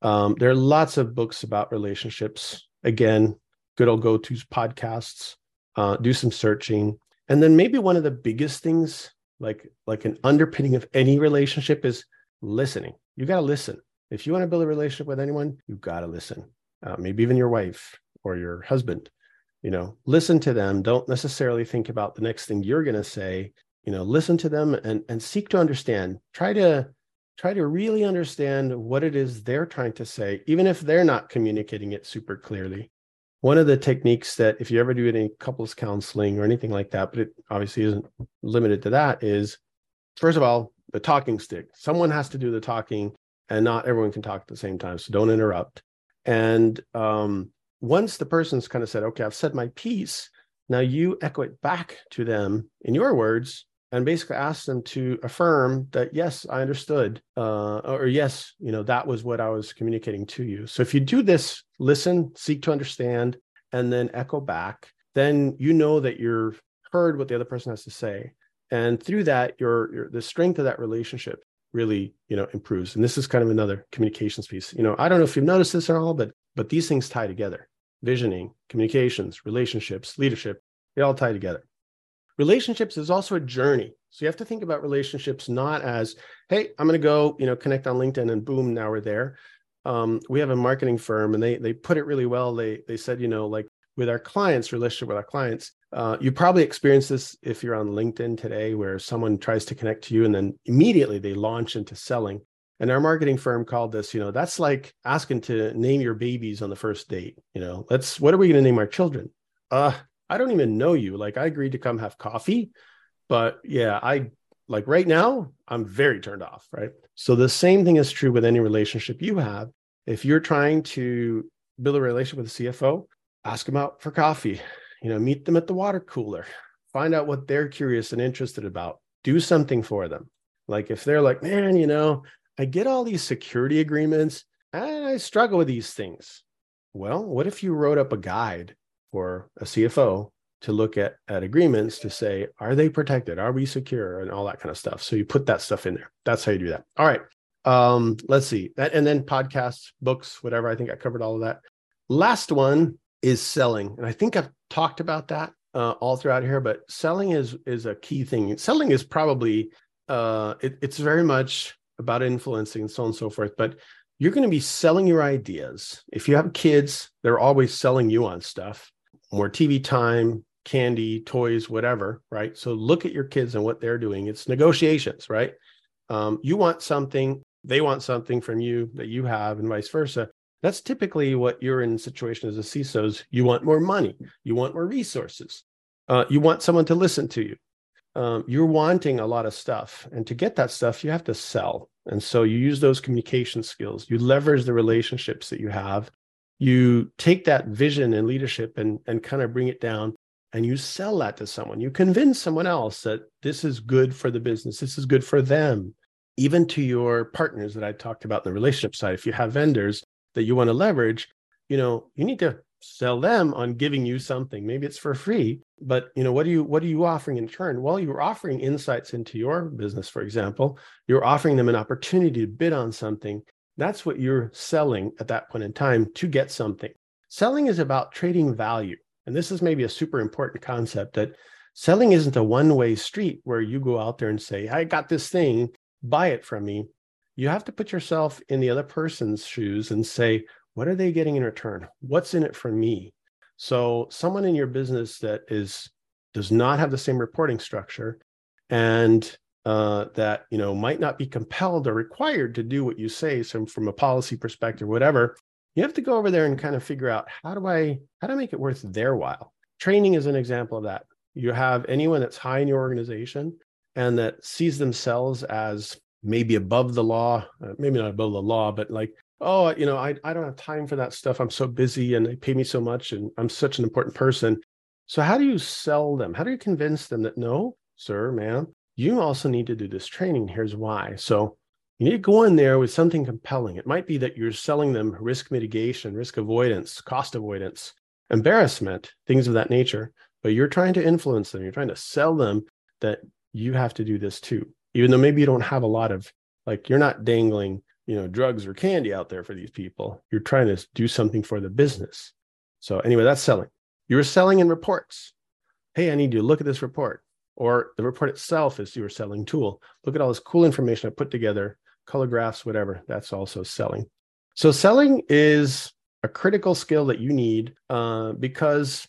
Um, 0.00 0.36
there 0.38 0.50
are 0.50 0.54
lots 0.54 0.96
of 0.96 1.14
books 1.14 1.42
about 1.42 1.72
relationships. 1.72 2.66
Again, 2.82 3.34
good 3.76 3.88
old 3.88 4.00
go 4.00 4.16
tos 4.16 4.44
podcasts, 4.44 5.34
uh, 5.78 5.96
do 5.96 6.12
some 6.12 6.32
searching. 6.32 6.98
And 7.28 7.40
then 7.40 7.56
maybe 7.56 7.78
one 7.78 7.96
of 7.96 8.02
the 8.02 8.10
biggest 8.10 8.64
things, 8.64 9.10
like 9.38 9.70
like 9.86 10.04
an 10.04 10.18
underpinning 10.24 10.74
of 10.74 10.88
any 10.92 11.20
relationship, 11.20 11.84
is 11.84 12.04
listening. 12.42 12.94
You 13.16 13.26
got 13.26 13.36
to 13.36 13.42
listen. 13.42 13.80
If 14.10 14.26
you 14.26 14.32
want 14.32 14.42
to 14.42 14.48
build 14.48 14.64
a 14.64 14.66
relationship 14.66 15.06
with 15.06 15.20
anyone, 15.20 15.58
you 15.68 15.76
got 15.76 16.00
to 16.00 16.08
listen. 16.08 16.50
Uh, 16.82 16.96
maybe 16.98 17.22
even 17.22 17.36
your 17.36 17.48
wife 17.48 17.96
or 18.24 18.36
your 18.36 18.62
husband. 18.62 19.08
You 19.62 19.70
know, 19.70 19.96
listen 20.04 20.40
to 20.40 20.52
them. 20.52 20.82
Don't 20.82 21.08
necessarily 21.08 21.64
think 21.64 21.88
about 21.88 22.16
the 22.16 22.22
next 22.22 22.46
thing 22.46 22.62
you're 22.62 22.84
going 22.84 22.96
to 22.96 23.04
say. 23.04 23.52
You 23.84 23.92
know, 23.92 24.02
listen 24.02 24.36
to 24.38 24.48
them 24.48 24.74
and 24.74 25.04
and 25.08 25.22
seek 25.22 25.48
to 25.50 25.58
understand. 25.58 26.18
Try 26.32 26.54
to 26.54 26.88
try 27.36 27.54
to 27.54 27.66
really 27.66 28.02
understand 28.02 28.74
what 28.74 29.04
it 29.04 29.14
is 29.14 29.44
they're 29.44 29.66
trying 29.66 29.92
to 29.92 30.04
say, 30.04 30.42
even 30.48 30.66
if 30.66 30.80
they're 30.80 31.04
not 31.04 31.28
communicating 31.28 31.92
it 31.92 32.04
super 32.04 32.36
clearly 32.36 32.90
one 33.40 33.58
of 33.58 33.66
the 33.66 33.76
techniques 33.76 34.36
that 34.36 34.56
if 34.60 34.70
you 34.70 34.80
ever 34.80 34.94
do 34.94 35.08
any 35.08 35.30
couples 35.38 35.74
counseling 35.74 36.38
or 36.38 36.44
anything 36.44 36.70
like 36.70 36.90
that 36.90 37.10
but 37.10 37.20
it 37.20 37.30
obviously 37.50 37.84
isn't 37.84 38.06
limited 38.42 38.82
to 38.82 38.90
that 38.90 39.22
is 39.22 39.58
first 40.16 40.36
of 40.36 40.42
all 40.42 40.72
the 40.92 41.00
talking 41.00 41.38
stick. 41.38 41.66
Someone 41.74 42.10
has 42.10 42.30
to 42.30 42.38
do 42.38 42.50
the 42.50 42.60
talking 42.60 43.12
and 43.50 43.64
not 43.64 43.86
everyone 43.86 44.12
can 44.12 44.22
talk 44.22 44.40
at 44.40 44.46
the 44.46 44.56
same 44.56 44.78
time 44.78 44.98
so 44.98 45.12
don't 45.12 45.30
interrupt. 45.30 45.82
And 46.24 46.80
um, 46.94 47.50
once 47.80 48.16
the 48.16 48.26
person's 48.26 48.68
kind 48.68 48.82
of 48.82 48.90
said 48.90 49.02
okay 49.04 49.24
i've 49.24 49.34
said 49.34 49.54
my 49.54 49.68
piece. 49.74 50.30
Now 50.70 50.80
you 50.80 51.16
echo 51.22 51.42
it 51.42 51.60
back 51.62 51.98
to 52.10 52.24
them 52.24 52.68
in 52.82 52.94
your 52.94 53.14
words 53.14 53.64
and 53.92 54.04
basically 54.04 54.36
ask 54.36 54.66
them 54.66 54.82
to 54.82 55.18
affirm 55.22 55.88
that 55.92 56.14
yes 56.14 56.46
i 56.50 56.60
understood 56.60 57.22
uh, 57.36 57.78
or 57.78 58.06
yes 58.06 58.54
you 58.58 58.72
know 58.72 58.82
that 58.82 59.06
was 59.06 59.24
what 59.24 59.40
i 59.40 59.48
was 59.48 59.72
communicating 59.72 60.26
to 60.26 60.44
you. 60.44 60.66
So 60.66 60.82
if 60.82 60.94
you 60.94 61.00
do 61.00 61.22
this 61.22 61.62
listen 61.78 62.32
seek 62.36 62.62
to 62.62 62.72
understand 62.72 63.36
and 63.72 63.92
then 63.92 64.10
echo 64.14 64.40
back 64.40 64.88
then 65.14 65.56
you 65.58 65.72
know 65.72 66.00
that 66.00 66.20
you're 66.20 66.54
heard 66.92 67.18
what 67.18 67.28
the 67.28 67.34
other 67.34 67.44
person 67.44 67.70
has 67.70 67.84
to 67.84 67.90
say. 67.90 68.32
And 68.70 69.02
through 69.02 69.24
that 69.24 69.54
your, 69.58 69.94
your 69.94 70.08
the 70.10 70.22
strength 70.22 70.58
of 70.58 70.64
that 70.66 70.78
relationship 70.78 71.42
really 71.72 72.14
you 72.28 72.36
know 72.36 72.48
improves. 72.52 72.94
And 72.94 73.04
this 73.04 73.18
is 73.18 73.26
kind 73.26 73.44
of 73.44 73.50
another 73.50 73.86
communications 73.92 74.46
piece. 74.46 74.72
You 74.74 74.82
know 74.82 74.94
i 74.98 75.08
don't 75.08 75.18
know 75.18 75.24
if 75.24 75.36
you've 75.36 75.44
noticed 75.44 75.72
this 75.72 75.90
at 75.90 75.96
all 75.96 76.14
but 76.14 76.32
but 76.56 76.68
these 76.68 76.88
things 76.88 77.08
tie 77.08 77.26
together. 77.26 77.68
Visioning 78.02 78.52
communications 78.68 79.44
relationships 79.44 80.18
leadership 80.18 80.62
they 80.94 81.02
all 81.02 81.14
tie 81.14 81.32
together 81.32 81.64
relationships 82.38 82.96
is 82.96 83.10
also 83.10 83.34
a 83.34 83.40
journey 83.40 83.92
So 84.10 84.24
you 84.24 84.28
have 84.28 84.36
to 84.36 84.44
think 84.44 84.62
about 84.62 84.82
relationships 84.82 85.48
not 85.48 85.82
as, 85.82 86.16
hey, 86.48 86.70
I'm 86.78 86.86
going 86.86 87.00
to 87.00 87.04
go, 87.04 87.36
you 87.38 87.46
know, 87.46 87.56
connect 87.56 87.86
on 87.86 87.96
LinkedIn 87.96 88.30
and 88.30 88.44
boom, 88.44 88.72
now 88.72 88.90
we're 88.90 89.00
there. 89.00 89.36
Um, 89.84 90.20
we 90.28 90.40
have 90.40 90.50
a 90.50 90.56
marketing 90.56 90.98
firm 90.98 91.34
and 91.34 91.42
they 91.42 91.56
they 91.56 91.72
put 91.72 91.98
it 91.98 92.04
really 92.04 92.26
well. 92.26 92.54
They 92.54 92.80
they 92.86 92.96
said, 92.96 93.20
you 93.20 93.28
know, 93.28 93.46
like 93.46 93.66
with 93.96 94.08
our 94.08 94.18
clients, 94.18 94.72
relationship 94.72 95.08
with 95.08 95.16
our 95.16 95.24
clients, 95.24 95.72
uh, 95.92 96.16
you 96.20 96.30
probably 96.30 96.62
experience 96.62 97.08
this 97.08 97.36
if 97.42 97.62
you're 97.62 97.74
on 97.74 97.88
LinkedIn 97.88 98.38
today, 98.38 98.74
where 98.74 98.98
someone 98.98 99.38
tries 99.38 99.64
to 99.66 99.74
connect 99.74 100.04
to 100.04 100.14
you 100.14 100.24
and 100.24 100.34
then 100.34 100.58
immediately 100.66 101.18
they 101.18 101.34
launch 101.34 101.74
into 101.76 101.96
selling. 101.96 102.40
And 102.80 102.90
our 102.92 103.00
marketing 103.00 103.38
firm 103.38 103.64
called 103.64 103.90
this, 103.90 104.14
you 104.14 104.20
know, 104.20 104.30
that's 104.30 104.60
like 104.60 104.94
asking 105.04 105.40
to 105.42 105.74
name 105.74 106.00
your 106.00 106.14
babies 106.14 106.62
on 106.62 106.70
the 106.70 106.76
first 106.76 107.08
date. 107.08 107.38
You 107.54 107.60
know, 107.60 107.86
let's 107.90 108.20
what 108.20 108.34
are 108.34 108.38
we 108.38 108.48
going 108.48 108.62
to 108.62 108.68
name 108.68 108.78
our 108.78 108.86
children? 108.86 109.30
Uh, 109.70 109.92
I 110.28 110.38
don't 110.38 110.52
even 110.52 110.78
know 110.78 110.94
you. 110.94 111.16
Like 111.16 111.36
I 111.36 111.46
agreed 111.46 111.72
to 111.72 111.78
come 111.78 111.98
have 111.98 112.18
coffee, 112.18 112.70
but 113.28 113.60
yeah, 113.64 113.98
I 114.02 114.30
like 114.68 114.86
right 114.86 115.06
now, 115.06 115.52
I'm 115.66 115.84
very 115.84 116.20
turned 116.20 116.42
off, 116.42 116.66
right? 116.72 116.90
So 117.14 117.34
the 117.34 117.48
same 117.48 117.84
thing 117.84 117.96
is 117.96 118.10
true 118.10 118.30
with 118.30 118.44
any 118.44 118.60
relationship 118.60 119.22
you 119.22 119.38
have. 119.38 119.70
If 120.06 120.24
you're 120.24 120.40
trying 120.40 120.82
to 120.84 121.50
build 121.82 121.96
a 121.96 122.00
relationship 122.00 122.38
with 122.38 122.60
a 122.60 122.64
CFO, 122.64 123.06
ask 123.44 123.66
them 123.66 123.76
out 123.76 124.02
for 124.02 124.10
coffee, 124.10 124.60
you 125.02 125.08
know, 125.08 125.18
meet 125.18 125.44
them 125.44 125.56
at 125.56 125.66
the 125.66 125.74
water 125.74 126.00
cooler, 126.00 126.46
find 126.92 127.14
out 127.14 127.26
what 127.26 127.46
they're 127.46 127.68
curious 127.68 128.12
and 128.12 128.20
interested 128.20 128.64
about, 128.64 129.00
do 129.24 129.40
something 129.40 129.82
for 129.82 130.08
them. 130.08 130.28
Like 130.66 130.90
if 130.90 131.04
they're 131.04 131.22
like, 131.22 131.42
man, 131.42 131.76
you 131.76 131.86
know, 131.86 132.24
I 132.58 132.66
get 132.66 132.86
all 132.86 133.04
these 133.04 133.22
security 133.22 133.80
agreements 133.80 134.44
and 134.72 135.06
I 135.06 135.16
struggle 135.16 135.58
with 135.58 135.68
these 135.68 135.92
things. 135.92 136.42
Well, 136.92 137.24
what 137.24 137.46
if 137.46 137.62
you 137.62 137.72
wrote 137.72 137.98
up 137.98 138.12
a 138.12 138.18
guide 138.18 138.76
for 139.12 139.48
a 139.60 139.64
CFO 139.64 140.30
to 140.62 140.72
look 140.72 140.98
at, 140.98 141.16
at 141.28 141.42
agreements 141.42 142.00
to 142.00 142.10
say, 142.10 142.48
are 142.58 142.74
they 142.74 142.88
protected? 142.88 143.38
Are 143.38 143.52
we 143.52 143.64
secure? 143.64 144.20
And 144.20 144.30
all 144.30 144.44
that 144.46 144.60
kind 144.60 144.70
of 144.70 144.78
stuff. 144.78 145.02
So 145.02 145.16
you 145.16 145.24
put 145.24 145.46
that 145.46 145.62
stuff 145.62 145.86
in 145.86 145.94
there. 145.94 146.10
That's 146.24 146.44
how 146.44 146.52
you 146.52 146.58
do 146.58 146.68
that. 146.70 146.84
All 146.96 147.06
right. 147.06 147.20
Um, 147.64 148.16
let's 148.28 148.46
see. 148.46 148.72
That, 148.76 148.92
and 148.94 149.06
then 149.06 149.22
podcasts, 149.22 149.92
books, 150.00 150.42
whatever. 150.42 150.68
I 150.68 150.74
think 150.74 150.90
I 150.90 150.96
covered 150.96 151.22
all 151.22 151.34
of 151.34 151.42
that. 151.42 151.60
Last 152.08 152.50
one 152.50 152.98
is 153.22 153.40
selling. 153.40 153.94
And 153.96 154.06
I 154.06 154.12
think 154.12 154.36
I've 154.36 154.50
talked 154.70 155.00
about 155.00 155.28
that 155.28 155.52
uh, 155.74 155.92
all 155.92 156.16
throughout 156.16 156.42
here, 156.42 156.60
but 156.60 156.80
selling 156.88 157.30
is 157.30 157.56
is 157.66 157.86
a 157.86 157.94
key 157.94 158.24
thing. 158.24 158.56
Selling 158.58 158.90
is 158.90 159.04
probably 159.04 159.70
uh, 160.08 160.54
it, 160.60 160.78
it's 160.82 160.98
very 160.98 161.22
much 161.22 161.76
about 161.98 162.22
influencing 162.22 162.82
and 162.82 162.90
so 162.90 163.02
on 163.02 163.08
and 163.08 163.16
so 163.16 163.28
forth. 163.28 163.52
But 163.56 163.76
you're 164.18 164.32
going 164.32 164.44
to 164.44 164.50
be 164.50 164.60
selling 164.60 165.06
your 165.06 165.22
ideas. 165.22 166.02
If 166.12 166.28
you 166.28 166.36
have 166.36 166.52
kids, 166.52 167.10
they're 167.22 167.38
always 167.38 167.74
selling 167.74 168.10
you 168.10 168.26
on 168.26 168.40
stuff, 168.40 168.90
more 169.32 169.50
TV 169.50 169.82
time, 169.82 170.44
candy, 170.64 171.20
toys, 171.22 171.70
whatever, 171.70 172.22
right? 172.30 172.56
So 172.56 172.72
look 172.72 173.06
at 173.06 173.12
your 173.12 173.24
kids 173.24 173.54
and 173.54 173.64
what 173.64 173.80
they're 173.80 173.98
doing. 173.98 174.26
It's 174.26 174.48
negotiations, 174.48 175.30
right? 175.30 175.54
Um, 176.08 176.38
you 176.42 176.56
want 176.56 176.82
something, 176.82 177.42
they 177.64 177.80
want 177.80 178.02
something 178.02 178.40
from 178.40 178.60
you 178.60 178.90
that 178.94 179.08
you 179.08 179.24
have, 179.24 179.58
and 179.58 179.68
vice 179.68 179.88
versa. 179.88 180.28
That's 180.62 180.80
typically 180.80 181.34
what 181.34 181.62
you're 181.62 181.82
in 181.82 181.98
situation 181.98 182.48
as 182.48 182.58
a 182.58 182.62
CISOs. 182.62 183.24
You 183.30 183.44
want 183.44 183.64
more 183.64 183.80
money, 183.80 184.16
you 184.44 184.54
want 184.54 184.74
more 184.74 184.86
resources, 184.86 185.64
uh, 186.08 186.24
you 186.28 186.40
want 186.40 186.62
someone 186.62 186.86
to 186.86 186.94
listen 186.94 187.28
to 187.28 187.42
you. 187.42 187.56
Um, 188.14 188.44
you're 188.48 188.66
wanting 188.66 189.20
a 189.20 189.26
lot 189.26 189.46
of 189.46 189.54
stuff, 189.54 190.08
and 190.12 190.26
to 190.26 190.34
get 190.34 190.56
that 190.56 190.70
stuff, 190.70 191.04
you 191.04 191.10
have 191.10 191.24
to 191.24 191.34
sell. 191.34 191.88
And 192.06 192.22
so 192.22 192.42
you 192.42 192.58
use 192.58 192.80
those 192.80 193.00
communication 193.00 193.62
skills. 193.62 194.06
You 194.08 194.18
leverage 194.18 194.64
the 194.64 194.72
relationships 194.72 195.50
that 195.50 195.60
you 195.60 195.68
have. 195.68 196.10
You 196.58 197.12
take 197.18 197.44
that 197.44 197.68
vision 197.68 198.14
and 198.14 198.26
leadership 198.26 198.78
and 198.78 198.98
and 199.06 199.22
kind 199.22 199.42
of 199.42 199.52
bring 199.52 199.68
it 199.68 199.80
down 199.80 200.14
and 200.52 200.64
you 200.64 200.76
sell 200.76 201.18
that 201.18 201.36
to 201.36 201.46
someone. 201.46 201.80
You 201.80 201.90
convince 201.90 202.38
someone 202.38 202.66
else 202.66 203.02
that 203.02 203.20
this 203.42 203.64
is 203.64 203.80
good 203.80 204.14
for 204.14 204.30
the 204.30 204.40
business, 204.40 204.80
this 204.80 204.98
is 204.98 205.06
good 205.06 205.24
for 205.24 205.42
them, 205.42 205.94
even 206.36 206.66
to 206.68 206.82
your 206.82 207.26
partners 207.26 207.74
that 207.74 207.84
I 207.84 207.92
talked 207.92 208.24
about 208.24 208.44
in 208.44 208.50
the 208.50 208.54
relationship 208.54 208.96
side. 208.96 209.14
If 209.14 209.26
you 209.26 209.32
have 209.32 209.52
vendors 209.52 210.02
that 210.34 210.44
you 210.44 210.56
want 210.56 210.68
to 210.68 210.74
leverage, 210.74 211.28
you 211.68 211.76
know, 211.76 212.10
you 212.14 212.24
need 212.24 212.38
to 212.38 212.58
sell 212.80 213.20
them 213.20 213.52
on 213.54 213.74
giving 213.74 214.06
you 214.06 214.18
something. 214.18 214.66
Maybe 214.66 214.86
it's 214.86 214.98
for 214.98 215.14
free, 215.14 215.60
but 215.80 216.08
you 216.14 216.24
know, 216.24 216.32
what 216.32 216.46
are 216.46 216.50
you 216.50 216.62
what 216.62 216.82
are 216.82 216.86
you 216.86 217.04
offering 217.04 217.36
in 217.36 217.48
turn? 217.48 217.82
Well, 217.82 217.98
you're 217.98 218.22
offering 218.22 218.60
insights 218.60 219.14
into 219.14 219.36
your 219.36 219.64
business, 219.64 220.08
for 220.08 220.22
example. 220.22 220.78
You're 221.06 221.24
offering 221.24 221.56
them 221.56 221.68
an 221.68 221.76
opportunity 221.76 222.40
to 222.40 222.46
bid 222.46 222.72
on 222.72 222.92
something. 222.92 223.42
That's 223.78 224.04
what 224.04 224.18
you're 224.18 224.50
selling 224.52 225.12
at 225.20 225.28
that 225.28 225.48
point 225.48 225.64
in 225.64 225.72
time 225.72 226.08
to 226.16 226.26
get 226.26 226.50
something. 226.50 226.90
Selling 227.30 227.68
is 227.68 227.78
about 227.78 228.12
trading 228.12 228.54
value. 228.54 228.96
And 229.26 229.34
this 229.34 229.52
is 229.52 229.62
maybe 229.62 229.84
a 229.84 229.88
super 229.88 230.20
important 230.20 230.62
concept 230.62 231.14
that 231.14 231.36
selling 231.74 232.12
isn't 232.12 232.36
a 232.36 232.42
one 232.42 232.74
way 232.74 232.96
street 232.96 233.40
where 233.44 233.60
you 233.60 233.78
go 233.78 233.98
out 233.98 234.18
there 234.18 234.30
and 234.30 234.42
say, 234.42 234.68
I 234.68 234.84
got 234.84 235.08
this 235.08 235.28
thing, 235.28 235.68
buy 236.02 236.28
it 236.28 236.44
from 236.44 236.64
me. 236.64 236.86
You 237.36 237.48
have 237.48 237.64
to 237.66 237.72
put 237.72 237.92
yourself 237.92 238.40
in 238.48 238.58
the 238.58 238.70
other 238.70 238.82
person's 238.82 239.46
shoes 239.46 239.92
and 239.92 240.04
say, 240.04 240.44
what 240.74 240.88
are 240.88 240.96
they 240.96 241.12
getting 241.12 241.36
in 241.36 241.44
return? 241.44 241.86
What's 242.00 242.34
in 242.34 242.42
it 242.42 242.56
for 242.56 242.72
me? 242.72 243.12
So, 243.56 244.06
someone 244.10 244.44
in 244.44 244.54
your 244.54 244.66
business 244.68 245.18
that 245.18 245.42
is 245.48 245.90
does 246.34 246.52
not 246.52 246.78
have 246.78 246.90
the 246.90 246.98
same 246.98 247.18
reporting 247.18 247.58
structure 247.58 248.20
and 248.70 249.36
uh, 249.64 250.06
that 250.14 250.46
you 250.50 250.58
know 250.58 250.74
might 250.74 251.00
not 251.00 251.18
be 251.18 251.26
compelled 251.26 251.86
or 251.86 251.94
required 251.94 252.54
to 252.54 252.62
do 252.62 252.84
what 252.84 252.98
you 252.98 253.08
say 253.08 253.42
so 253.42 253.66
from 253.66 253.88
a 253.88 253.92
policy 253.92 254.36
perspective 254.36 254.88
whatever 254.88 255.36
you 255.78 255.84
have 255.84 255.94
to 255.94 256.00
go 256.00 256.16
over 256.16 256.28
there 256.28 256.46
and 256.46 256.58
kind 256.58 256.74
of 256.74 256.82
figure 256.82 257.08
out 257.08 257.28
how 257.44 257.54
do 257.54 257.64
I 257.68 258.00
how 258.20 258.26
do 258.26 258.32
I 258.32 258.36
make 258.36 258.52
it 258.52 258.58
worth 258.58 258.82
their 258.82 259.14
while? 259.14 259.52
Training 259.78 260.14
is 260.14 260.26
an 260.26 260.34
example 260.34 260.76
of 260.76 260.84
that. 260.84 261.04
You 261.34 261.52
have 261.52 261.86
anyone 261.88 262.20
that's 262.20 262.36
high 262.36 262.58
in 262.58 262.66
your 262.66 262.80
organization 262.80 263.56
and 263.94 264.18
that 264.18 264.44
sees 264.44 264.76
themselves 264.76 265.44
as 265.44 265.96
maybe 266.24 266.56
above 266.56 266.94
the 266.94 267.04
law, 267.04 267.46
uh, 267.62 267.74
maybe 267.78 268.00
not 268.00 268.10
above 268.10 268.32
the 268.32 268.42
law, 268.42 268.72
but 268.72 268.90
like, 268.90 269.12
oh, 269.40 269.72
you 269.76 269.86
know, 269.86 269.96
I, 269.96 270.16
I 270.24 270.32
don't 270.32 270.46
have 270.46 270.56
time 270.56 270.88
for 270.88 270.96
that 270.96 271.12
stuff. 271.12 271.38
I'm 271.38 271.48
so 271.48 271.68
busy 271.68 272.14
and 272.14 272.26
they 272.26 272.34
pay 272.34 272.54
me 272.54 272.64
so 272.64 272.80
much 272.80 273.12
and 273.12 273.30
I'm 273.38 273.48
such 273.48 273.78
an 273.78 273.84
important 273.84 274.16
person. 274.16 274.60
So, 275.06 275.22
how 275.22 275.38
do 275.38 275.44
you 275.44 275.58
sell 275.58 276.16
them? 276.16 276.34
How 276.34 276.42
do 276.42 276.50
you 276.50 276.58
convince 276.58 277.06
them 277.06 277.22
that 277.22 277.38
no, 277.38 277.76
sir, 277.94 278.32
ma'am, 278.32 278.66
you 278.98 279.20
also 279.20 279.48
need 279.48 279.68
to 279.68 279.76
do 279.76 279.86
this 279.86 280.06
training? 280.06 280.48
Here's 280.48 280.74
why. 280.74 281.14
So, 281.16 281.56
you 281.98 282.04
need 282.04 282.12
to 282.12 282.18
go 282.18 282.44
in 282.44 282.56
there 282.56 282.78
with 282.78 282.92
something 282.92 283.24
compelling. 283.24 283.76
It 283.76 283.86
might 283.86 284.06
be 284.06 284.18
that 284.18 284.36
you're 284.36 284.52
selling 284.52 284.92
them 284.92 285.16
risk 285.20 285.50
mitigation, 285.50 286.14
risk 286.14 286.36
avoidance, 286.36 287.00
cost 287.00 287.34
avoidance, 287.34 287.92
embarrassment, 288.30 289.12
things 289.26 289.48
of 289.48 289.54
that 289.54 289.70
nature, 289.70 290.12
but 290.42 290.52
you're 290.52 290.68
trying 290.68 290.94
to 290.94 291.04
influence 291.04 291.50
them. 291.50 291.62
You're 291.62 291.72
trying 291.72 291.88
to 291.88 291.96
sell 291.96 292.36
them 292.36 292.64
that 293.00 293.20
you 293.52 293.72
have 293.72 293.94
to 293.94 294.04
do 294.04 294.18
this 294.18 294.40
too, 294.40 294.68
even 294.94 295.10
though 295.10 295.18
maybe 295.18 295.40
you 295.40 295.46
don't 295.46 295.60
have 295.60 295.82
a 295.82 295.88
lot 295.88 296.12
of, 296.12 296.32
like, 296.66 296.88
you're 296.88 296.98
not 296.98 297.24
dangling, 297.24 297.82
you 298.06 298.14
know, 298.14 298.28
drugs 298.28 298.66
or 298.66 298.74
candy 298.74 299.12
out 299.12 299.28
there 299.28 299.42
for 299.42 299.54
these 299.54 299.70
people. 299.70 300.22
You're 300.30 300.40
trying 300.40 300.74
to 300.74 300.86
do 300.94 301.08
something 301.08 301.42
for 301.42 301.60
the 301.60 301.70
business. 301.70 302.32
So, 302.80 303.00
anyway, 303.00 303.24
that's 303.24 303.40
selling. 303.40 303.70
You're 304.06 304.22
selling 304.22 304.60
in 304.60 304.68
reports. 304.68 305.32
Hey, 305.94 306.12
I 306.12 306.14
need 306.14 306.32
you 306.32 306.40
to 306.40 306.46
look 306.46 306.60
at 306.60 306.66
this 306.66 306.82
report. 306.82 307.24
Or 307.58 307.90
the 307.96 308.04
report 308.04 308.30
itself 308.30 308.78
is 308.78 308.94
your 308.94 309.08
selling 309.08 309.44
tool. 309.44 309.82
Look 310.06 310.14
at 310.14 310.20
all 310.20 310.28
this 310.28 310.38
cool 310.38 310.64
information 310.64 311.08
I 311.08 311.12
put 311.12 311.30
together 311.30 311.76
color 312.06 312.28
graphs, 312.28 312.64
whatever. 312.64 313.02
That's 313.08 313.32
also 313.32 313.64
selling. 313.64 314.06
So 314.54 314.70
selling 314.70 315.22
is 315.28 315.92
a 316.22 316.28
critical 316.28 316.74
skill 316.74 317.06
that 317.06 317.18
you 317.18 317.32
need 317.32 317.74
uh, 317.90 318.32
because 318.32 319.06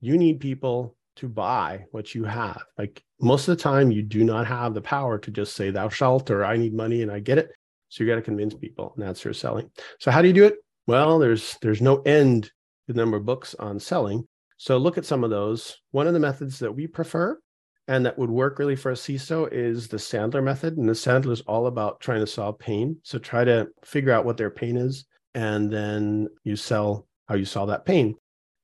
you 0.00 0.18
need 0.18 0.40
people 0.40 0.96
to 1.16 1.28
buy 1.28 1.84
what 1.92 2.12
you 2.12 2.24
have. 2.24 2.62
Like 2.76 3.02
most 3.20 3.46
of 3.46 3.56
the 3.56 3.62
time, 3.62 3.92
you 3.92 4.02
do 4.02 4.24
not 4.24 4.48
have 4.48 4.74
the 4.74 4.80
power 4.80 5.16
to 5.18 5.30
just 5.30 5.54
say 5.54 5.70
"thou 5.70 5.88
shalt" 5.88 6.28
or 6.28 6.44
"I 6.44 6.56
need 6.56 6.74
money" 6.74 7.02
and 7.02 7.10
I 7.10 7.20
get 7.20 7.38
it. 7.38 7.52
So 7.88 8.02
you 8.02 8.10
got 8.10 8.16
to 8.16 8.22
convince 8.22 8.54
people, 8.54 8.92
and 8.96 9.06
that's 9.06 9.24
your 9.24 9.34
selling. 9.34 9.70
So 10.00 10.10
how 10.10 10.22
do 10.22 10.28
you 10.28 10.34
do 10.34 10.44
it? 10.44 10.56
Well, 10.88 11.20
there's 11.20 11.56
there's 11.62 11.80
no 11.80 12.02
end 12.02 12.44
to 12.44 12.50
the 12.88 12.94
number 12.94 13.16
of 13.16 13.24
books 13.24 13.54
on 13.60 13.78
selling. 13.78 14.26
So 14.56 14.76
look 14.76 14.98
at 14.98 15.06
some 15.06 15.22
of 15.22 15.30
those. 15.30 15.78
One 15.92 16.08
of 16.08 16.14
the 16.14 16.20
methods 16.20 16.58
that 16.58 16.72
we 16.72 16.88
prefer 16.88 17.38
and 17.92 18.06
that 18.06 18.18
would 18.18 18.30
work 18.30 18.58
really 18.58 18.74
for 18.74 18.92
a 18.92 18.94
CISO 18.94 19.52
is 19.52 19.86
the 19.86 19.98
Sandler 19.98 20.42
method. 20.42 20.78
And 20.78 20.88
the 20.88 20.94
Sandler 20.94 21.32
is 21.32 21.42
all 21.42 21.66
about 21.66 22.00
trying 22.00 22.20
to 22.20 22.26
solve 22.26 22.58
pain. 22.58 22.96
So 23.02 23.18
try 23.18 23.44
to 23.44 23.68
figure 23.84 24.12
out 24.12 24.24
what 24.24 24.38
their 24.38 24.48
pain 24.48 24.78
is, 24.78 25.04
and 25.34 25.70
then 25.70 26.28
you 26.42 26.56
sell 26.56 27.06
how 27.28 27.34
you 27.34 27.44
solve 27.44 27.68
that 27.68 27.84
pain. 27.84 28.14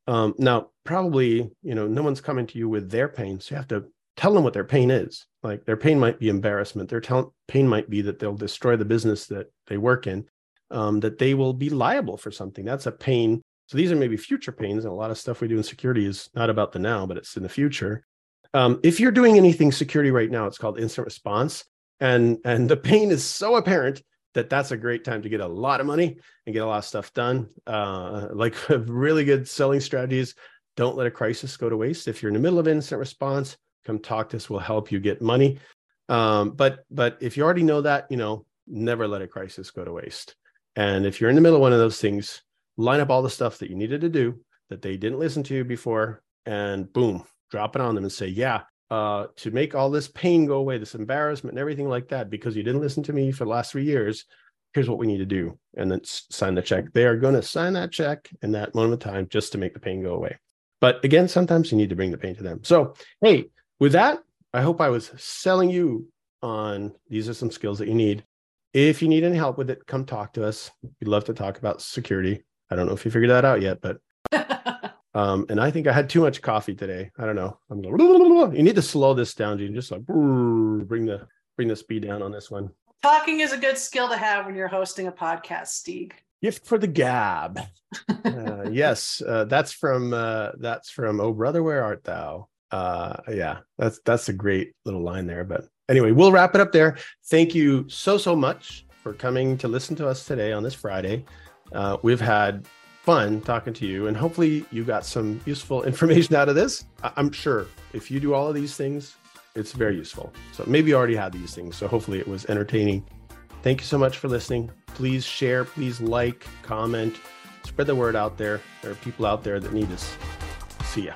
Um, 0.07 0.35
now, 0.39 0.71
probably, 0.85 1.51
you 1.63 1.75
know, 1.75 1.87
no 1.87 2.03
one's 2.03 2.23
coming 2.23 2.47
to 2.47 2.59
you 2.59 2.71
with 2.71 2.91
their 2.91 3.07
pain. 3.07 3.39
So 3.39 3.55
you 3.55 3.57
have 3.59 3.69
to 3.69 3.85
tell 4.17 4.33
them 4.33 4.45
what 4.45 4.55
their 4.55 4.65
pain 4.65 4.91
is. 4.91 5.27
Like 5.43 5.67
their 5.67 5.77
pain 5.77 6.01
might 6.01 6.19
be 6.19 6.31
embarrassment. 6.31 6.89
Their 6.89 7.03
pain 7.49 7.69
might 7.69 7.91
be 7.91 8.01
that 8.01 8.19
they'll 8.19 8.35
destroy 8.35 8.77
the 8.77 8.87
business 8.87 9.27
that 9.27 9.53
they 9.67 9.77
work 9.77 10.07
in, 10.07 10.25
um, 10.71 11.01
that 11.01 11.19
they 11.19 11.35
will 11.35 11.53
be 11.53 11.69
liable 11.69 12.17
for 12.17 12.31
something. 12.31 12.65
That's 12.65 12.87
a 12.87 12.93
pain. 12.93 13.43
So 13.67 13.77
these 13.77 13.93
are 13.93 13.97
maybe 13.97 14.17
future 14.17 14.53
pains. 14.53 14.87
And 14.87 14.93
a 14.93 14.97
lot 14.97 15.11
of 15.11 15.19
stuff 15.19 15.43
we 15.43 15.49
do 15.49 15.59
in 15.59 15.63
security 15.63 16.07
is 16.07 16.31
not 16.35 16.49
about 16.49 16.73
the 16.73 16.79
now, 16.79 17.05
but 17.05 17.19
it's 17.19 17.37
in 17.37 17.43
the 17.43 17.51
future. 17.51 18.07
Um, 18.55 18.81
if 18.83 18.99
you're 19.01 19.13
doing 19.13 19.37
anything 19.37 19.73
security 19.73 20.11
right 20.11 20.31
now, 20.31 20.47
it's 20.47 20.59
called 20.59 20.79
incident 20.79 21.07
response, 21.07 21.65
and 22.01 22.39
and 22.45 22.69
the 22.69 22.77
pain 22.77 23.11
is 23.11 23.25
so 23.25 23.57
apparent 23.57 24.03
that 24.35 24.51
that's 24.51 24.71
a 24.71 24.77
great 24.77 25.05
time 25.05 25.23
to 25.23 25.29
get 25.29 25.41
a 25.41 25.47
lot 25.47 25.81
of 25.81 25.87
money 25.87 26.17
and 26.47 26.53
get 26.53 26.63
a 26.63 26.67
lot 26.67 26.79
of 26.79 26.85
stuff 26.85 27.13
done. 27.13 27.49
Uh, 27.67 28.29
like 28.33 28.55
really 28.69 29.25
good 29.25 29.49
selling 29.49 29.81
strategies. 29.81 30.35
Don't 30.77 30.97
let 30.97 31.07
a 31.07 31.11
crisis 31.11 31.57
go 31.57 31.69
to 31.69 31.77
waste. 31.77 32.07
If 32.07 32.23
you're 32.23 32.31
in 32.31 32.35
the 32.35 32.41
middle 32.41 32.59
of 32.59 32.69
incident 32.69 33.01
response, 33.01 33.57
come 33.85 33.99
talk 33.99 34.29
to 34.31 34.37
us. 34.37 34.49
We'll 34.49 34.61
help 34.61 34.93
you 34.93 35.01
get 35.01 35.21
money. 35.21 35.59
Um, 36.09 36.51
but 36.51 36.85
but 36.91 37.19
if 37.21 37.37
you 37.37 37.43
already 37.43 37.65
know 37.65 37.83
that, 37.83 38.07
you 38.11 38.17
know, 38.17 38.47
never 38.67 39.09
let 39.09 39.23
a 39.23 39.27
crisis 39.27 39.71
go 39.71 39.85
to 39.85 39.93
waste. 39.93 40.37
And 40.77 41.05
if 41.05 41.21
you're 41.21 41.31
in 41.31 41.37
the 41.37 41.43
middle 41.43 41.57
of 41.57 41.63
one 41.63 41.73
of 41.73 41.79
those 41.79 42.01
things, 42.01 42.43
line 42.77 43.01
up 43.01 43.11
all 43.11 43.23
the 43.23 43.31
stuff 43.31 43.59
that 43.59 43.71
you 43.71 43.77
needed 43.77 44.03
to 44.03 44.09
do 44.09 44.39
that 44.69 44.83
they 44.83 44.97
didn't 44.97 45.19
listen 45.19 45.43
to 45.45 45.55
you 45.55 45.65
before, 45.65 46.23
and 46.47 46.93
boom, 46.93 47.25
drop 47.51 47.77
it 47.77 47.83
on 47.83 47.95
them 47.95 48.05
and 48.05 48.13
say, 48.13 48.27
yeah, 48.27 48.63
uh, 48.91 49.27
to 49.37 49.51
make 49.51 49.75
all 49.75 49.91
this 49.91 50.09
pain 50.09 50.47
go 50.47 50.57
away, 50.57 50.79
this 50.79 50.95
embarrassment 50.95 51.53
and 51.53 51.61
everything 51.61 51.89
like 51.89 52.09
that, 52.09 52.31
because 52.31 52.57
you 52.57 52.63
didn't 52.63 52.81
listen 52.81 53.03
to 53.05 53.13
me 53.13 53.31
for 53.31 53.45
the 53.45 53.51
last 53.51 53.73
three 53.73 53.85
years, 53.85 54.25
here's 54.73 54.89
what 54.89 54.99
we 54.99 55.07
need 55.07 55.19
to 55.19 55.27
do. 55.27 55.59
And 55.77 55.91
then 55.91 56.01
sign 56.05 56.55
the 56.55 56.63
check. 56.63 56.93
They 56.93 57.05
are 57.05 57.17
going 57.17 57.35
to 57.35 57.43
sign 57.43 57.75
that 57.75 57.93
check 57.93 58.29
in 58.43 58.53
that 58.53 58.75
moment 58.75 58.95
of 58.95 59.01
time 59.01 59.29
just 59.29 59.53
to 59.53 59.59
make 59.59 59.75
the 59.75 59.81
pain 59.81 60.03
go 60.03 60.15
away. 60.15 60.39
But 60.81 61.05
again, 61.05 61.29
sometimes 61.29 61.71
you 61.71 61.79
need 61.79 61.91
to 61.91 61.97
bring 61.97 62.11
the 62.11 62.19
pain 62.19 62.37
to 62.37 62.43
them. 62.43 62.61
So, 62.63 62.95
hey, 63.21 63.51
with 63.81 63.93
that, 63.93 64.21
I 64.55 64.63
hope 64.63 64.81
I 64.81 64.89
was 64.89 65.11
selling 65.17 65.71
you 65.71 66.09
on 66.43 66.95
these 67.09 67.29
are 67.29 67.35
some 67.35 67.51
skills 67.51 67.79
that 67.79 67.89
you 67.89 67.95
need. 67.95 68.25
If 68.73 69.03
you 69.03 69.09
need 69.09 69.25
any 69.25 69.37
help 69.37 69.59
with 69.59 69.71
it, 69.71 69.87
come 69.87 70.05
talk 70.05 70.33
to 70.35 70.47
us. 70.47 70.71
We'd 70.83 71.09
love 71.09 71.25
to 71.25 71.35
talk 71.35 71.59
about 71.59 71.83
security. 71.83 72.45
I 72.71 72.77
don't 72.77 72.87
know 72.87 72.93
if 72.93 73.05
you 73.05 73.11
figured 73.11 73.31
that 73.31 73.45
out 73.45 73.63
yet, 73.63 73.81
but 73.81 73.99
um, 75.15 75.47
and 75.49 75.61
I 75.61 75.71
think 75.71 75.87
I 75.87 75.93
had 75.93 76.11
too 76.11 76.21
much 76.21 76.43
coffee 76.43 76.75
today. 76.75 77.11
I 77.19 77.27
don't 77.27 77.37
know. 77.37 77.59
I'm 77.71 77.83
going, 77.83 78.55
you 78.57 78.63
need 78.63 78.77
to 78.77 78.83
slow 78.83 79.15
this 79.15 79.35
down, 79.35 79.59
Gene. 79.59 79.75
Just 79.75 79.91
like 79.91 80.05
bring 80.05 81.07
the 81.07 81.27
bring 81.57 81.69
the 81.69 81.77
speed 81.77 82.03
down 82.03 82.23
on 82.23 82.33
this 82.33 82.51
one. 82.51 82.71
Talking 83.03 83.41
is 83.41 83.53
a 83.53 83.59
good 83.59 83.79
skill 83.79 84.09
to 84.09 84.17
have 84.17 84.47
when 84.47 84.55
you're 84.55 84.69
hosting 84.69 85.07
a 85.07 85.13
podcast, 85.13 85.69
Stig. 85.69 86.15
Gift 86.43 86.67
for 86.67 86.79
the 86.79 86.87
gab. 86.87 87.61
uh, 88.25 88.69
yes, 88.71 89.23
uh, 89.27 89.45
that's 89.45 89.73
from 89.73 90.13
uh, 90.13 90.51
that's 90.59 90.91
from 90.91 91.21
Oh 91.21 91.33
Brother, 91.33 91.63
Where 91.63 91.83
Art 91.83 92.05
Thou? 92.05 92.49
Uh, 92.71 93.17
yeah, 93.29 93.59
that's 93.79 94.01
that's 94.05 94.29
a 94.29 94.33
great 94.33 94.73
little 94.85 95.03
line 95.03 95.27
there. 95.27 95.45
But 95.45 95.69
anyway, 95.89 96.13
we'll 96.13 96.33
wrap 96.33 96.55
it 96.55 96.61
up 96.61 96.73
there. 96.73 96.99
Thank 97.27 97.55
you 97.55 97.89
so 97.89 98.19
so 98.19 98.37
much 98.37 98.85
for 99.03 99.15
coming 99.15 99.57
to 99.59 99.69
listen 99.69 99.97
to 99.97 100.07
us 100.07 100.27
today 100.27 100.53
on 100.53 100.63
this 100.63 100.75
Friday. 100.75 101.25
Uh, 101.73 101.97
we've 102.03 102.21
had 102.21 102.67
fun 103.09 103.41
talking 103.41 103.73
to 103.73 103.87
you, 103.87 104.07
and 104.07 104.15
hopefully 104.15 104.67
you 104.71 104.85
got 104.85 105.03
some 105.03 105.41
useful 105.47 105.83
information 105.93 106.35
out 106.35 106.51
of 106.51 106.55
this. 106.55 106.85
I'm 107.17 107.33
sure 107.33 107.67
if 107.95 108.11
you 108.11 108.21
do 108.21 108.35
all 108.35 108.49
of 108.49 108.55
these 108.55 108.77
things, 108.77 109.17
it's 109.55 109.73
very 109.73 109.97
useful. 109.97 110.31
So 110.53 110.63
maybe 110.67 110.91
you 110.91 110.97
already 110.97 111.17
had 111.17 111.33
these 111.33 111.55
things. 111.55 111.75
So 111.75 111.89
hopefully 111.89 112.19
it 112.19 112.29
was 112.29 112.45
entertaining. 112.51 113.03
Thank 113.63 113.81
you 113.81 113.87
so 113.87 113.97
much 113.97 114.19
for 114.19 114.29
listening. 114.29 114.71
Please 114.89 115.25
share, 115.25 115.65
please 115.65 116.03
like, 116.03 116.47
comment, 116.63 117.17
spread 117.65 117.87
the 117.87 117.95
word 117.95 118.15
out 118.15 118.37
there. 118.37 118.61
There 118.83 118.91
are 118.91 118.97
people 118.97 119.25
out 119.25 119.43
there 119.43 119.59
that 119.59 119.73
need 119.73 119.91
us. 119.91 120.15
See 120.85 121.07
ya. 121.07 121.15